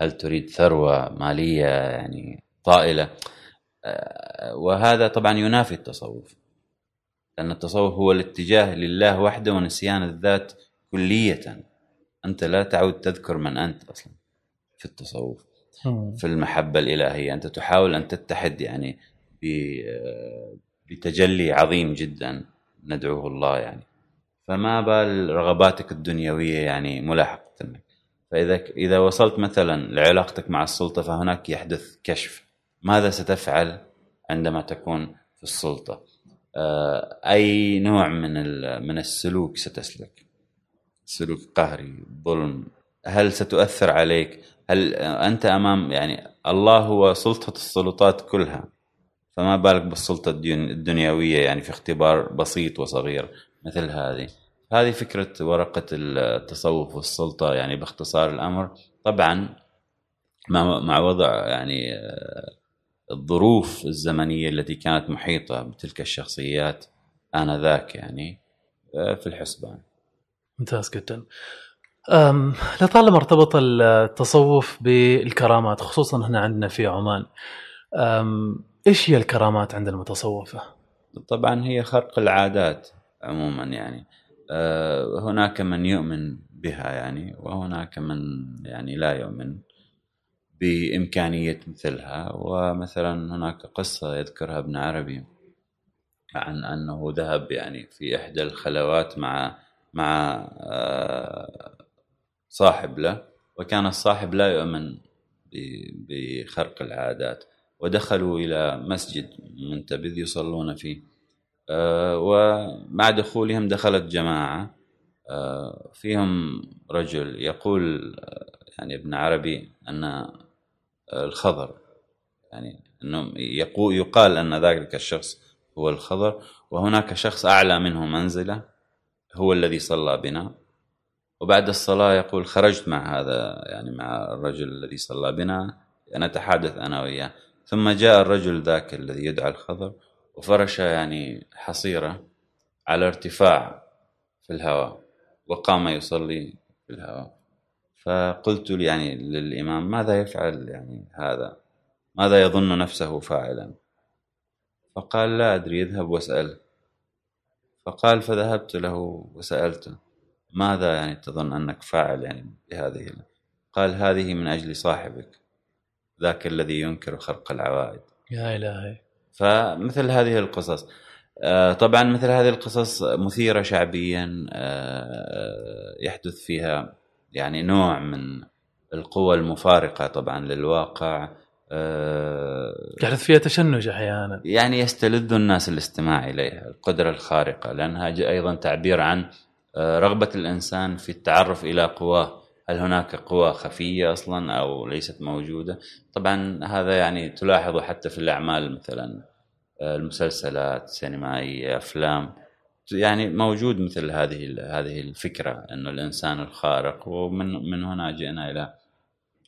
هل 0.00 0.12
تريد 0.12 0.50
ثروة 0.50 1.08
مالية 1.08 1.66
يعني 1.66 2.42
طائلة؟ 2.64 3.10
آه، 3.84 4.56
وهذا 4.56 5.08
طبعا 5.08 5.38
ينافي 5.38 5.74
التصوف 5.74 6.34
لأن 7.38 7.50
التصوف 7.50 7.94
هو 7.94 8.12
الاتجاه 8.12 8.74
لله 8.74 9.20
وحده 9.20 9.52
ونسيان 9.52 10.02
الذات 10.02 10.52
كلية 10.90 11.64
أنت 12.24 12.44
لا 12.44 12.62
تعود 12.62 13.00
تذكر 13.00 13.36
من 13.36 13.56
أنت 13.56 13.84
أصلا 13.84 14.12
في 14.78 14.84
التصوف 14.84 15.44
في 16.16 16.26
المحبة 16.26 16.80
الإلهية 16.80 17.34
أنت 17.34 17.46
تحاول 17.46 17.94
أن 17.94 18.08
تتحد 18.08 18.60
يعني 18.60 18.98
بتجلي 20.90 21.52
عظيم 21.52 21.94
جدا 21.94 22.44
ندعوه 22.84 23.26
الله 23.26 23.58
يعني 23.58 23.82
فما 24.48 24.80
بال 24.80 25.30
رغباتك 25.30 25.92
الدنيوية 25.92 26.58
يعني 26.58 27.00
ملاحقة 27.00 27.44
لك. 27.60 27.84
فإذا 28.30 28.54
إذا 28.54 28.98
وصلت 28.98 29.38
مثلا 29.38 29.94
لعلاقتك 29.94 30.50
مع 30.50 30.62
السلطة 30.62 31.02
فهناك 31.02 31.48
يحدث 31.48 31.96
كشف. 32.04 32.46
ماذا 32.82 33.10
ستفعل 33.10 33.78
عندما 34.30 34.62
تكون 34.62 35.14
في 35.36 35.42
السلطة؟ 35.42 36.02
آه، 36.56 37.20
أي 37.26 37.78
نوع 37.78 38.08
من 38.08 38.32
من 38.86 38.98
السلوك 38.98 39.56
ستسلك؟ 39.56 40.26
سلوك 41.04 41.40
قهري 41.54 42.04
ظلم. 42.24 42.64
هل 43.06 43.32
ستؤثر 43.32 43.90
عليك؟ 43.90 44.40
هل 44.70 44.94
أنت 44.94 45.46
أمام 45.46 45.92
يعني 45.92 46.28
الله 46.46 46.78
هو 46.78 47.14
سلطة 47.14 47.52
السلطات 47.56 48.20
كلها 48.20 48.64
فما 49.36 49.56
بالك 49.56 49.82
بالسلطة 49.82 50.30
الدنيوية 50.30 51.38
يعني 51.38 51.60
في 51.60 51.70
اختبار 51.70 52.32
بسيط 52.32 52.78
وصغير؟ 52.78 53.30
مثل 53.66 53.90
هذه. 53.90 54.28
هذه 54.72 54.90
فكرة 54.90 55.44
ورقة 55.44 55.86
التصوف 55.92 56.94
والسلطة 56.94 57.54
يعني 57.54 57.76
باختصار 57.76 58.30
الأمر. 58.30 58.70
طبعا 59.04 59.56
مع 60.50 60.98
وضع 60.98 61.46
يعني 61.46 61.94
آه، 61.94 62.50
الظروف 63.10 63.84
الزمنية 63.84 64.48
التي 64.48 64.74
كانت 64.74 65.10
محيطة 65.10 65.62
بتلك 65.62 66.00
الشخصيات 66.00 66.86
آنذاك 67.34 67.94
يعني 67.94 68.40
آه، 68.94 69.14
في 69.14 69.26
الحسبان. 69.26 69.78
ممتاز 70.58 70.90
جدا. 70.90 71.24
لطالما 72.82 73.16
ارتبط 73.16 73.56
التصوف 73.56 74.78
بالكرامات 74.80 75.80
خصوصا 75.80 76.26
هنا 76.26 76.40
عندنا 76.40 76.68
في 76.68 76.86
عمان 76.86 77.26
إيش 78.86 79.10
هي 79.10 79.16
الكرامات 79.16 79.74
عند 79.74 79.88
المتصوفة؟ 79.88 80.62
طبعا 81.28 81.64
هي 81.64 81.82
خرق 81.82 82.18
العادات. 82.18 82.88
عموما 83.24 83.64
يعني. 83.64 84.06
أه، 84.50 85.20
هناك 85.30 85.60
من 85.60 85.86
يؤمن 85.86 86.38
بها 86.50 86.92
يعني 86.92 87.34
وهناك 87.38 87.98
من 87.98 88.18
يعني 88.64 88.96
لا 88.96 89.12
يؤمن 89.12 89.58
بإمكانية 90.60 91.60
مثلها. 91.66 92.32
ومثلا 92.34 93.34
هناك 93.36 93.66
قصة 93.66 94.16
يذكرها 94.16 94.58
ابن 94.58 94.76
عربي 94.76 95.24
عن 96.34 96.64
أنه 96.64 97.12
ذهب 97.16 97.52
يعني 97.52 97.86
في 97.86 98.16
إحدى 98.16 98.42
الخلوات 98.42 99.18
مع 99.18 99.58
مع 99.94 100.34
آه، 100.60 101.78
صاحب 102.48 102.98
له. 102.98 103.22
وكان 103.58 103.86
الصاحب 103.86 104.34
لا 104.34 104.46
يؤمن 104.52 104.98
بخرق 106.08 106.82
العادات. 106.82 107.44
ودخلوا 107.80 108.38
إلى 108.38 108.76
مسجد 108.76 109.30
منتبذ 109.70 110.18
يصلون 110.18 110.74
فيه. 110.74 110.96
آه، 110.96 111.13
ومع 111.70 113.10
دخولهم 113.10 113.68
دخلت 113.68 114.02
جماعة 114.02 114.74
آه، 115.30 115.90
فيهم 115.94 116.62
رجل 116.90 117.42
يقول 117.42 118.14
يعني 118.78 118.94
ابن 118.94 119.14
عربي 119.14 119.72
أن 119.88 120.28
الخضر 121.12 121.74
يعني 122.52 122.84
يقول 123.36 123.94
يقال 123.94 124.36
أن 124.36 124.54
ذلك 124.54 124.94
الشخص 124.94 125.40
هو 125.78 125.88
الخضر 125.88 126.42
وهناك 126.70 127.14
شخص 127.14 127.46
أعلى 127.46 127.78
منه 127.78 128.06
منزلة 128.06 128.62
هو 129.34 129.52
الذي 129.52 129.78
صلى 129.78 130.16
بنا. 130.16 130.54
وبعد 131.40 131.68
الصلاة 131.68 132.14
يقول 132.14 132.46
خرجت 132.46 132.88
مع 132.88 133.20
هذا 133.20 133.64
يعني 133.66 133.90
مع 133.90 134.32
الرجل 134.32 134.68
الذي 134.68 134.96
صلى 134.96 135.32
بنا 135.32 135.78
نتحدث 136.16 136.78
أنا 136.78 137.02
وياه. 137.02 137.30
ثم 137.64 137.88
جاء 137.90 138.20
الرجل 138.20 138.62
ذاك 138.62 138.94
الذي 138.94 139.24
يدعى 139.24 139.50
الخضر 139.50 139.92
وفرش 140.34 140.78
يعني 140.78 141.46
حصيرة 141.54 142.26
على 142.88 143.06
ارتفاع 143.06 143.82
في 144.42 144.52
الهواء 144.52 145.00
وقام 145.46 145.88
يصلي 145.88 146.54
في 146.86 146.92
الهواء. 146.92 147.38
فقلت 148.02 148.70
يعني 148.70 149.14
للإمام 149.14 149.90
ماذا 149.90 150.20
يفعل 150.20 150.68
يعني 150.68 151.04
هذا؟ 151.14 151.56
ماذا 152.14 152.42
يظن 152.42 152.78
نفسه 152.78 153.20
فاعلا؟ 153.20 153.74
فقال 154.96 155.38
لا 155.38 155.54
أدري 155.54 155.82
اذهب 155.82 156.08
واسأل. 156.08 156.60
فقال 157.86 158.22
فذهبت 158.22 158.76
له 158.76 159.26
وسألته 159.34 159.96
ماذا 160.52 160.94
يعني 160.94 161.16
تظن 161.16 161.52
أنك 161.52 161.82
فاعل 161.82 162.22
يعني 162.22 162.54
بهذه 162.70 163.12
قال 163.72 163.94
هذه 163.94 164.34
من 164.34 164.46
أجل 164.46 164.76
صاحبك 164.76 165.40
ذاك 166.22 166.46
الذي 166.46 166.80
ينكر 166.80 167.18
خرق 167.18 167.52
العوائد. 167.52 168.00
يا 168.30 168.56
إلهي 168.56 169.03
فمثل 169.34 170.10
هذه 170.10 170.38
القصص. 170.38 170.86
آه، 171.42 171.72
طبعا 171.72 172.02
مثل 172.02 172.30
هذه 172.30 172.48
القصص 172.48 173.02
مثيرة 173.02 173.62
شعبيا 173.62 174.46
آه، 174.52 175.94
يحدث 176.00 176.44
فيها 176.44 176.94
يعني 177.32 177.62
نوع 177.62 177.98
من 177.98 178.42
القوى 178.94 179.36
المفارقة 179.36 180.06
طبعا 180.06 180.40
للواقع 180.40 181.22
يحدث 183.02 183.20
آه، 183.20 183.26
فيها 183.26 183.38
تشنج 183.38 183.88
أحيانا. 183.88 184.40
يعني 184.44 184.80
يستلذ 184.80 185.32
الناس 185.32 185.68
الاستماع 185.68 186.28
إليها 186.28 186.68
القدرة 186.68 187.10
الخارقة 187.10 187.72
لأنها 187.72 188.08
أيضا 188.08 188.54
تعبير 188.54 189.00
عن 189.00 189.30
رغبة 189.78 190.28
الإنسان 190.34 190.96
في 190.96 191.08
التعرف 191.08 191.64
إلى 191.64 191.84
قواه. 191.84 192.43
هل 192.68 192.78
هناك 192.78 193.16
قوى 193.16 193.52
خفية 193.52 194.12
أصلا 194.12 194.52
أو 194.52 194.86
ليست 194.86 195.22
موجودة؟ 195.22 195.78
طبعا 196.14 196.64
هذا 196.64 196.98
يعني 196.98 197.28
تلاحظه 197.28 197.82
حتى 197.82 198.10
في 198.10 198.18
الأعمال 198.18 198.74
مثلا 198.74 199.22
آه، 199.80 199.96
المسلسلات 199.96 200.84
السينمائيه 200.84 201.76
أفلام. 201.76 202.32
يعني 202.92 203.28
موجود 203.28 203.80
مثل 203.80 204.10
هذه 204.10 204.56
هذه 204.78 205.00
الفكرة 205.00 205.66
إنه 205.72 205.90
الإنسان 205.90 206.40
الخارق 206.40 207.08
ومن 207.08 207.70
من 207.70 207.84
هنا 207.84 208.10
جئنا 208.10 208.50
إلى 208.50 208.74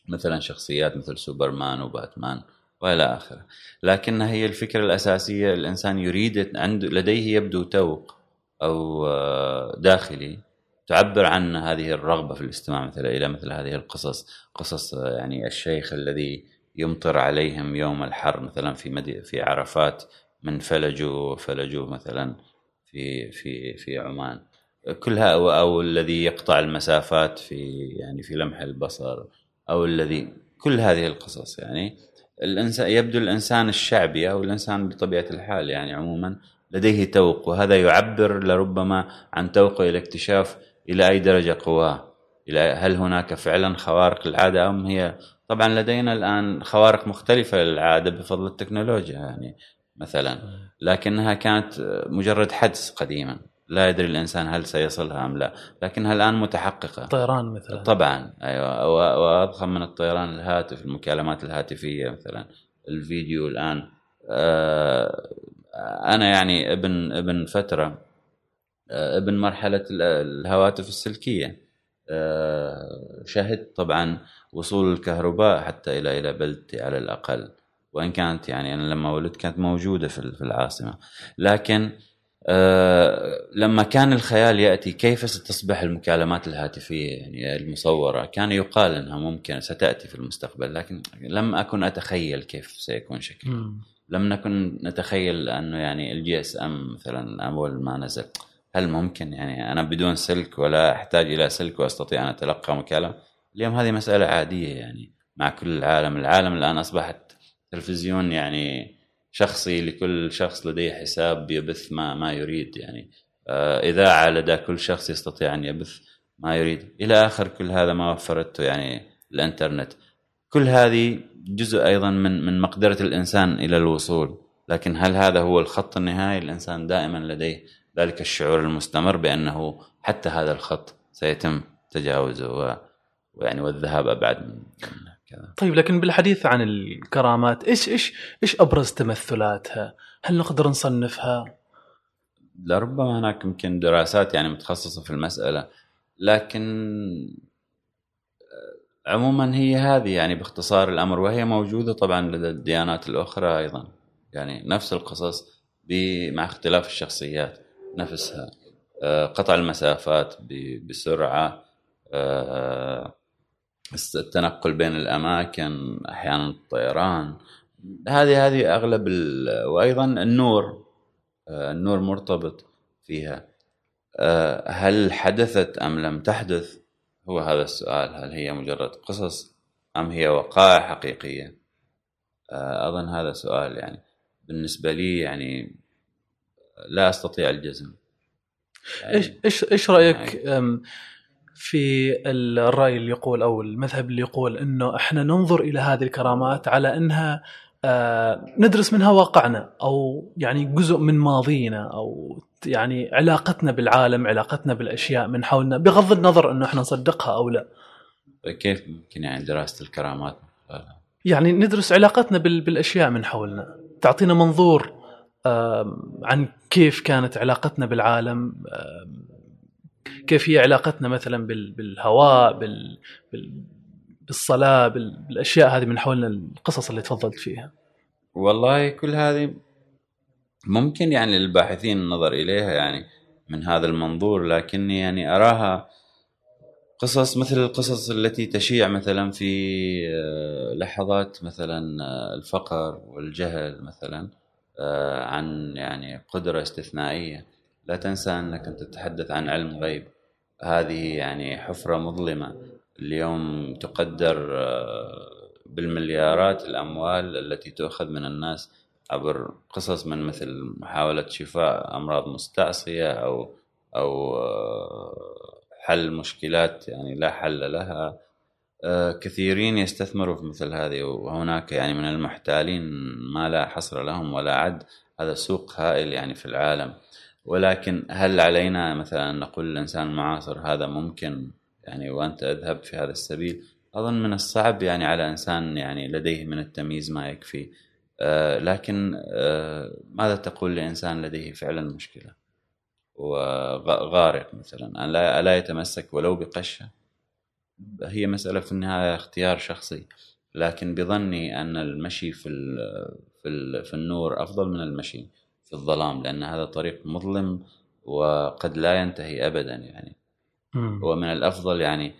مثلا 0.09 0.41
شخصيات 0.41 0.97
مثل 0.97 1.19
سوبرمان 1.19 1.81
وباتمان 1.81 2.43
وإلى 2.81 3.03
آخره. 3.03 3.47
لكن 3.83 4.23
هي 4.23 4.47
الفكرة 4.47 4.85
الأساسية 4.85 5.55
الإنسان 5.55 5.99
يريد 5.99 6.57
عنده 6.57 6.89
لديه 6.89 7.37
يبدو 7.37 7.63
توق 7.63 8.17
أو 8.63 9.07
آه، 9.07 9.77
داخلي 9.79 10.46
تعبر 10.87 11.25
عن 11.25 11.57
هذه 11.57 11.91
الرغبة 11.91 12.35
في 12.35 12.41
الاستماع 12.41 12.87
مثلا 12.87 13.09
إلى 13.09 13.29
مثل 13.29 13.53
هذه 13.53 13.75
القصص 13.75 14.27
قصص 14.55 14.95
يعني 14.95 15.47
الشيخ 15.47 15.93
الذي 15.93 16.45
يمطر 16.77 17.19
عليهم 17.19 17.77
يوم 17.77 18.03
الحر 18.03 18.41
مثلا 18.41 18.75
في 18.75 18.91
مدي 18.91 19.23
في 19.23 19.43
عرفات 19.43 20.05
من 20.43 20.59
فلجوا 20.59 21.37
فلجوا 21.37 21.87
مثلا 21.87 22.37
في 22.91 23.33
في 23.33 23.77
في 23.77 23.99
عمان. 23.99 24.41
كلها 25.01 25.33
أو, 25.33 25.51
أو 25.51 25.81
الذي 25.81 26.25
يقطع 26.25 26.59
المسافات 26.59 27.39
في 27.39 27.89
يعني 28.01 28.23
في 28.23 28.35
لمح 28.35 28.61
البصر 28.61 29.25
أو 29.71 29.85
الذي 29.85 30.33
كل 30.59 30.81
هذه 30.81 31.07
القصص 31.07 31.59
يعني. 31.59 31.97
الانسان 32.43 32.91
يبدو 32.91 33.19
الإنسان 33.19 33.69
الشعبي 33.69 34.31
أو 34.31 34.43
الإنسان 34.43 34.89
بطبيعة 34.89 35.27
الحال 35.31 35.71
يعني 35.71 35.93
عموما 35.95 36.37
لديه 36.71 37.11
توق 37.11 37.49
وهذا 37.49 37.83
يعبر 37.83 38.45
لربما 38.45 39.09
عن 39.33 39.53
توقه 39.53 39.89
إلى 39.89 39.99
اكتشاف 39.99 40.57
إلى 40.89 41.09
أي 41.09 41.19
درجة 41.19 41.59
قواه؟ 41.63 42.13
إلى 42.49 42.61
هل 42.61 42.95
هناك 42.95 43.35
فعلا 43.35 43.77
خوارق 43.77 44.27
العاده 44.27 44.69
أم 44.69 44.87
هي؟ 44.87 45.19
طبعا 45.49 45.69
لدينا 45.69 46.13
الآن 46.13 46.65
خوارق 46.65 47.09
مختلفة 47.09 47.59
للعادة 47.59 48.11
بفضل 48.11 48.47
التكنولوجيا 48.47 49.15
يعني 49.19 49.57
مثلا 49.97 50.39
لكنها 50.81 51.35
كانت 51.35 51.75
مجرد 52.07 52.53
حدس 52.53 52.91
قديما. 52.91 53.39
لا 53.69 53.89
يدري 53.89 54.07
الإنسان 54.07 54.47
هل 54.47 54.65
سيصلها 54.65 55.27
أم 55.27 55.39
لا 55.39 55.53
لكنها 55.83 56.13
الآن 56.13 56.35
متحققة. 56.35 57.03
الطيران 57.03 57.45
مثلا. 57.55 57.83
طبعا 57.83 58.35
أيوه. 58.43 58.89
وأضخم 59.19 59.69
من 59.69 59.83
الطيران 59.83 60.35
الهاتف 60.35 60.85
المكالمات 60.85 61.45
الهاتفية 61.45 62.11
مثلا 62.11 62.47
الفيديو 62.89 63.49
الآن. 63.49 63.89
آه، 64.31 65.29
أنا 66.05 66.29
يعني 66.29 66.73
ابن 66.73 67.13
ابن 67.13 67.45
فترة 67.45 68.06
ابن 68.91 69.39
مرحلة 69.39 69.85
الهواتف 69.91 70.89
السلكية. 70.89 71.67
آه، 72.11 73.23
شهدت 73.27 73.77
طبعا 73.77 74.19
وصول 74.53 74.93
الكهرباء 74.93 75.61
حتى 75.61 75.99
إلى 75.99 76.19
إلى 76.19 76.33
بلدتي 76.33 76.81
على 76.81 76.99
الأقل. 76.99 77.51
وإن 77.93 78.13
كانت 78.13 78.49
يعني 78.49 78.75
أنا 78.75 78.83
لما 78.83 79.13
ولدت 79.13 79.37
كانت 79.37 79.59
موجودة 79.59 80.09
في 80.09 80.41
العاصمة. 80.41 80.95
لكن 81.39 81.91
أه 82.49 83.49
لما 83.55 83.83
كان 83.83 84.13
الخيال 84.13 84.61
يأتي 84.61 84.93
كيف 84.93 85.31
ستصبح 85.31 85.83
المكالمات 85.83 86.49
الهاتفية 86.49 87.11
يعني 87.11 87.57
المصورة؟ 87.57 88.25
كان 88.25 88.53
يقال 88.53 88.93
إنها 88.93 89.19
ممكن 89.19 89.61
ستأتي 89.61 90.09
في 90.09 90.15
المستقبل 90.15 90.75
لكن 90.75 91.03
لم 91.21 91.55
أكن 91.55 91.83
أتخيل 91.83 92.43
كيف 92.43 92.67
سيكون 92.71 93.21
شكلها. 93.21 93.73
لم 94.09 94.29
نكن 94.29 94.79
نتخيل 94.85 95.49
أنه 95.49 95.77
يعني 95.77 96.13
ال 96.13 96.41
GSM 96.41 96.95
مثلا 96.95 97.43
اول 97.43 97.83
ما 97.83 97.97
نزل. 97.97 98.25
هل 98.77 98.89
ممكن 98.89 99.33
يعني 99.33 99.73
أنا 99.73 99.83
بدون 99.83 100.17
سلك 100.17 100.59
ولا 100.59 100.93
أحتاج 100.93 101.33
إلى 101.33 101.49
سلك 101.49 101.81
وأستطيع 101.81 102.23
أن 102.23 102.29
أتلقى 102.29 102.77
مكالمة؟ 102.77 103.15
اليوم 103.57 103.75
هذه 103.75 103.91
مسألة 103.91 104.27
عادية 104.27 104.75
يعني 104.75 105.13
مع 105.37 105.51
كل 105.51 105.79
العالم. 105.79 106.17
العالم 106.17 106.53
الآن 106.53 106.79
أصبحت 106.79 107.33
تلفزيون 107.71 108.33
يعني 108.33 108.97
شخصي 109.33 109.81
لكل 109.81 110.33
شخص 110.33 110.67
لديه 110.67 110.93
حساب 110.93 111.51
يبث 111.51 111.93
ما 111.93 112.15
ما 112.15 112.33
يريد 112.33 112.77
يعني. 112.77 113.11
آه، 113.49 113.81
إذاعة 113.81 114.31
لدى 114.31 114.57
كل 114.57 114.79
شخص 114.79 115.11
يستطيع 115.11 115.55
أن 115.55 115.65
يبث 115.65 115.99
ما 116.39 116.57
يريد. 116.57 116.89
إلى 117.01 117.15
آخر 117.15 117.49
كل 117.49 117.71
هذا 117.71 117.93
ما 117.93 118.13
وفرته 118.13 118.65
يعني 118.65 119.03
الإنترنت. 119.33 119.93
كل 120.49 120.69
هذه 120.69 121.21
جزء 121.49 121.87
أيضا 121.87 122.11
من 122.11 122.47
من 122.47 122.61
مقدرة 122.61 123.03
الإنسان 123.03 123.53
إلى 123.53 123.77
الوصول. 123.77 124.39
لكن 124.69 124.97
هل 124.97 125.17
هذا 125.17 125.41
هو 125.41 125.61
الخط 125.61 125.97
النهائي؟ 125.97 126.39
الإنسان 126.39 126.87
دائما 126.87 127.19
لديه 127.19 127.65
ذلك 127.99 128.21
الشعور 128.21 128.61
المستمر 128.61 129.17
بأنه 129.17 129.81
حتى 130.03 130.29
هذا 130.29 130.53
الخط 130.53 130.95
سيتم 131.13 131.61
تجاوزه 131.91 132.79
ويعني 133.35 133.61
والذهاب 133.61 134.09
أبعد 134.09 134.49
من 134.49 134.63
كذا 135.27 135.55
طيب 135.57 135.75
لكن 135.75 136.01
بالحديث 136.01 136.47
عن 136.47 136.63
الكرامات 136.63 137.65
إيش 137.65 137.89
إيش 137.89 138.13
إيش 138.43 138.61
أبرز 138.61 138.93
تمثلاتها؟ 138.93 139.95
هل 140.25 140.37
نقدر 140.37 140.69
نصنفها؟ 140.69 141.45
لربما 142.65 143.19
هناك 143.19 143.45
يمكن 143.45 143.81
دراسات 143.81 144.35
يعني 144.35 144.49
متخصصة 144.49 145.03
في 145.03 145.11
المسألة 145.11 145.69
لكن 146.19 146.63
آه، 149.07 149.11
عموما 149.11 149.55
هي 149.55 149.77
هذه 149.77 150.15
يعني 150.15 150.35
باختصار 150.35 150.89
الأمر 150.89 151.21
وهي 151.21 151.45
موجودة 151.45 151.93
طبعا 151.93 152.21
لدى 152.21 152.49
الديانات 152.49 153.09
الأخرى 153.09 153.59
أيضا 153.59 153.89
يعني 154.33 154.63
نفس 154.69 154.93
القصص 154.93 155.63
مع 156.33 156.45
اختلاف 156.45 156.87
الشخصيات 156.87 157.66
نفسها. 157.97 158.51
آه، 159.03 159.27
قطع 159.27 159.55
المسافات 159.55 160.35
بسرعة. 160.89 161.65
آه، 162.13 163.15
التنقل 164.17 164.75
بين 164.75 164.97
الأماكن 164.97 166.01
أحيانا 166.09 166.49
الطيران. 166.49 167.37
هذه 168.09 168.47
هذه 168.47 168.75
أغلب 168.75 169.09
وأيضا 169.67 170.05
النور. 170.05 170.87
آه، 171.49 171.73
النور 171.73 172.01
مرتبط 172.01 172.65
فيها. 173.05 173.47
هل 174.67 175.13
حدثت 175.13 175.79
أم 175.79 176.01
لم 176.01 176.23
تحدث؟ 176.23 176.79
هو 177.29 177.39
هذا 177.39 177.63
السؤال. 177.63 178.15
هل 178.15 178.33
هي 178.33 178.53
مجرد 178.53 178.91
قصص 178.91 179.57
أم 179.97 180.11
هي 180.11 180.29
وقائع 180.29 180.89
حقيقية؟ 180.89 181.57
أظن 182.53 183.09
هذا 183.09 183.33
سؤال 183.33 183.77
يعني 183.77 184.03
بالنسبة 184.49 184.93
لي 184.93 185.19
يعني 185.19 185.77
لا 186.89 187.09
أستطيع 187.09 187.51
الجزم. 187.51 187.93
يعني 189.03 189.15
إيش 189.15 189.33
إيش 189.45 189.73
إيش 189.73 189.91
رأيك 189.91 190.35
يعني 190.35 190.83
في 191.55 192.17
الرأي 192.27 192.97
اللي 192.97 193.11
يقول 193.11 193.43
أو 193.43 193.63
المذهب 193.63 194.11
اللي 194.11 194.21
يقول 194.21 194.57
إنه 194.57 194.97
إحنا 194.97 195.23
ننظر 195.23 195.61
إلى 195.61 195.81
هذه 195.81 196.03
الكرامات 196.03 196.69
على 196.69 196.97
إنها 196.97 197.43
آه 197.85 198.45
ندرس 198.59 198.93
منها 198.93 199.11
واقعنا 199.11 199.71
أو 199.83 200.25
يعني 200.37 200.65
جزء 200.65 200.97
من 200.97 201.15
ماضينا 201.15 201.91
أو 201.93 202.39
يعني 202.67 203.11
علاقتنا 203.13 203.73
بالعالم 203.73 204.27
علاقتنا 204.27 204.75
بالأشياء 204.75 205.29
من 205.29 205.45
حولنا 205.45 205.79
بغض 205.79 206.13
النظر 206.13 206.51
إنه 206.51 206.65
إحنا 206.65 206.81
نصدقها 206.81 207.35
أو 207.35 207.49
لا. 207.49 207.67
كيف 208.61 208.89
ممكن 208.89 209.23
يعني 209.23 209.45
دراسة 209.45 209.83
الكرامات؟ 209.83 210.37
يعني 211.25 211.53
ندرس 211.53 211.93
علاقتنا 211.93 212.39
بالأشياء 212.39 213.11
من 213.11 213.25
حولنا 213.25 213.77
تعطينا 214.01 214.35
منظور 214.35 214.93
عن 216.23 216.49
كيف 216.71 217.01
كانت 217.01 217.39
علاقتنا 217.39 217.87
بالعالم. 217.87 218.55
كيف 220.27 220.49
هي 220.49 220.59
علاقتنا 220.59 221.09
مثلا 221.09 221.47
بالهواء 221.47 222.59
بال... 222.59 222.99
بالصلاة 224.21 224.89
بالأشياء 224.89 225.69
هذه 225.69 225.85
من 225.85 225.99
حولنا 225.99 226.27
القصص 226.27 226.89
اللي 226.89 227.03
تفضلت 227.03 227.35
فيها. 227.35 227.73
والله 228.35 228.89
كل 228.89 229.15
هذه 229.15 229.55
ممكن 230.67 231.13
يعني 231.13 231.39
للباحثين 231.39 231.99
النظر 231.99 232.33
إليها 232.33 232.73
يعني 232.73 233.05
من 233.49 233.65
هذا 233.65 233.87
المنظور 233.87 234.43
لكني 234.43 234.99
يعني 234.99 235.37
أراها 235.37 235.89
قصص 236.99 237.37
مثل 237.37 237.59
القصص 237.59 238.11
التي 238.11 238.47
تشيع 238.47 238.89
مثلا 238.89 239.31
في 239.31 239.47
آه، 240.15 240.75
لحظات 240.75 241.45
مثلا 241.45 242.05
آه، 242.05 242.35
الفقر 242.35 243.01
والجهل 243.07 243.83
مثلا. 243.83 244.29
عن 245.23 245.77
يعني 245.77 246.25
قدرة 246.29 246.63
استثنائية. 246.63 247.47
لا 247.85 247.97
تنسى 247.97 248.31
أنك 248.31 248.67
أنت 248.69 248.81
تتحدث 248.81 249.31
عن 249.31 249.49
علم 249.49 249.79
غيب. 249.79 250.09
هذه 250.63 251.17
يعني 251.17 251.59
حفرة 251.59 251.97
مظلمة. 251.99 252.57
اليوم 252.99 253.75
تقدر 253.75 254.59
آه، 254.59 255.29
بالمليارات 255.67 256.65
الأموال 256.65 257.37
التي 257.37 257.71
تؤخذ 257.71 258.09
من 258.09 258.25
الناس 258.25 258.73
عبر 259.11 259.55
قصص 259.71 260.07
من 260.07 260.23
مثل 260.23 260.75
محاولة 260.77 261.29
شفاء 261.29 261.97
أمراض 261.97 262.29
مستعصية 262.29 263.13
أو 263.13 263.55
أو 263.97 264.37
آه، 264.37 265.61
حل 265.85 266.11
مشكلات 266.11 266.89
يعني 266.89 267.15
لا 267.15 267.31
حل 267.31 267.73
لها. 267.73 267.93
آه، 267.93 268.26
كثيرين 269.21 269.79
يستثمروا 269.79 270.37
في 270.37 270.45
مثل 270.45 270.73
هذه 270.75 271.03
وهناك 271.03 271.73
يعني 271.73 271.95
من 271.95 272.05
المحتالين 272.05 272.83
ما 273.33 273.49
لا 273.49 273.69
حصر 273.69 274.03
لهم 274.03 274.33
ولا 274.33 274.55
عد. 274.55 274.83
هذا 275.21 275.35
سوق 275.35 275.81
هائل 275.81 276.13
يعني 276.13 276.35
في 276.35 276.47
العالم. 276.47 276.95
ولكن 277.45 278.07
هل 278.11 278.41
علينا 278.41 278.95
مثلا 278.95 279.33
نقول 279.33 279.71
للإنسان 279.71 280.07
المعاصر 280.07 280.59
هذا 280.59 280.87
ممكن 280.87 281.51
يعني 281.85 282.11
وأنت 282.11 282.43
أذهب 282.43 282.83
في 282.85 282.97
هذا 282.97 283.11
السبيل؟ 283.11 283.63
أظن 283.95 284.23
من 284.23 284.33
الصعب 284.33 284.83
يعني 284.83 285.05
على 285.05 285.31
إنسان 285.31 285.77
يعني 285.77 286.09
لديه 286.09 286.45
من 286.45 286.59
التمييز 286.59 287.11
ما 287.11 287.29
يكفي. 287.29 287.71
آه، 288.21 288.59
لكن 288.59 289.23
آه، 289.33 289.97
ماذا 290.11 290.37
تقول 290.37 290.77
لإنسان 290.77 291.23
لديه 291.23 291.53
فعلا 291.53 291.83
مشكلة؟ 291.83 292.33
وغارق 293.15 294.55
مثلا 294.55 295.05
ألا 295.41 295.57
يتمسك 295.57 296.15
ولو 296.15 296.37
بقشة؟ 296.37 296.89
هي 298.03 298.27
مسألة 298.27 298.61
في 298.61 298.73
النهاية 298.73 299.15
اختيار 299.15 299.59
شخصي. 299.59 300.07
لكن 300.55 300.95
بظني 300.95 301.61
أن 301.61 301.77
المشي 301.77 302.33
في 302.33 302.49
في 303.43 303.83
في 303.85 303.95
النور 303.95 304.43
أفضل 304.43 304.69
من 304.69 304.81
المشي 304.81 305.27
في 305.65 305.73
الظلام 305.73 306.23
لأن 306.23 306.43
هذا 306.43 306.65
طريق 306.65 307.07
مظلم 307.07 307.65
وقد 308.05 308.77
لا 308.77 309.03
ينتهي 309.03 309.47
أبدا 309.47 309.75
يعني. 309.75 310.17
ومن 311.03 311.33
الأفضل 311.33 311.81
يعني 311.81 312.15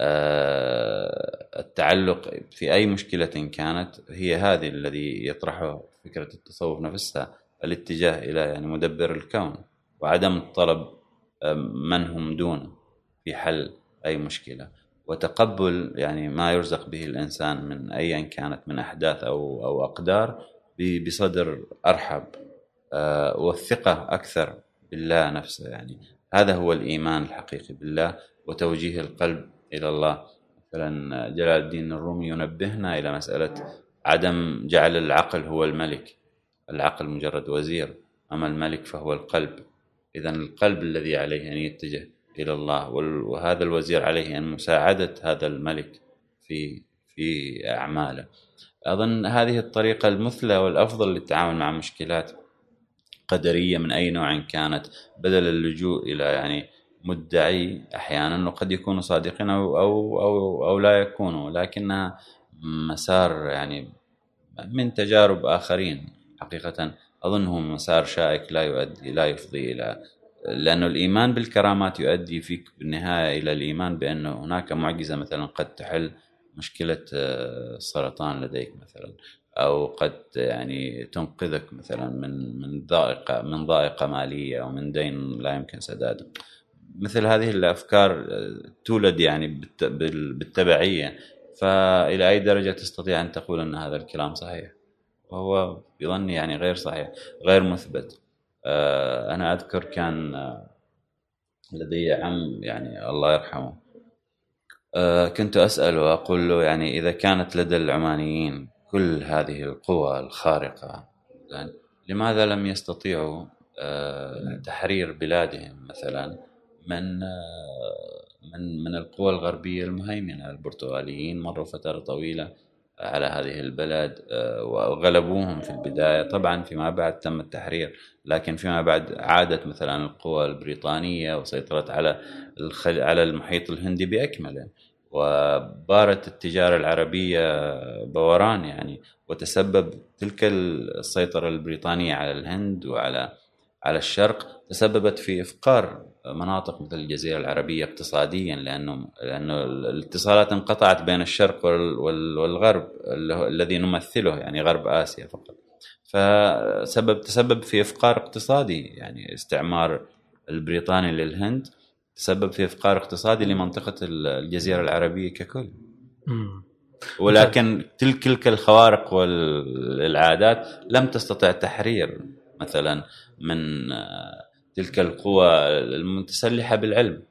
آه، 0.00 1.48
التعلق 1.58 2.34
في 2.50 2.72
أي 2.72 2.86
مشكلة 2.86 3.26
كانت 3.26 3.96
هي 4.10 4.36
هذه 4.36 4.68
الذي 4.68 5.26
يطرحه 5.26 5.82
فكرة 6.04 6.34
التصوف 6.34 6.80
نفسها 6.80 7.34
الاتجاه 7.64 8.18
إلى 8.18 8.40
يعني 8.40 8.66
مدبر 8.66 9.10
الكون 9.10 9.54
وعدم 10.00 10.36
الطلب 10.36 10.86
آه، 11.42 11.54
من 11.90 12.06
هم 12.06 12.36
دونه 12.36 12.72
في 13.24 13.34
حل 13.34 13.72
أي 14.06 14.16
مشكلة. 14.16 14.68
وتقبل 15.10 15.92
يعني 15.94 16.28
ما 16.28 16.52
يرزق 16.52 16.88
به 16.88 17.04
الإنسان 17.04 17.64
من 17.64 17.92
أيا 17.92 18.20
كانت 18.20 18.60
من 18.66 18.78
أحداث 18.78 19.24
أو 19.24 19.64
أو 19.66 19.84
أقدار 19.84 20.44
بصدر 21.06 21.66
أرحب. 21.86 22.24
آه، 22.92 23.40
والثقة 23.40 24.14
أكثر 24.14 24.54
بالله 24.90 25.30
نفسه 25.30 25.68
يعني. 25.68 25.98
هذا 26.34 26.54
هو 26.54 26.72
الإيمان 26.72 27.22
الحقيقي 27.22 27.74
بالله 27.74 28.18
وتوجيه 28.46 29.00
القلب 29.00 29.50
إلى 29.72 29.88
الله. 29.88 30.26
مثلا 30.68 31.28
جلال 31.28 31.62
الدين 31.62 31.92
الرومي 31.92 32.28
ينبهنا 32.28 32.98
إلى 32.98 33.12
مسألة 33.12 33.54
عدم 34.06 34.66
جعل 34.66 34.96
العقل 34.96 35.42
هو 35.42 35.64
الملك. 35.64 36.16
العقل 36.70 37.06
مجرد 37.06 37.48
وزير 37.48 37.94
أما 38.32 38.46
الملك 38.46 38.86
فهو 38.86 39.12
القلب. 39.12 39.56
إذا 40.16 40.30
القلب 40.30 40.82
الذي 40.82 41.16
عليه 41.16 41.52
أن 41.52 41.56
يتجه 41.56 42.10
إلى 42.42 42.52
الله. 42.52 42.88
وهذا 43.24 43.62
الوزير 43.62 44.04
عليه 44.04 44.38
أن 44.38 44.50
مساعدة 44.50 45.14
هذا 45.22 45.46
الملك 45.46 46.00
في 46.46 46.82
في 47.14 47.60
أعماله. 47.70 48.26
أظن 48.86 49.26
هذه 49.26 49.58
الطريقة 49.58 50.08
المثلى 50.08 50.56
والأفضل 50.56 51.14
للتعامل 51.14 51.58
مع 51.58 51.70
مشكلات 51.70 52.32
قدرية 53.28 53.78
من 53.78 53.92
أي 53.92 54.10
نوع 54.10 54.38
كانت 54.38 54.86
بدل 55.18 55.48
اللجوء 55.48 56.12
إلى 56.12 56.24
يعني 56.24 56.68
مدعي 57.04 57.82
أحيانا 57.94 58.48
وقد 58.48 58.72
يكونوا 58.72 59.00
صادقين 59.00 59.50
أو 59.50 59.78
أو 59.78 60.20
أو, 60.20 60.68
أو 60.68 60.78
لا 60.78 61.00
يكونوا 61.00 61.50
لكنها 61.50 62.18
مسار 62.62 63.46
يعني 63.46 63.92
من 64.68 64.94
تجارب 64.94 65.46
آخرين 65.46 66.08
حقيقة 66.40 66.94
أظنه 67.22 67.60
مسار 67.60 68.04
شائك 68.04 68.52
لا 68.52 68.62
يؤدي 68.62 69.12
لا 69.12 69.26
يفضي 69.26 69.72
إلى 69.72 70.02
لأنه 70.48 70.86
الإيمان 70.86 71.34
بالكرامات 71.34 72.00
يؤدي 72.00 72.40
فيك 72.40 72.68
بالنهاية 72.78 73.38
إلى 73.38 73.52
الإيمان 73.52 73.98
بأن 73.98 74.26
هناك 74.26 74.72
معجزة 74.72 75.16
مثلا 75.16 75.46
قد 75.46 75.74
تحل 75.74 76.12
مشكلة 76.56 77.04
السرطان 77.12 78.40
لديك 78.40 78.76
مثلا 78.76 79.12
أو 79.58 79.86
قد 79.86 80.22
يعني 80.36 81.04
تنقذك 81.04 81.72
مثلا 81.72 82.10
من 82.10 82.60
من 82.60 82.86
ضائقة 82.86 83.42
من 83.42 83.66
ضائقة 83.66 84.06
مالية 84.06 84.62
أو 84.62 84.68
من 84.70 84.92
دين 84.92 85.38
لا 85.42 85.54
يمكن 85.54 85.80
سداده. 85.80 86.26
مثل 86.98 87.26
هذه 87.26 87.50
الأفكار 87.50 88.26
تولد 88.84 89.20
يعني 89.20 89.60
بالتبعية. 89.80 91.18
فإلى 91.60 92.28
أي 92.28 92.40
درجة 92.40 92.70
تستطيع 92.70 93.20
أن 93.20 93.32
تقول 93.32 93.60
أن 93.60 93.74
هذا 93.74 93.96
الكلام 93.96 94.34
صحيح؟ 94.34 94.72
وهو 95.30 95.80
بظني 96.00 96.34
يعني 96.34 96.56
غير 96.56 96.74
صحيح 96.74 97.12
غير 97.46 97.62
مثبت. 97.62 98.12
آه، 98.12 98.29
أنا 98.66 99.52
أذكر 99.52 99.84
كان 99.84 100.34
آه، 100.34 100.70
لدي 101.72 102.12
عم 102.12 102.62
يعني 102.62 103.08
الله 103.08 103.34
يرحمه. 103.34 103.76
آه، 104.94 105.28
كنت 105.28 105.56
أسأل 105.56 105.98
وأقول 105.98 106.48
له 106.48 106.62
يعني 106.62 106.98
إذا 106.98 107.12
كانت 107.12 107.56
لدى 107.56 107.76
العمانيين 107.76 108.68
كل 108.90 109.22
هذه 109.22 109.62
القوى 109.62 110.20
الخارقة 110.20 111.08
يعني 111.50 111.72
لماذا 112.08 112.46
لم 112.46 112.66
يستطيعوا 112.66 113.44
تحرير 114.64 115.12
بلادهم 115.12 115.86
مثلا 115.88 116.38
من 116.86 117.18
من 118.52 118.84
من 118.84 118.94
القوى 118.94 119.30
الغربية 119.30 119.84
المهيمنة؟ 119.84 120.50
البرتغاليين 120.50 121.40
مروا 121.40 121.64
فترة 121.64 121.98
طويلة 121.98 122.52
على 122.98 123.26
هذه 123.26 123.60
البلد 123.60 124.24
وغلبوهم 124.62 125.60
في 125.60 125.70
البداية. 125.70 126.22
طبعا 126.22 126.62
فيما 126.62 126.90
بعد 126.90 127.18
تم 127.18 127.40
التحرير. 127.40 127.98
لكن 128.24 128.56
فيما 128.56 128.82
بعد 128.82 129.14
عادت 129.18 129.66
مثلا 129.66 130.04
القوى 130.04 130.46
البريطانية 130.46 131.38
وسيطرت 131.38 131.90
على 131.90 132.20
على 132.86 133.22
المحيط 133.22 133.70
الهندي 133.70 134.06
بأكمله 134.06 134.68
وبارت 135.10 136.28
التجارة 136.28 136.76
العربية 136.76 137.74
بوران 138.04 138.64
يعني 138.64 139.00
وتسبب 139.28 139.94
تلك 140.18 140.44
السيطرة 140.44 141.48
البريطانية 141.48 142.14
على 142.14 142.32
الهند 142.32 142.86
وعلى 142.86 143.32
على 143.84 143.98
الشرق 143.98 144.62
تسببت 144.70 145.18
في 145.18 145.40
إفقار 145.40 146.06
مناطق 146.26 146.82
مثل 146.82 146.96
الجزيرة 146.96 147.38
العربية 147.38 147.84
اقتصاديا 147.84 148.56
لأنه 148.56 149.08
لأنه 149.22 149.64
الاتصالات 149.64 150.52
انقطعت 150.52 151.02
بين 151.02 151.22
الشرق 151.22 151.64
والغرب 151.64 152.88
الذي 153.48 153.78
نمثله 153.78 154.38
يعني 154.38 154.62
غرب 154.62 154.88
آسيا 154.88 155.26
فقط. 155.26 155.59
فسبب 156.12 157.20
تسبب 157.20 157.62
في 157.62 157.80
إفقار 157.80 158.16
اقتصادي. 158.16 158.80
يعني 158.80 159.34
استعمار 159.34 160.00
البريطاني 160.50 161.12
للهند 161.12 161.68
تسبب 162.16 162.52
في 162.52 162.64
إفقار 162.64 162.96
اقتصادي 162.96 163.44
لمنطقة 163.44 163.94
الجزيرة 164.02 164.80
العربية 164.80 165.34
ككل. 165.34 165.70
ولكن 167.20 167.84
تلك 167.98 168.22
تلك 168.24 168.48
الخوارق 168.48 169.14
والعادات 169.14 170.68
لم 170.90 171.06
تستطع 171.06 171.50
تحرير 171.50 172.20
مثلا 172.60 173.04
من 173.40 173.88
تلك 174.74 175.00
القوى 175.00 175.48
المتسلحة 175.68 176.76
بالعلم. 176.76 177.22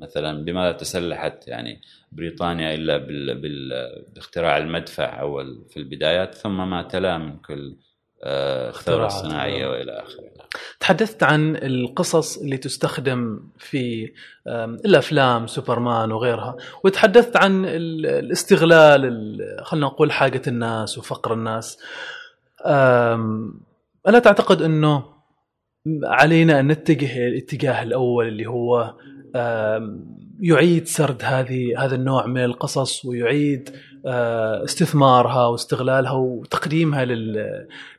مثلا 0.00 0.44
بماذا 0.44 0.72
تسلحت 0.72 1.48
يعني 1.48 1.80
بريطانيا 2.12 2.74
إلا 2.74 2.96
باختراع 4.14 4.58
المدفع 4.58 5.20
أول 5.20 5.64
في 5.70 5.76
البدايات 5.76 6.34
ثم 6.34 6.70
ما 6.70 6.82
تلا 6.82 7.18
من 7.18 7.36
كل 7.36 7.68
آه، 7.68 7.85
الثوره 8.26 9.06
الصناعيه 9.06 9.66
وإلى 9.66 9.92
آخره. 9.92 10.24
تحدثت 10.80 11.22
عن 11.22 11.56
القصص 11.56 12.38
اللي 12.38 12.56
تستخدم 12.56 13.40
في 13.58 14.12
الأفلام 14.84 15.46
سوبرمان 15.46 16.12
وغيرها 16.12 16.56
وتحدثت 16.84 17.36
عن 17.36 17.64
الاستغلال 17.66 19.38
خلينا 19.62 19.86
نقول 19.86 20.12
حاجة 20.12 20.42
الناس 20.46 20.98
وفقر 20.98 21.32
الناس. 21.34 21.78
ألا 24.08 24.18
تعتقد 24.22 24.62
إنه 24.62 25.04
علينا 26.04 26.60
أن 26.60 26.66
نتجه 26.66 27.28
الاتجاه 27.28 27.82
الأول 27.82 28.28
اللي 28.28 28.46
هو 28.46 28.94
يعيد 30.40 30.86
سرد 30.86 31.22
هذه 31.24 31.84
هذا 31.84 31.94
النوع 31.94 32.26
من 32.26 32.44
القصص 32.44 33.04
ويعيد 33.04 33.76
استثمارها 34.64 35.46
واستغلالها 35.46 36.12
وتقديمها 36.12 37.04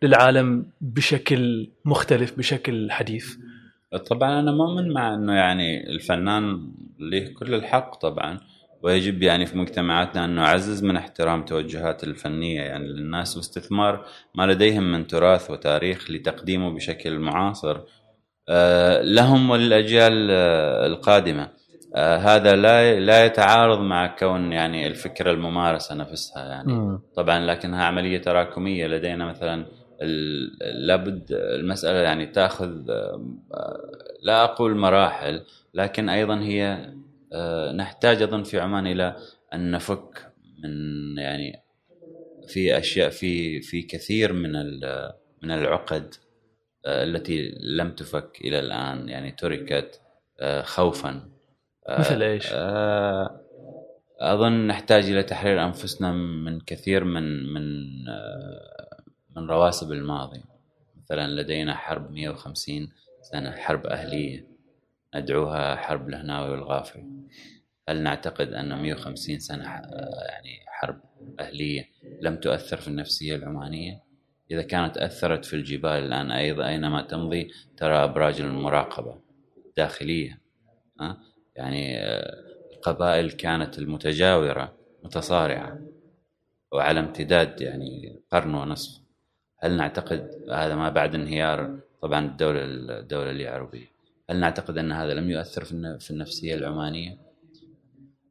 للعالم 0.03 0.65
بشكل 0.81 1.69
مختلف 1.85 2.37
بشكل 2.37 2.91
حديث. 2.91 3.35
طبعا 4.09 4.39
أنا 4.39 4.51
مؤمن 4.51 4.93
مع 4.93 5.13
إنه 5.13 5.33
يعني 5.33 5.89
الفنان 5.89 6.71
له 6.99 7.33
كل 7.39 7.53
الحق 7.53 7.95
طبعا 7.95 8.39
ويجب 8.83 9.23
يعني 9.23 9.45
في 9.45 9.57
مجتمعاتنا 9.57 10.25
أن 10.25 10.29
نعزز 10.29 10.83
من 10.83 10.97
احترام 10.97 11.45
توجهات 11.45 12.03
الفنية 12.03 12.61
يعني 12.61 12.87
للناس 12.87 13.37
واستثمار 13.37 14.05
ما 14.35 14.45
لديهم 14.45 14.91
من 14.91 15.07
تراث 15.07 15.51
وتاريخ 15.51 16.11
لتقديمه 16.11 16.69
بشكل 16.69 17.19
معاصر 17.19 17.79
آه، 18.49 19.01
لهم 19.01 19.49
وللأجيال 19.49 20.27
آه، 20.31 20.85
القادمة 20.87 21.49
آه، 21.95 22.17
هذا 22.17 22.55
لا 22.55 22.99
لا 22.99 23.25
يتعارض 23.25 23.79
مع 23.79 24.07
كون 24.07 24.53
يعني 24.53 24.87
الفكرة 24.87 25.31
الممارسة 25.31 25.95
نفسها 25.95 26.45
يعني. 26.45 26.99
طبعا 27.15 27.39
لكنها 27.39 27.83
عملية 27.83 28.17
تراكمية 28.17 28.87
لدينا 28.87 29.25
مثلا 29.25 29.65
لابد 30.61 31.25
المسألة 31.31 31.99
يعني 31.99 32.25
تأخذ 32.25 32.71
لا 34.21 34.43
أقول 34.43 34.77
مراحل 34.77 35.43
لكن 35.73 36.09
أيضا 36.09 36.39
هي 36.39 36.93
آه، 37.33 37.71
نحتاج 37.71 38.21
اظن 38.21 38.43
في 38.43 38.59
عمان 38.59 38.87
إلى 38.87 39.15
أن 39.53 39.71
نفك 39.71 40.31
من 40.63 41.17
يعني 41.17 41.63
في 42.47 42.77
أشياء 42.77 43.09
في 43.09 43.61
في 43.61 43.81
كثير 43.81 44.33
من 44.33 44.51
من 45.43 45.51
العقد 45.51 46.15
آه، 46.85 47.03
التي 47.03 47.57
لم 47.59 47.91
تفك 47.91 48.41
إلى 48.41 48.59
الآن 48.59 49.09
يعني 49.09 49.31
تركت 49.31 50.01
آه، 50.39 50.61
خوفا. 50.61 51.29
مثل 51.89 52.21
إيش؟ 52.21 52.49
أظن 54.19 54.67
نحتاج 54.67 55.09
إلى 55.09 55.23
تحرير 55.23 55.65
أنفسنا 55.65 56.11
من 56.11 56.59
كثير 56.59 57.03
من 57.03 57.53
من 57.53 57.63
من 59.35 59.47
رواسب 59.49 59.91
الماضي 59.91 60.43
مثلا 60.97 61.27
لدينا 61.41 61.75
حرب 61.75 62.11
150 62.11 62.89
سنة 63.21 63.51
حرب 63.51 63.85
أهلية 63.85 64.47
ندعوها 65.15 65.75
حرب 65.75 66.09
الهناوي 66.09 66.49
والغافري 66.51 67.05
هل 67.89 68.03
نعتقد 68.03 68.53
أن 68.53 68.81
150 68.81 69.39
سنة 69.39 69.63
يعني 69.63 70.59
حرب 70.67 71.01
أهلية 71.39 71.89
لم 72.21 72.35
تؤثر 72.35 72.77
في 72.77 72.87
النفسية 72.87 73.35
العمانية؟ 73.35 74.03
إذا 74.51 74.61
كانت 74.61 74.97
أثرت 74.97 75.45
في 75.45 75.55
الجبال 75.55 75.91
الآن 75.91 76.31
أيضا 76.31 76.67
أينما 76.67 77.01
تمضي 77.01 77.47
ترى 77.77 78.03
أبراج 78.03 78.41
المراقبة 78.41 79.21
داخلية 79.77 80.41
يعني 81.57 81.99
القبائل 82.73 83.31
كانت 83.31 83.79
المتجاورة 83.79 84.73
متصارعة 85.03 85.79
وعلى 86.71 86.99
امتداد 86.99 87.61
يعني 87.61 88.19
قرن 88.31 88.53
ونصف. 88.53 89.01
هل 89.59 89.77
نعتقد 89.77 90.31
هذا 90.51 90.75
ما 90.75 90.89
بعد 90.89 91.15
انهيار 91.15 91.79
طبعا 92.01 92.25
الدولة 92.25 92.63
الدولة 92.99 93.31
اليعربية 93.31 93.87
هل 94.29 94.39
نعتقد 94.39 94.77
أن 94.77 94.91
هذا 94.91 95.13
لم 95.13 95.29
يؤثر 95.29 95.63
في 95.99 96.11
النفسية 96.11 96.55
العمانية؟ 96.55 97.17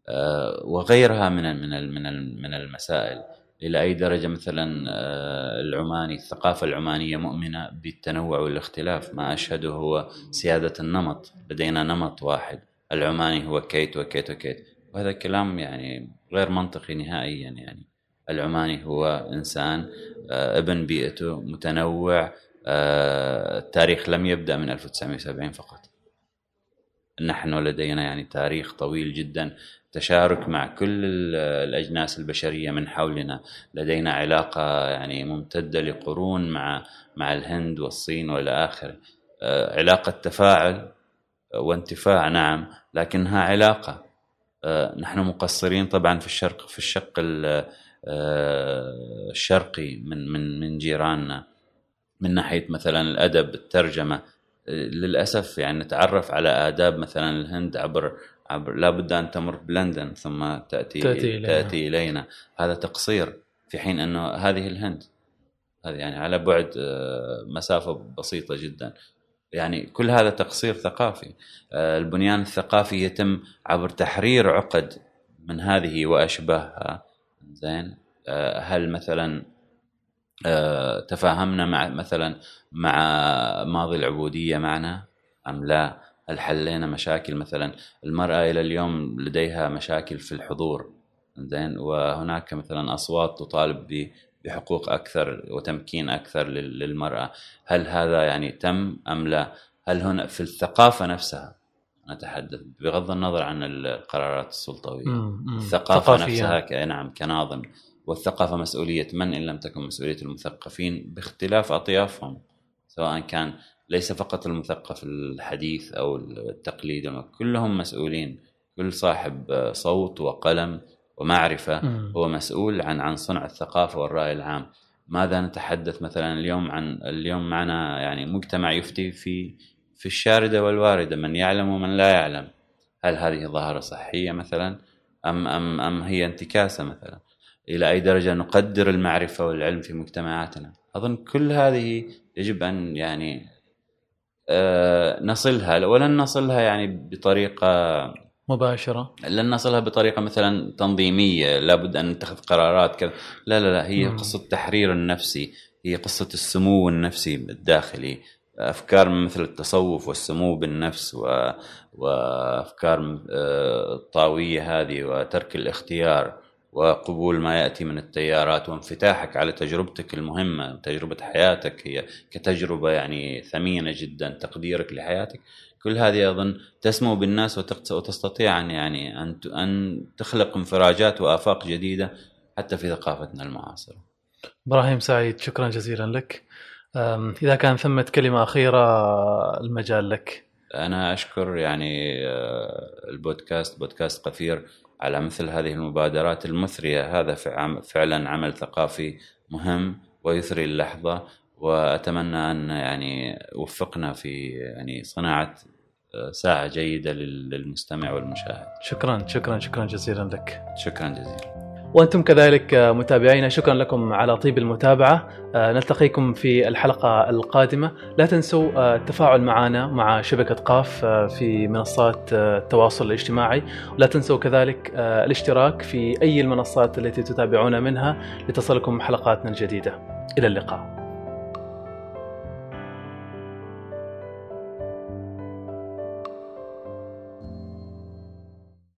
آه، 0.09 0.63
وغيرها 0.65 1.29
من 1.29 1.61
من 1.61 1.95
من 1.95 2.43
من 2.43 2.55
المسائل. 2.55 3.23
إلى 3.63 3.81
أي 3.81 3.95
درجة 3.95 4.27
مثلا 4.27 4.85
آه، 4.89 5.61
العماني 5.61 6.15
الثقافة 6.15 6.67
العمانية 6.67 7.17
مؤمنة 7.17 7.71
بالتنوع 7.83 8.39
والاختلاف؟ 8.39 9.15
ما 9.15 9.35
أشهده 9.35 9.69
هو 9.69 10.09
سيادة 10.31 10.73
النمط. 10.81 11.33
لدينا 11.51 11.83
نمط 11.83 12.23
واحد. 12.23 12.61
العماني 12.93 13.47
هو 13.47 13.61
كيت 13.61 13.97
وكيت 13.97 14.31
وكيت. 14.31 14.67
وهذا 14.95 15.13
كلام 15.13 15.59
يعني 15.59 16.11
غير 16.33 16.51
منطقي 16.51 16.95
نهائيا 16.95 17.51
يعني. 17.51 17.87
العماني 18.31 18.85
هو 18.85 19.29
إنسان 19.33 19.89
آه، 20.31 20.59
ابن 20.59 20.87
بيئته 20.87 21.41
متنوع 21.41 22.33
التاريخ 22.69 24.09
لم 24.09 24.27
يبدأ 24.27 24.57
من 24.57 24.71
1970 24.71 25.53
فقط. 25.53 25.81
نحن 27.21 27.55
لدينا 27.55 28.03
يعني 28.03 28.25
تاريخ 28.25 28.73
طويل 28.73 29.15
جدا. 29.15 29.57
تشارك 29.93 30.49
مع 30.49 30.67
كل 30.67 31.05
الأجناس 31.37 32.19
البشرية 32.19 32.71
من 32.71 32.89
حولنا. 32.89 33.41
لدينا 33.75 34.13
علاقة 34.13 34.89
يعني 34.89 35.25
ممتدة 35.25 35.81
لقرون 35.81 36.51
مع 36.51 36.85
مع 37.17 37.33
الهند 37.33 37.81
والصين 37.81 38.31
والى 38.31 38.51
اخره 38.51 38.97
آه، 39.43 39.79
علاقة 39.79 40.11
تفاعل 40.11 40.93
وانتفاع 41.59 42.29
نعم. 42.29 42.67
لكنها 42.95 43.43
علاقة. 43.43 44.05
آه، 44.65 44.95
نحن 44.99 45.19
مقصرين 45.19 45.87
طبعا 45.87 46.19
في 46.19 46.27
الشرق 46.27 46.69
في 46.69 46.79
الشق 46.79 47.13
آه، 47.19 48.95
الشرقي 49.31 49.97
من 49.97 50.29
من 50.29 50.61
من 50.61 50.79
جيراننا. 50.79 51.45
من 52.21 52.35
ناحية 52.35 52.67
مثلا 52.69 53.01
الأدب 53.01 53.55
الترجمة. 53.55 54.23
للأسف 54.69 55.59
يعني 55.59 55.79
نتعرف 55.79 56.31
على 56.31 56.49
آداب 56.49 56.99
مثلا 56.99 57.31
الهند 57.31 57.77
عبر 57.77 58.17
عبر 58.51 58.75
لابد 58.75 59.13
أن 59.13 59.31
تمر 59.31 59.57
بلندن 59.57 60.15
ثم 60.15 60.57
تأتي 60.57 61.01
تأتي 61.01 61.37
إلينا, 61.37 61.47
تأتي 61.47 61.89
إلينا. 61.89 62.27
هذا 62.57 62.75
تقصير 62.75 63.37
في 63.69 63.79
حين 63.79 64.01
أنه 64.01 64.29
هذه 64.29 64.67
الهند. 64.67 65.03
هذه 65.85 65.95
يعني 65.95 66.17
على 66.17 66.39
بعد 66.39 66.71
آه، 66.79 67.45
مسافة 67.47 67.93
بسيطة 68.19 68.57
جدا. 68.57 68.95
يعني 69.57 69.87
كل 69.87 70.11
هذا 70.11 70.31
تقصير 70.31 70.75
ثقافي. 70.75 71.35
آه، 71.73 71.99
البنيان 71.99 72.41
الثقافي 72.41 73.05
يتم 73.05 73.41
عبر 73.67 73.89
تحرير 73.89 74.51
عقد 74.51 74.93
من 75.45 75.61
هذه 75.61 76.07
وأشباهها. 76.07 77.05
زين؟ 77.53 77.97
آه، 78.29 78.61
هل 78.61 78.91
مثلا 78.91 79.45
تفاهمنا 81.09 81.67
مع 81.67 81.89
مثلا 81.89 82.37
مع 82.73 82.95
ماضي 83.65 83.97
العبودية 83.97 84.59
معنا 84.59 85.05
أم 85.49 85.65
لا؟ 85.65 86.01
هل 86.29 86.41
حلينا 86.41 86.87
مشاكل 86.87 87.35
مثلا 87.35 87.73
المرأة 88.05 88.51
إلى 88.51 88.61
اليوم 88.61 89.21
لديها 89.21 89.69
مشاكل 89.69 90.19
في 90.19 90.33
الحضور؟ 90.33 90.93
زين؟ 91.37 91.79
وهناك 91.79 92.55
مثلا 92.55 92.95
أصوات 92.95 93.39
تطالب 93.39 93.87
بحقوق 94.47 94.89
أكثر 94.89 95.45
وتمكين 95.51 96.09
أكثر 96.09 96.49
للمرأة. 96.49 97.33
هل 97.65 97.87
هذا 97.87 98.23
يعني 98.23 98.53
تم 98.53 98.97
أم 99.09 99.29
لا؟ 99.29 99.53
هل 99.85 100.01
هنا 100.01 100.27
في 100.27 100.41
الثقافة 100.41 101.07
نفسها 101.07 101.57
نتحدث 102.11 102.61
بغض 102.81 103.11
النظر 103.11 103.43
عن 103.43 103.63
القرارات 103.63 104.49
السلطوية 104.49 105.39
الثقافة 105.57 106.25
نفسها 106.27 106.61
ك... 106.61 106.73
نعم 106.73 107.15
كناظم 107.15 107.63
والثقافة 108.07 108.57
مسؤولية 108.57 109.09
من 109.13 109.35
إن 109.35 109.47
لم 109.47 109.59
تكن 109.59 109.81
مسؤولية 109.81 110.23
المثقفين 110.23 111.05
باختلاف 111.15 111.73
أطيافهم 111.73 112.41
سواء 112.89 113.21
كان 113.21 113.55
ليس 113.89 114.13
فقط 114.13 114.47
المثقف 114.47 115.05
الحديث 115.05 115.93
أو 115.93 116.17
التقليد 116.17 117.21
كلهم 117.39 117.79
مسؤولين. 117.79 118.41
كل 118.77 118.93
صاحب 118.93 119.71
صوت 119.73 120.21
وقلم 120.21 120.81
ومعرفة 121.17 121.79
هو 122.17 122.29
مسؤول 122.29 122.81
عن 122.81 123.01
عن 123.01 123.17
صنع 123.17 123.45
الثقافة 123.45 123.99
والرأي 123.99 124.33
العام. 124.33 124.67
ماذا 125.09 125.41
نتحدث 125.41 126.03
مثلا 126.03 126.33
اليوم 126.33 126.71
عن 126.71 126.99
اليوم 127.03 127.51
معنا 127.51 128.01
يعني 128.01 128.27
مجتمع 128.27 128.73
يفتي 128.73 129.13
في 129.13 129.55
في 129.97 130.07
الشاردة 130.07 130.65
والواردة 130.65 131.17
من 131.17 131.37
يعلم 131.37 131.69
ومن 131.69 131.97
لا 131.97 132.11
يعلم. 132.11 132.49
هل 133.05 133.17
هذه 133.17 133.47
ظاهرة 133.47 133.81
صحية 133.81 134.33
مثلا؟ 134.33 134.79
ام 135.27 135.49
ام 135.49 135.81
أم 135.81 136.03
هي 136.03 136.27
انتكاسة 136.27 136.85
مثلا؟ 136.85 137.21
إلى 137.69 137.91
أي 137.91 138.01
درجة 138.01 138.35
نقدر 138.35 138.91
المعرفة 138.91 139.47
والعلم 139.47 139.81
في 139.81 139.93
مجتمعاتنا؟ 139.93 140.73
أظن 140.97 141.17
كل 141.17 141.53
هذه 141.53 142.05
يجب 142.37 142.63
أن 142.63 142.97
يعني 142.97 143.47
آه، 144.49 145.23
نصلها 145.23 145.87
ولن 145.87 146.17
نصلها 146.17 146.61
يعني 146.61 146.87
بطريقة 146.87 147.67
مباشرة. 148.49 149.15
لن 149.29 149.51
نصلها 149.51 149.81
بطريقة 149.81 150.21
مثلا 150.21 150.73
تنظيمية 150.79 151.59
لابد 151.59 151.97
أن 151.97 152.11
نتخذ 152.11 152.37
قرارات 152.37 152.97
كذا. 152.97 153.13
لا 153.47 153.61
لا 153.61 153.73
لا 153.73 153.87
هي 153.87 154.09
م. 154.09 154.17
قصة 154.17 154.39
التحرير 154.39 154.93
النفسي 154.93 155.53
هي 155.85 155.97
قصة 155.97 156.29
السمو 156.35 156.89
النفسي 156.89 157.35
الداخلي. 157.35 158.19
أفكار 158.59 159.09
مثل 159.09 159.43
التصوف 159.43 160.09
والسمو 160.09 160.57
بالنفس 160.57 161.15
و... 161.15 161.53
وأفكار 161.95 163.21
آه، 163.31 163.95
الطاوية 163.95 164.81
هذه 164.81 165.03
وترك 165.03 165.57
الاختيار 165.57 166.39
وقبول 166.73 167.41
ما 167.41 167.61
يأتي 167.61 167.85
من 167.85 167.99
التيارات 167.99 168.69
وانفتاحك 168.69 169.37
على 169.37 169.53
تجربتك 169.53 170.15
المهمة 170.15 170.77
تجربة 170.77 171.17
حياتك. 171.21 171.87
هي 171.87 172.05
كتجربة 172.31 172.91
يعني 172.91 173.43
ثمينة 173.43 173.95
جدا 173.97 174.29
تقديرك 174.29 174.93
لحياتك. 174.93 175.41
كل 175.87 175.99
هذه 175.99 176.31
اظن 176.31 176.59
تسمو 176.81 177.17
بالناس 177.17 177.59
وتستطيع 177.91 178.61
أن 178.61 178.71
يعني 178.71 179.23
أن 179.23 179.41
أن 179.55 180.01
تخلق 180.17 180.57
انفراجات 180.57 181.21
وآفاق 181.21 181.67
جديدة 181.67 182.13
حتى 182.59 182.77
في 182.77 182.89
ثقافتنا 182.89 183.43
المعاصرة. 183.43 183.97
إبراهيم 184.67 185.01
سعيد 185.01 185.41
شكرا 185.41 185.69
جزيلا 185.69 186.07
لك. 186.07 186.43
إذا 187.43 187.57
كان 187.57 187.77
ثمة 187.77 188.07
كلمة 188.15 188.43
أخيرة 188.43 188.81
المجال 189.61 190.09
لك. 190.09 190.47
أنا 190.75 191.13
أشكر 191.13 191.57
يعني 191.57 192.27
آه، 192.27 193.11
البودكاست 193.11 193.79
بودكاست 193.79 194.29
قفير 194.29 194.67
على 195.01 195.21
مثل 195.21 195.49
هذه 195.49 195.73
المبادرات 195.73 196.47
المثرية 196.47 197.21
هذا 197.21 197.35
فعلا 197.81 198.29
عمل 198.29 198.53
ثقافي 198.53 199.19
مهم 199.51 199.99
ويثري 200.25 200.65
اللحظة 200.65 201.23
وأتمنى 201.59 202.51
أن 202.51 202.71
يعني 202.71 203.39
وفقنا 203.55 204.13
في 204.13 204.49
يعني 204.49 205.05
صناعة 205.05 205.55
آه، 205.55 205.76
ساعة 206.31 206.67
جيدة 206.67 207.13
للمستمع 207.13 208.13
والمشاهد. 208.13 208.67
شكرا 208.81 209.27
شكرا 209.27 209.59
شكرا 209.59 209.87
جزيلا 209.87 210.23
لك. 210.23 210.63
شكرا 210.77 211.09
جزيلا. 211.09 211.67
وأنتم 211.95 212.23
كذلك 212.23 212.75
متابعينا 212.75 213.49
شكرا 213.49 213.75
لكم 213.75 214.13
على 214.13 214.37
طيب 214.37 214.59
المتابعة. 214.59 215.29
آه، 215.55 215.73
نلتقيكم 215.73 216.33
في 216.33 216.69
الحلقة 216.69 217.31
القادمة. 217.31 217.93
لا 218.19 218.27
تنسوا 218.27 218.73
آه، 218.77 218.97
التفاعل 218.97 219.41
معنا 219.41 219.87
مع 219.87 220.23
شبكة 220.23 220.55
قاف 220.55 221.05
آه، 221.05 221.27
في 221.27 221.69
منصات 221.69 222.33
التواصل 222.33 223.07
الاجتماعي. 223.07 223.63
ولا 223.95 224.07
تنسوا 224.07 224.39
كذلك 224.39 224.93
الاشتراك 224.97 225.83
في 225.83 226.23
أي 226.23 226.41
المنصات 226.41 226.99
التي 226.99 227.23
تتابعون 227.23 227.83
منها 227.83 228.17
لتصلكم 228.49 229.01
حلقاتنا 229.01 229.51
الجديدة. 229.51 229.93
إلى 230.39 230.47
اللقاء. 230.47 230.96